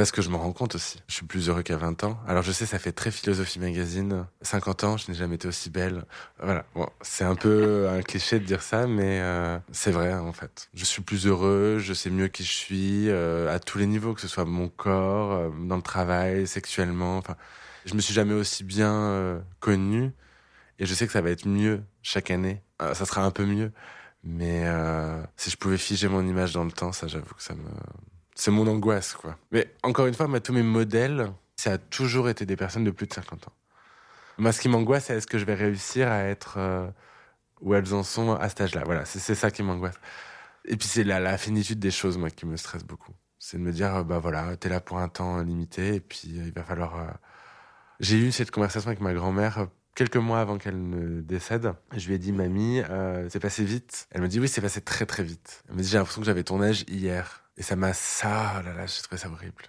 Parce 0.00 0.12
que 0.12 0.22
je 0.22 0.30
me 0.30 0.36
rends 0.36 0.52
compte 0.52 0.76
aussi. 0.76 1.02
Je 1.08 1.14
suis 1.16 1.26
plus 1.26 1.50
heureux 1.50 1.62
qu'à 1.62 1.76
20 1.76 2.04
ans. 2.04 2.18
Alors 2.26 2.42
je 2.42 2.52
sais, 2.52 2.64
ça 2.64 2.78
fait 2.78 2.90
très 2.90 3.10
philosophie 3.10 3.58
magazine. 3.58 4.24
50 4.40 4.84
ans, 4.84 4.96
je 4.96 5.10
n'ai 5.10 5.14
jamais 5.14 5.34
été 5.34 5.46
aussi 5.46 5.68
belle. 5.68 6.06
Voilà. 6.42 6.64
Bon, 6.74 6.88
c'est 7.02 7.24
un 7.24 7.34
peu 7.34 7.86
un 7.86 8.00
cliché 8.00 8.40
de 8.40 8.46
dire 8.46 8.62
ça, 8.62 8.86
mais 8.86 9.20
euh, 9.20 9.58
c'est 9.72 9.90
vrai 9.90 10.14
en 10.14 10.32
fait. 10.32 10.70
Je 10.72 10.86
suis 10.86 11.02
plus 11.02 11.26
heureux, 11.26 11.76
je 11.80 11.92
sais 11.92 12.08
mieux 12.08 12.28
qui 12.28 12.44
je 12.44 12.50
suis 12.50 13.10
euh, 13.10 13.54
à 13.54 13.58
tous 13.58 13.76
les 13.76 13.84
niveaux, 13.84 14.14
que 14.14 14.22
ce 14.22 14.28
soit 14.28 14.46
mon 14.46 14.68
corps, 14.70 15.32
euh, 15.32 15.50
dans 15.66 15.76
le 15.76 15.82
travail, 15.82 16.46
sexuellement. 16.46 17.18
Enfin, 17.18 17.36
je 17.84 17.92
me 17.92 18.00
suis 18.00 18.14
jamais 18.14 18.32
aussi 18.32 18.64
bien 18.64 19.42
connu. 19.60 20.12
Et 20.78 20.86
je 20.86 20.94
sais 20.94 21.06
que 21.06 21.12
ça 21.12 21.20
va 21.20 21.28
être 21.28 21.46
mieux 21.46 21.82
chaque 22.00 22.30
année. 22.30 22.62
ça 22.80 23.04
sera 23.04 23.22
un 23.22 23.30
peu 23.30 23.44
mieux. 23.44 23.70
Mais 24.24 24.64
si 25.36 25.50
je 25.50 25.58
pouvais 25.58 25.76
figer 25.76 26.08
mon 26.08 26.26
image 26.26 26.54
dans 26.54 26.64
le 26.64 26.72
temps, 26.72 26.92
ça, 26.92 27.06
j'avoue 27.06 27.34
que 27.34 27.42
ça 27.42 27.54
me. 27.54 27.68
C'est 28.40 28.50
mon 28.50 28.66
angoisse, 28.68 29.12
quoi. 29.12 29.36
Mais 29.52 29.70
encore 29.82 30.06
une 30.06 30.14
fois, 30.14 30.26
tous 30.40 30.54
mes 30.54 30.62
modèles, 30.62 31.30
ça 31.56 31.72
a 31.72 31.78
toujours 31.78 32.30
été 32.30 32.46
des 32.46 32.56
personnes 32.56 32.84
de 32.84 32.90
plus 32.90 33.06
de 33.06 33.12
50 33.12 33.48
ans. 33.48 33.52
Moi, 34.38 34.50
ce 34.52 34.62
qui 34.62 34.70
m'angoisse, 34.70 35.04
c'est 35.04 35.16
est-ce 35.18 35.26
que 35.26 35.36
je 35.36 35.44
vais 35.44 35.52
réussir 35.52 36.10
à 36.10 36.22
être 36.22 36.54
euh, 36.56 36.88
où 37.60 37.74
elles 37.74 37.92
en 37.92 38.02
sont 38.02 38.32
à 38.32 38.48
cet 38.48 38.62
âge-là. 38.62 38.84
Voilà, 38.86 39.04
c'est 39.04 39.34
ça 39.34 39.50
qui 39.50 39.62
m'angoisse. 39.62 39.96
Et 40.64 40.78
puis, 40.78 40.88
c'est 40.88 41.04
la, 41.04 41.20
la, 41.20 41.36
finitude 41.36 41.80
des 41.80 41.90
choses, 41.90 42.16
moi, 42.16 42.30
qui 42.30 42.46
me 42.46 42.56
stresse 42.56 42.82
beaucoup. 42.82 43.12
C'est 43.38 43.58
de 43.58 43.62
me 43.62 43.72
dire, 43.72 44.06
bah 44.06 44.20
voilà, 44.20 44.56
t'es 44.56 44.70
là 44.70 44.80
pour 44.80 45.00
un 45.00 45.10
temps 45.10 45.42
limité, 45.42 45.96
et 45.96 46.00
puis 46.00 46.22
il 46.24 46.52
va 46.54 46.64
falloir. 46.64 46.98
Euh, 46.98 47.10
j'ai 48.00 48.16
eu 48.16 48.32
cette 48.32 48.50
conversation 48.50 48.88
avec 48.88 49.02
ma 49.02 49.12
grand-mère 49.12 49.66
quelques 49.94 50.16
mois 50.16 50.40
avant 50.40 50.56
qu'elle 50.56 50.88
ne 50.88 51.20
décède, 51.20 51.74
je 51.94 52.08
lui 52.08 52.14
ai 52.14 52.18
dit, 52.18 52.32
mamie, 52.32 52.80
euh, 52.88 53.28
c'est 53.28 53.38
passé 53.38 53.64
vite. 53.64 54.06
Elle 54.10 54.22
me 54.22 54.28
dit, 54.28 54.40
oui, 54.40 54.48
c'est 54.48 54.62
passé 54.62 54.80
très 54.80 55.04
très 55.04 55.22
vite. 55.22 55.62
Elle 55.68 55.76
me 55.76 55.82
dit, 55.82 55.88
j'ai 55.88 55.98
l'impression 55.98 56.22
que 56.22 56.26
j'avais 56.26 56.42
ton 56.42 56.62
âge 56.62 56.84
hier. 56.88 57.49
Et 57.60 57.62
ça 57.62 57.76
m'a, 57.76 57.92
ça, 57.92 58.54
oh 58.58 58.62
là 58.64 58.72
là, 58.72 58.86
j'ai 58.86 59.02
trouvé 59.02 59.18
ça 59.20 59.28
horrible. 59.28 59.64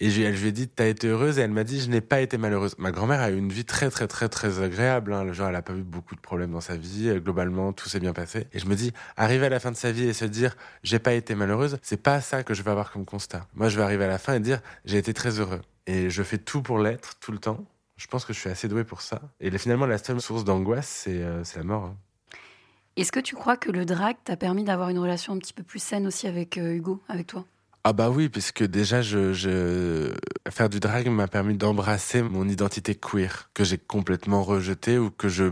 Et 0.00 0.10
je, 0.10 0.22
lui 0.22 0.48
ai 0.48 0.52
dit, 0.52 0.66
t'as 0.66 0.88
été 0.88 1.06
heureuse 1.06 1.38
Et 1.38 1.42
elle 1.42 1.52
m'a 1.52 1.62
dit, 1.62 1.80
je 1.80 1.88
n'ai 1.88 2.00
pas 2.00 2.20
été 2.20 2.36
malheureuse. 2.36 2.74
Ma 2.78 2.90
grand-mère 2.90 3.20
a 3.20 3.30
eu 3.30 3.36
une 3.36 3.52
vie 3.52 3.64
très, 3.64 3.90
très, 3.90 4.08
très, 4.08 4.28
très 4.28 4.60
agréable. 4.60 5.12
Hein. 5.12 5.32
Genre, 5.32 5.48
elle 5.48 5.54
a 5.54 5.62
pas 5.62 5.74
eu 5.74 5.84
beaucoup 5.84 6.16
de 6.16 6.20
problèmes 6.20 6.50
dans 6.50 6.60
sa 6.60 6.76
vie. 6.76 7.14
Globalement, 7.20 7.72
tout 7.72 7.88
s'est 7.88 8.00
bien 8.00 8.12
passé. 8.12 8.48
Et 8.52 8.58
je 8.58 8.66
me 8.66 8.74
dis, 8.74 8.92
arriver 9.16 9.46
à 9.46 9.50
la 9.50 9.60
fin 9.60 9.70
de 9.70 9.76
sa 9.76 9.92
vie 9.92 10.08
et 10.08 10.14
se 10.14 10.24
dire, 10.24 10.56
j'ai 10.82 10.98
pas 10.98 11.12
été 11.12 11.36
malheureuse, 11.36 11.78
c'est 11.80 12.02
pas 12.02 12.20
ça 12.20 12.42
que 12.42 12.54
je 12.54 12.64
vais 12.64 12.72
avoir 12.72 12.90
comme 12.90 13.04
constat. 13.04 13.46
Moi, 13.54 13.68
je 13.68 13.76
vais 13.76 13.84
arriver 13.84 14.06
à 14.06 14.08
la 14.08 14.18
fin 14.18 14.34
et 14.34 14.40
dire, 14.40 14.60
j'ai 14.84 14.98
été 14.98 15.14
très 15.14 15.38
heureux. 15.38 15.60
Et 15.86 16.10
je 16.10 16.24
fais 16.24 16.38
tout 16.38 16.60
pour 16.60 16.80
l'être, 16.80 17.20
tout 17.20 17.30
le 17.30 17.38
temps. 17.38 17.64
Je 17.96 18.08
pense 18.08 18.24
que 18.24 18.32
je 18.32 18.40
suis 18.40 18.50
assez 18.50 18.66
doué 18.66 18.82
pour 18.82 19.00
ça. 19.00 19.20
Et 19.38 19.56
finalement, 19.58 19.86
la 19.86 19.98
seule 19.98 20.20
source 20.20 20.42
d'angoisse, 20.42 21.02
c'est 21.04 21.22
euh, 21.22 21.44
la 21.54 21.62
mort. 21.62 21.84
Hein. 21.84 21.96
Est-ce 22.98 23.12
que 23.12 23.20
tu 23.20 23.36
crois 23.36 23.56
que 23.56 23.70
le 23.70 23.84
drag 23.84 24.16
t'a 24.24 24.36
permis 24.36 24.64
d'avoir 24.64 24.88
une 24.88 24.98
relation 24.98 25.32
un 25.32 25.38
petit 25.38 25.52
peu 25.52 25.62
plus 25.62 25.78
saine 25.78 26.04
aussi 26.04 26.26
avec 26.26 26.58
euh, 26.58 26.74
Hugo, 26.74 27.00
avec 27.08 27.28
toi? 27.28 27.44
Ah 27.84 27.92
bah 27.92 28.10
oui, 28.10 28.28
puisque 28.28 28.64
déjà, 28.64 29.02
faire 29.04 30.68
du 30.68 30.80
drag 30.80 31.08
m'a 31.08 31.28
permis 31.28 31.56
d'embrasser 31.56 32.22
mon 32.22 32.48
identité 32.48 32.96
queer, 32.96 33.50
que 33.54 33.62
j'ai 33.62 33.78
complètement 33.78 34.42
rejetée 34.42 34.98
ou 34.98 35.10
que 35.10 35.28
je 35.28 35.44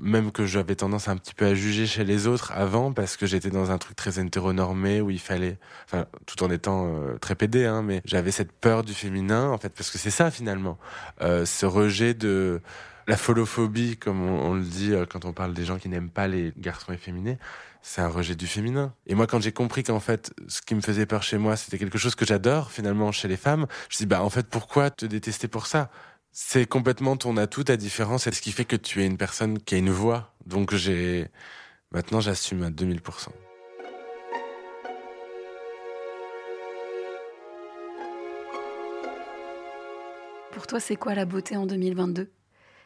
même 0.00 0.30
que 0.30 0.46
j'avais 0.46 0.76
tendance 0.76 1.08
un 1.08 1.16
petit 1.16 1.34
peu 1.34 1.46
à 1.46 1.54
juger 1.56 1.84
chez 1.84 2.04
les 2.04 2.28
autres 2.28 2.52
avant 2.52 2.92
parce 2.92 3.16
que 3.16 3.26
j'étais 3.26 3.50
dans 3.50 3.72
un 3.72 3.78
truc 3.78 3.96
très 3.96 4.20
hétéronormé 4.20 5.00
où 5.00 5.10
il 5.10 5.18
fallait, 5.18 5.58
enfin, 5.86 6.06
tout 6.26 6.44
en 6.44 6.50
étant 6.52 6.86
euh, 6.86 7.18
très 7.18 7.34
pédé, 7.34 7.64
hein, 7.64 7.82
mais 7.82 8.02
j'avais 8.04 8.30
cette 8.30 8.52
peur 8.52 8.84
du 8.84 8.94
féminin 8.94 9.50
en 9.50 9.58
fait 9.58 9.70
parce 9.70 9.90
que 9.90 9.98
c'est 9.98 10.10
ça 10.10 10.30
finalement, 10.30 10.78
euh, 11.22 11.44
ce 11.44 11.66
rejet 11.66 12.14
de 12.14 12.60
la 13.08 13.16
folophobie 13.16 13.96
comme 13.96 14.20
on, 14.20 14.54
le 14.54 14.62
dit 14.62 14.92
euh, 14.92 15.06
quand 15.06 15.24
on 15.24 15.32
parle 15.32 15.54
des 15.54 15.64
gens 15.64 15.78
qui 15.78 15.88
n'aiment 15.88 16.10
pas 16.10 16.28
les 16.28 16.52
garçons 16.58 16.92
efféminés. 16.92 17.38
C'est 17.80 18.02
un 18.02 18.08
rejet 18.08 18.34
du 18.34 18.46
féminin. 18.46 18.92
Et 19.06 19.14
moi, 19.14 19.26
quand 19.26 19.40
j'ai 19.40 19.52
compris 19.52 19.82
qu'en 19.82 19.98
fait, 19.98 20.32
ce 20.46 20.60
qui 20.60 20.74
me 20.74 20.82
faisait 20.82 21.06
peur 21.06 21.22
chez 21.22 21.38
moi, 21.38 21.56
c'était 21.56 21.78
quelque 21.78 21.96
chose 21.96 22.14
que 22.14 22.26
j'adore 22.26 22.70
finalement 22.70 23.10
chez 23.10 23.26
les 23.26 23.38
femmes, 23.38 23.66
je 23.88 23.96
me 23.96 23.98
dis 24.00 24.06
bah 24.06 24.22
en 24.22 24.28
fait, 24.28 24.46
pourquoi 24.46 24.90
te 24.90 25.06
détester 25.06 25.48
pour 25.48 25.66
ça? 25.66 25.90
C'est 26.32 26.66
complètement 26.66 27.16
ton 27.16 27.36
atout, 27.38 27.64
ta 27.64 27.76
différence, 27.78 28.24
c'est 28.24 28.34
ce 28.34 28.42
qui 28.42 28.52
fait 28.52 28.66
que 28.66 28.76
tu 28.76 29.02
es 29.02 29.06
une 29.06 29.16
personne 29.16 29.58
qui 29.58 29.74
a 29.74 29.78
une 29.78 29.90
voix. 29.90 30.34
Donc 30.44 30.74
j'ai 30.74 31.28
maintenant 31.92 32.20
j'assume 32.20 32.62
à 32.62 32.70
2000%. 32.70 33.28
Pour 40.52 40.66
toi, 40.66 40.78
c'est 40.78 40.96
quoi 40.96 41.14
la 41.14 41.24
beauté 41.24 41.56
en 41.56 41.64
2022 41.64 42.30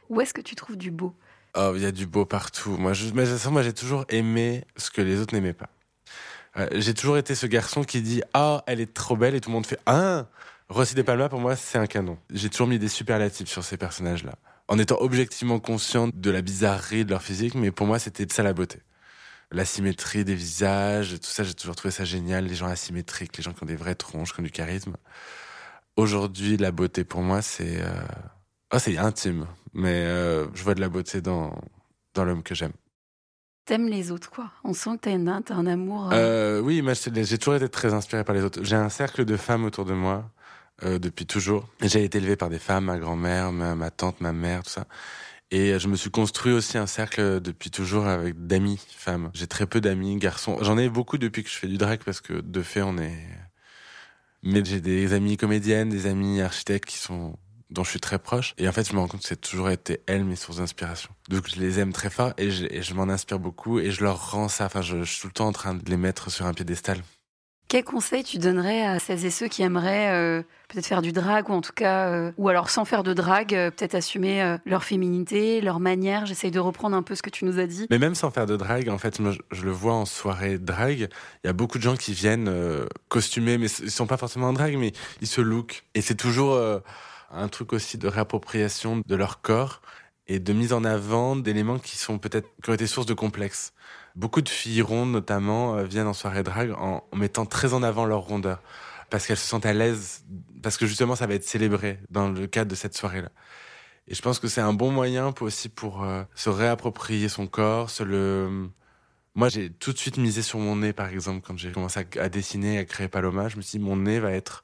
Où 0.08 0.20
est-ce 0.20 0.34
que 0.34 0.40
tu 0.40 0.54
trouves 0.54 0.76
du 0.76 0.90
beau? 0.90 1.14
Oh, 1.54 1.72
il 1.74 1.82
y 1.82 1.86
a 1.86 1.92
du 1.92 2.06
beau 2.06 2.24
partout. 2.24 2.76
Moi, 2.78 2.92
je, 2.92 3.12
moi, 3.50 3.62
j'ai 3.62 3.72
toujours 3.72 4.04
aimé 4.08 4.64
ce 4.76 4.90
que 4.90 5.02
les 5.02 5.20
autres 5.20 5.34
n'aimaient 5.34 5.52
pas. 5.52 5.68
Euh, 6.56 6.68
j'ai 6.72 6.94
toujours 6.94 7.16
été 7.16 7.34
ce 7.34 7.46
garçon 7.46 7.82
qui 7.82 8.02
dit 8.02 8.22
ah 8.34 8.62
elle 8.66 8.80
est 8.80 8.92
trop 8.92 9.16
belle 9.16 9.34
et 9.34 9.40
tout 9.40 9.48
le 9.48 9.54
monde 9.54 9.66
fait 9.66 9.78
ah 9.86 10.26
Rossi 10.68 10.94
de 10.94 11.02
Palma, 11.02 11.28
pour 11.28 11.40
moi, 11.40 11.54
c'est 11.54 11.78
un 11.78 11.86
canon. 11.86 12.18
J'ai 12.30 12.48
toujours 12.48 12.66
mis 12.66 12.78
des 12.78 12.88
superlatifs 12.88 13.48
sur 13.48 13.62
ces 13.62 13.76
personnages-là. 13.76 14.36
En 14.68 14.78
étant 14.78 14.96
objectivement 15.00 15.60
conscient 15.60 16.08
de 16.12 16.30
la 16.30 16.40
bizarrerie 16.40 17.04
de 17.04 17.10
leur 17.10 17.22
physique, 17.22 17.54
mais 17.54 17.70
pour 17.70 17.86
moi, 17.86 17.98
c'était 17.98 18.26
ça 18.32 18.42
la 18.42 18.54
beauté. 18.54 18.78
La 19.50 19.66
symétrie 19.66 20.24
des 20.24 20.34
visages, 20.34 21.20
tout 21.20 21.28
ça, 21.28 21.44
j'ai 21.44 21.52
toujours 21.52 21.76
trouvé 21.76 21.92
ça 21.92 22.06
génial. 22.06 22.46
Les 22.46 22.54
gens 22.54 22.68
asymétriques, 22.68 23.36
les 23.36 23.42
gens 23.42 23.52
qui 23.52 23.62
ont 23.62 23.66
des 23.66 23.76
vraies 23.76 23.94
tronches, 23.94 24.32
qui 24.32 24.40
ont 24.40 24.44
du 24.44 24.50
charisme. 24.50 24.96
Aujourd'hui, 25.96 26.56
la 26.56 26.70
beauté 26.72 27.04
pour 27.04 27.20
moi, 27.20 27.42
c'est 27.42 27.82
euh... 27.82 28.00
oh, 28.72 28.78
c'est 28.78 28.96
intime, 28.96 29.46
mais 29.72 30.04
euh, 30.04 30.46
je 30.54 30.62
vois 30.62 30.74
de 30.74 30.80
la 30.80 30.88
beauté 30.88 31.20
dans 31.20 31.58
dans 32.14 32.24
l'homme 32.24 32.42
que 32.42 32.54
j'aime. 32.54 32.72
T'aimes 33.64 33.88
les 33.88 34.10
autres, 34.10 34.28
quoi? 34.28 34.50
On 34.64 34.74
sent 34.74 34.98
que 35.00 35.08
t'as, 35.08 35.54
as 35.54 35.56
un 35.56 35.66
amour. 35.66 36.10
Euh, 36.12 36.58
euh... 36.58 36.60
oui, 36.60 36.82
moi, 36.82 36.94
j'ai 36.94 37.38
toujours 37.38 37.54
été 37.54 37.68
très 37.68 37.94
inspiré 37.94 38.24
par 38.24 38.34
les 38.34 38.42
autres. 38.42 38.62
J'ai 38.64 38.76
un 38.76 38.88
cercle 38.88 39.24
de 39.24 39.36
femmes 39.36 39.64
autour 39.64 39.84
de 39.84 39.92
moi 39.92 40.30
euh, 40.82 40.98
depuis 40.98 41.26
toujours. 41.26 41.68
J'ai 41.80 42.02
été 42.02 42.18
élevé 42.18 42.34
par 42.34 42.50
des 42.50 42.58
femmes, 42.58 42.86
ma 42.86 42.98
grand-mère, 42.98 43.52
ma, 43.52 43.90
tante, 43.90 44.20
ma 44.20 44.32
mère, 44.32 44.64
tout 44.64 44.70
ça. 44.70 44.86
Et 45.52 45.78
je 45.78 45.86
me 45.86 45.96
suis 45.96 46.10
construit 46.10 46.52
aussi 46.52 46.76
un 46.76 46.86
cercle 46.86 47.40
depuis 47.40 47.70
toujours 47.70 48.06
avec 48.06 48.46
d'amis 48.46 48.80
femmes. 48.88 49.30
J'ai 49.34 49.46
très 49.46 49.66
peu 49.66 49.80
d'amis 49.80 50.16
garçons. 50.16 50.58
J'en 50.62 50.76
ai 50.78 50.88
beaucoup 50.88 51.18
depuis 51.18 51.44
que 51.44 51.50
je 51.50 51.56
fais 51.56 51.68
du 51.68 51.76
drag 51.76 52.00
parce 52.04 52.20
que 52.20 52.32
de 52.32 52.62
fait 52.62 52.82
on 52.82 52.96
est. 52.96 53.28
Mais 54.42 54.64
j'ai 54.64 54.80
des 54.80 55.12
amis 55.12 55.36
comédiennes, 55.36 55.90
des 55.90 56.06
amis 56.06 56.40
architectes 56.40 56.86
qui 56.86 56.96
sont 56.96 57.36
dont 57.72 57.84
je 57.84 57.90
suis 57.90 58.00
très 58.00 58.18
proche. 58.18 58.54
Et 58.58 58.68
en 58.68 58.72
fait, 58.72 58.88
je 58.88 58.94
me 58.94 58.98
rends 58.98 59.08
compte 59.08 59.22
que 59.22 59.26
c'est 59.26 59.40
toujours 59.40 59.70
été 59.70 60.00
elles 60.06 60.24
mes 60.24 60.36
sources 60.36 60.58
d'inspiration. 60.58 61.10
Donc 61.28 61.48
je 61.48 61.60
les 61.60 61.78
aime 61.78 61.92
très 61.92 62.10
fort 62.10 62.32
et 62.38 62.50
je, 62.50 62.94
m'en 62.94 63.08
inspire 63.08 63.38
beaucoup 63.38 63.78
et 63.78 63.90
je 63.90 64.02
leur 64.02 64.30
rends 64.30 64.48
ça. 64.48 64.66
Enfin, 64.66 64.82
je, 64.82 65.02
je 65.02 65.10
suis 65.10 65.20
tout 65.22 65.28
le 65.28 65.32
temps 65.32 65.48
en 65.48 65.52
train 65.52 65.74
de 65.74 65.90
les 65.90 65.96
mettre 65.96 66.30
sur 66.30 66.46
un 66.46 66.54
piédestal. 66.54 67.02
Quel 67.72 67.84
conseil 67.84 68.22
tu 68.22 68.36
donnerais 68.36 68.82
à 68.82 68.98
celles 68.98 69.24
et 69.24 69.30
ceux 69.30 69.48
qui 69.48 69.62
aimeraient 69.62 70.10
euh, 70.12 70.42
peut-être 70.68 70.84
faire 70.84 71.00
du 71.00 71.12
drag 71.12 71.48
ou 71.48 71.54
en 71.54 71.62
tout 71.62 71.72
cas, 71.72 72.08
euh, 72.08 72.30
ou 72.36 72.50
alors 72.50 72.68
sans 72.68 72.84
faire 72.84 73.02
de 73.02 73.14
drag, 73.14 73.54
euh, 73.54 73.70
peut-être 73.70 73.94
assumer 73.94 74.58
leur 74.66 74.84
féminité, 74.84 75.62
leur 75.62 75.80
manière? 75.80 76.26
J'essaye 76.26 76.50
de 76.50 76.60
reprendre 76.60 76.94
un 76.94 77.02
peu 77.02 77.14
ce 77.14 77.22
que 77.22 77.30
tu 77.30 77.46
nous 77.46 77.58
as 77.58 77.66
dit. 77.66 77.86
Mais 77.88 77.98
même 77.98 78.14
sans 78.14 78.30
faire 78.30 78.44
de 78.44 78.56
drag, 78.56 78.90
en 78.90 78.98
fait, 78.98 79.20
moi, 79.20 79.32
je, 79.50 79.62
le 79.62 79.70
vois 79.70 79.94
en 79.94 80.04
soirée 80.04 80.58
drag, 80.58 81.08
il 81.44 81.46
y 81.46 81.48
a 81.48 81.54
beaucoup 81.54 81.78
de 81.78 81.82
gens 81.82 81.96
qui 81.96 82.12
viennent 82.12 82.52
costumés, 83.08 83.56
mais 83.56 83.70
ils 83.70 83.90
sont 83.90 84.06
pas 84.06 84.18
forcément 84.18 84.48
en 84.48 84.52
drag, 84.52 84.76
mais 84.76 84.92
ils 85.22 85.26
se 85.26 85.40
look. 85.40 85.84
Et 85.94 86.02
c'est 86.02 86.14
toujours 86.14 86.60
un 87.32 87.48
truc 87.48 87.72
aussi 87.72 87.98
de 87.98 88.08
réappropriation 88.08 89.02
de 89.06 89.16
leur 89.16 89.40
corps 89.40 89.82
et 90.26 90.38
de 90.38 90.52
mise 90.52 90.72
en 90.72 90.84
avant 90.84 91.36
d'éléments 91.36 91.78
qui 91.78 91.96
sont 91.96 92.18
peut-être 92.18 92.48
qui 92.62 92.70
ont 92.70 92.74
été 92.74 92.86
source 92.86 93.06
de 93.06 93.14
complexes. 93.14 93.72
Beaucoup 94.14 94.42
de 94.42 94.48
filles 94.48 94.82
rondes, 94.82 95.10
notamment, 95.10 95.76
euh, 95.76 95.84
viennent 95.84 96.06
en 96.06 96.12
soirée 96.12 96.42
drague 96.42 96.72
en, 96.72 97.02
mettant 97.14 97.46
très 97.46 97.74
en 97.74 97.82
avant 97.82 98.04
leur 98.04 98.20
rondeur. 98.20 98.62
Parce 99.10 99.26
qu'elles 99.26 99.38
se 99.38 99.46
sentent 99.46 99.66
à 99.66 99.72
l'aise, 99.72 100.24
parce 100.62 100.76
que 100.76 100.86
justement, 100.86 101.16
ça 101.16 101.26
va 101.26 101.34
être 101.34 101.44
célébré 101.44 101.98
dans 102.10 102.28
le 102.28 102.46
cadre 102.46 102.70
de 102.70 102.74
cette 102.74 102.96
soirée-là. 102.96 103.30
Et 104.08 104.14
je 104.14 104.22
pense 104.22 104.38
que 104.38 104.48
c'est 104.48 104.60
un 104.60 104.72
bon 104.72 104.90
moyen 104.90 105.32
aussi 105.40 105.68
pour 105.68 106.02
euh, 106.02 106.24
se 106.34 106.50
réapproprier 106.50 107.28
son 107.28 107.46
corps, 107.46 107.90
se 107.90 108.02
le... 108.02 108.68
Moi, 109.34 109.48
j'ai 109.48 109.70
tout 109.70 109.92
de 109.92 109.98
suite 109.98 110.18
misé 110.18 110.42
sur 110.42 110.58
mon 110.58 110.76
nez, 110.76 110.92
par 110.92 111.08
exemple, 111.08 111.40
quand 111.46 111.56
j'ai 111.56 111.72
commencé 111.72 112.06
à, 112.18 112.28
dessiner, 112.28 112.78
à 112.78 112.84
créer 112.84 113.08
Paloma. 113.08 113.48
Je 113.48 113.56
me 113.56 113.62
suis 113.62 113.78
dit, 113.78 113.84
mon 113.84 113.96
nez 113.96 114.20
va 114.20 114.32
être... 114.32 114.62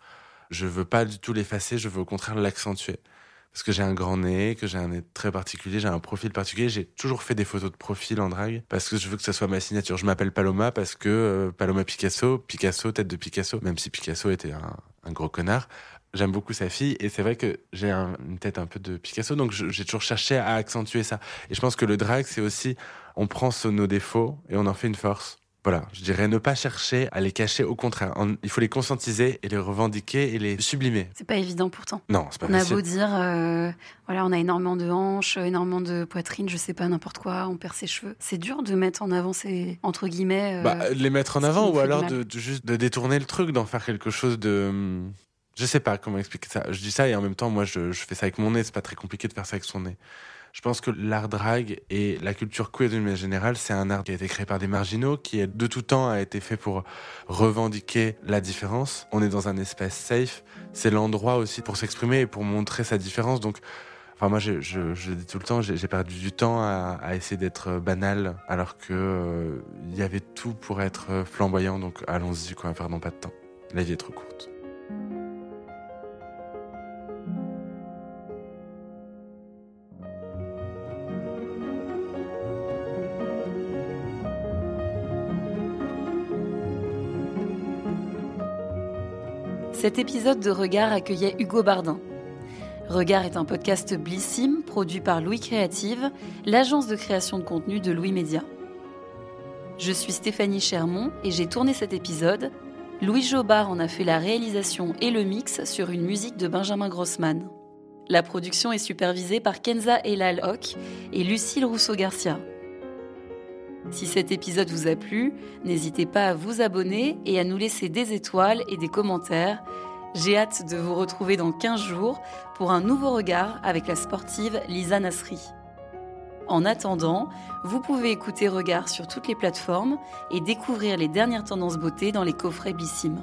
Je 0.50 0.66
veux 0.66 0.84
pas 0.84 1.04
du 1.04 1.18
tout 1.18 1.32
l'effacer, 1.32 1.78
je 1.78 1.88
veux 1.88 2.00
au 2.00 2.04
contraire 2.04 2.36
l'accentuer 2.36 3.00
parce 3.52 3.62
que 3.62 3.72
j'ai 3.72 3.82
un 3.82 3.94
grand 3.94 4.18
nez, 4.18 4.54
que 4.54 4.66
j'ai 4.66 4.78
un 4.78 4.88
nez 4.88 5.02
très 5.14 5.32
particulier, 5.32 5.80
j'ai 5.80 5.88
un 5.88 5.98
profil 5.98 6.30
particulier. 6.30 6.68
J'ai 6.68 6.84
toujours 6.84 7.22
fait 7.22 7.34
des 7.34 7.44
photos 7.44 7.72
de 7.72 7.76
profil 7.76 8.20
en 8.20 8.28
drague 8.28 8.62
parce 8.68 8.88
que 8.88 8.96
je 8.96 9.08
veux 9.08 9.16
que 9.16 9.22
ça 9.22 9.32
soit 9.32 9.48
ma 9.48 9.60
signature. 9.60 9.96
Je 9.96 10.06
m'appelle 10.06 10.32
Paloma 10.32 10.70
parce 10.70 10.94
que 10.94 11.08
euh, 11.08 11.50
Paloma 11.50 11.84
Picasso, 11.84 12.38
Picasso, 12.38 12.92
tête 12.92 13.08
de 13.08 13.16
Picasso, 13.16 13.58
même 13.62 13.78
si 13.78 13.90
Picasso 13.90 14.30
était 14.30 14.52
un, 14.52 15.12
gros 15.12 15.28
connard. 15.28 15.68
J'aime 16.14 16.30
beaucoup 16.30 16.52
sa 16.52 16.68
fille 16.68 16.96
et 17.00 17.08
c'est 17.08 17.22
vrai 17.22 17.36
que 17.36 17.58
j'ai 17.72 17.90
une 17.90 18.38
tête 18.38 18.58
un 18.58 18.66
peu 18.66 18.78
de 18.78 18.96
Picasso, 18.96 19.34
donc 19.34 19.50
j'ai 19.50 19.84
toujours 19.84 20.02
cherché 20.02 20.36
à 20.36 20.54
accentuer 20.54 21.02
ça. 21.02 21.18
Et 21.50 21.54
je 21.54 21.60
pense 21.60 21.76
que 21.76 21.84
le 21.84 21.96
drag, 21.96 22.26
c'est 22.28 22.40
aussi, 22.40 22.76
on 23.16 23.26
prend 23.26 23.50
nos 23.64 23.86
défauts 23.86 24.38
et 24.48 24.56
on 24.56 24.66
en 24.66 24.74
fait 24.74 24.86
une 24.86 24.94
force. 24.94 25.37
Voilà, 25.64 25.86
je 25.92 26.02
dirais 26.02 26.28
ne 26.28 26.38
pas 26.38 26.54
chercher 26.54 27.08
à 27.10 27.20
les 27.20 27.32
cacher, 27.32 27.64
au 27.64 27.74
contraire. 27.74 28.14
il 28.42 28.48
faut 28.48 28.60
les 28.60 28.68
conscientiser 28.68 29.40
et 29.42 29.48
les 29.48 29.58
revendiquer 29.58 30.32
et 30.34 30.38
les 30.38 30.60
sublimer. 30.60 31.10
C'est 31.14 31.26
pas 31.26 31.36
évident 31.36 31.68
pourtant. 31.68 32.00
Non, 32.08 32.26
c'est 32.30 32.40
pas 32.40 32.46
On 32.48 32.54
a 32.54 32.64
beau 32.64 32.80
dire, 32.80 33.08
euh, 33.12 33.70
voilà, 34.06 34.24
on 34.24 34.32
a 34.32 34.38
énormément 34.38 34.76
de 34.76 34.88
hanches, 34.88 35.36
énormément 35.36 35.80
de 35.80 36.04
poitrine, 36.04 36.48
je 36.48 36.56
sais 36.56 36.74
pas, 36.74 36.86
n'importe 36.88 37.18
quoi, 37.18 37.48
on 37.48 37.56
perd 37.56 37.74
ses 37.74 37.88
cheveux. 37.88 38.14
C'est 38.20 38.38
dur 38.38 38.62
de 38.62 38.74
mettre 38.74 39.02
en 39.02 39.10
avant 39.10 39.32
ces, 39.32 39.78
entre 39.82 40.06
guillemets. 40.06 40.60
Euh, 40.60 40.62
bah, 40.62 40.90
les 40.90 41.10
mettre 41.10 41.36
en 41.36 41.42
avant 41.42 41.70
ou 41.70 41.78
alors 41.80 42.04
de, 42.04 42.24
juste 42.38 42.64
de 42.64 42.76
détourner 42.76 43.18
le 43.18 43.26
truc, 43.26 43.50
d'en 43.50 43.66
faire 43.66 43.84
quelque 43.84 44.10
chose 44.10 44.38
de. 44.38 45.02
Je 45.58 45.66
sais 45.66 45.80
pas 45.80 45.98
comment 45.98 46.18
expliquer 46.18 46.48
ça. 46.48 46.70
Je 46.70 46.78
dis 46.78 46.92
ça 46.92 47.08
et 47.08 47.16
en 47.16 47.20
même 47.20 47.34
temps, 47.34 47.50
moi, 47.50 47.64
je, 47.64 47.90
je 47.90 48.06
fais 48.06 48.14
ça 48.14 48.26
avec 48.26 48.38
mon 48.38 48.52
nez. 48.52 48.62
C'est 48.62 48.72
pas 48.72 48.80
très 48.80 48.94
compliqué 48.94 49.26
de 49.26 49.32
faire 49.32 49.44
ça 49.44 49.56
avec 49.56 49.64
son 49.64 49.80
nez. 49.80 49.96
Je 50.52 50.60
pense 50.60 50.80
que 50.80 50.90
l'art 50.90 51.28
drag 51.28 51.80
et 51.90 52.18
la 52.22 52.34
culture 52.34 52.70
queer 52.70 52.88
d'une 52.88 53.02
manière 53.02 53.16
générale, 53.16 53.56
c'est 53.56 53.72
un 53.72 53.90
art 53.90 54.04
qui 54.04 54.12
a 54.12 54.14
été 54.14 54.26
créé 54.28 54.46
par 54.46 54.58
des 54.58 54.66
marginaux, 54.66 55.16
qui 55.16 55.46
de 55.46 55.66
tout 55.66 55.82
temps 55.82 56.08
a 56.08 56.20
été 56.20 56.40
fait 56.40 56.56
pour 56.56 56.84
revendiquer 57.26 58.16
la 58.24 58.40
différence. 58.40 59.06
On 59.12 59.22
est 59.22 59.28
dans 59.28 59.48
un 59.48 59.56
espace 59.56 59.96
safe. 59.96 60.42
C'est 60.72 60.90
l'endroit 60.90 61.36
aussi 61.36 61.62
pour 61.62 61.76
s'exprimer 61.76 62.20
et 62.20 62.26
pour 62.26 62.44
montrer 62.44 62.84
sa 62.84 62.98
différence. 62.98 63.40
Donc, 63.40 63.58
Enfin, 64.20 64.30
moi, 64.30 64.40
je, 64.40 64.60
je, 64.60 65.12
dis 65.12 65.26
tout 65.26 65.38
le 65.38 65.44
temps, 65.44 65.62
j'ai 65.62 65.86
perdu 65.86 66.18
du 66.18 66.32
temps 66.32 66.60
à, 66.60 67.14
essayer 67.14 67.36
d'être 67.36 67.78
banal, 67.78 68.34
alors 68.48 68.76
que 68.76 68.92
euh, 68.92 69.62
il 69.84 69.96
y 69.96 70.02
avait 70.02 70.18
tout 70.18 70.54
pour 70.54 70.82
être 70.82 71.22
flamboyant. 71.24 71.78
Donc, 71.78 72.02
allons-y, 72.08 72.54
quoi, 72.54 72.72
perdons 72.72 72.98
pas 72.98 73.10
de 73.10 73.14
temps. 73.14 73.32
La 73.74 73.84
vie 73.84 73.92
est 73.92 73.96
trop 73.96 74.12
courte. 74.12 74.50
Cet 89.80 90.00
épisode 90.00 90.40
de 90.40 90.50
Regard 90.50 90.92
accueillait 90.92 91.36
Hugo 91.38 91.62
Bardin. 91.62 92.00
Regard 92.88 93.24
est 93.24 93.36
un 93.36 93.44
podcast 93.44 93.96
Blissim 93.96 94.62
produit 94.66 95.00
par 95.00 95.20
Louis 95.20 95.38
Créative, 95.38 96.10
l'agence 96.44 96.88
de 96.88 96.96
création 96.96 97.38
de 97.38 97.44
contenu 97.44 97.78
de 97.78 97.92
Louis 97.92 98.10
Média. 98.10 98.42
Je 99.78 99.92
suis 99.92 100.10
Stéphanie 100.10 100.58
Chermont 100.58 101.12
et 101.22 101.30
j'ai 101.30 101.46
tourné 101.46 101.74
cet 101.74 101.92
épisode. 101.92 102.50
Louis 103.00 103.22
Jobard 103.22 103.70
en 103.70 103.78
a 103.78 103.86
fait 103.86 104.02
la 104.02 104.18
réalisation 104.18 104.94
et 105.00 105.12
le 105.12 105.22
mix 105.22 105.62
sur 105.62 105.90
une 105.90 106.02
musique 106.02 106.36
de 106.36 106.48
Benjamin 106.48 106.88
Grossman. 106.88 107.48
La 108.08 108.24
production 108.24 108.72
est 108.72 108.78
supervisée 108.78 109.38
par 109.38 109.62
Kenza 109.62 110.00
Elal 110.00 110.40
Hock 110.42 110.74
et 111.12 111.22
Lucille 111.22 111.64
Rousseau-Garcia. 111.64 112.40
Si 113.90 114.06
cet 114.06 114.30
épisode 114.32 114.70
vous 114.70 114.86
a 114.86 114.96
plu, 114.96 115.32
n'hésitez 115.64 116.06
pas 116.06 116.28
à 116.28 116.34
vous 116.34 116.60
abonner 116.60 117.18
et 117.24 117.40
à 117.40 117.44
nous 117.44 117.56
laisser 117.56 117.88
des 117.88 118.12
étoiles 118.12 118.62
et 118.68 118.76
des 118.76 118.88
commentaires. 118.88 119.62
J'ai 120.14 120.36
hâte 120.36 120.68
de 120.70 120.76
vous 120.76 120.94
retrouver 120.94 121.36
dans 121.36 121.52
15 121.52 121.80
jours 121.80 122.20
pour 122.56 122.70
un 122.70 122.80
nouveau 122.80 123.10
regard 123.10 123.60
avec 123.62 123.86
la 123.86 123.96
sportive 123.96 124.60
Lisa 124.68 125.00
Nasri. 125.00 125.38
En 126.48 126.64
attendant, 126.64 127.28
vous 127.64 127.80
pouvez 127.80 128.10
écouter 128.10 128.48
Regard 128.48 128.88
sur 128.88 129.06
toutes 129.06 129.28
les 129.28 129.34
plateformes 129.34 129.98
et 130.30 130.40
découvrir 130.40 130.96
les 130.96 131.08
dernières 131.08 131.44
tendances 131.44 131.76
beauté 131.76 132.10
dans 132.10 132.24
les 132.24 132.32
coffrets 132.32 132.72
Bissim. 132.72 133.16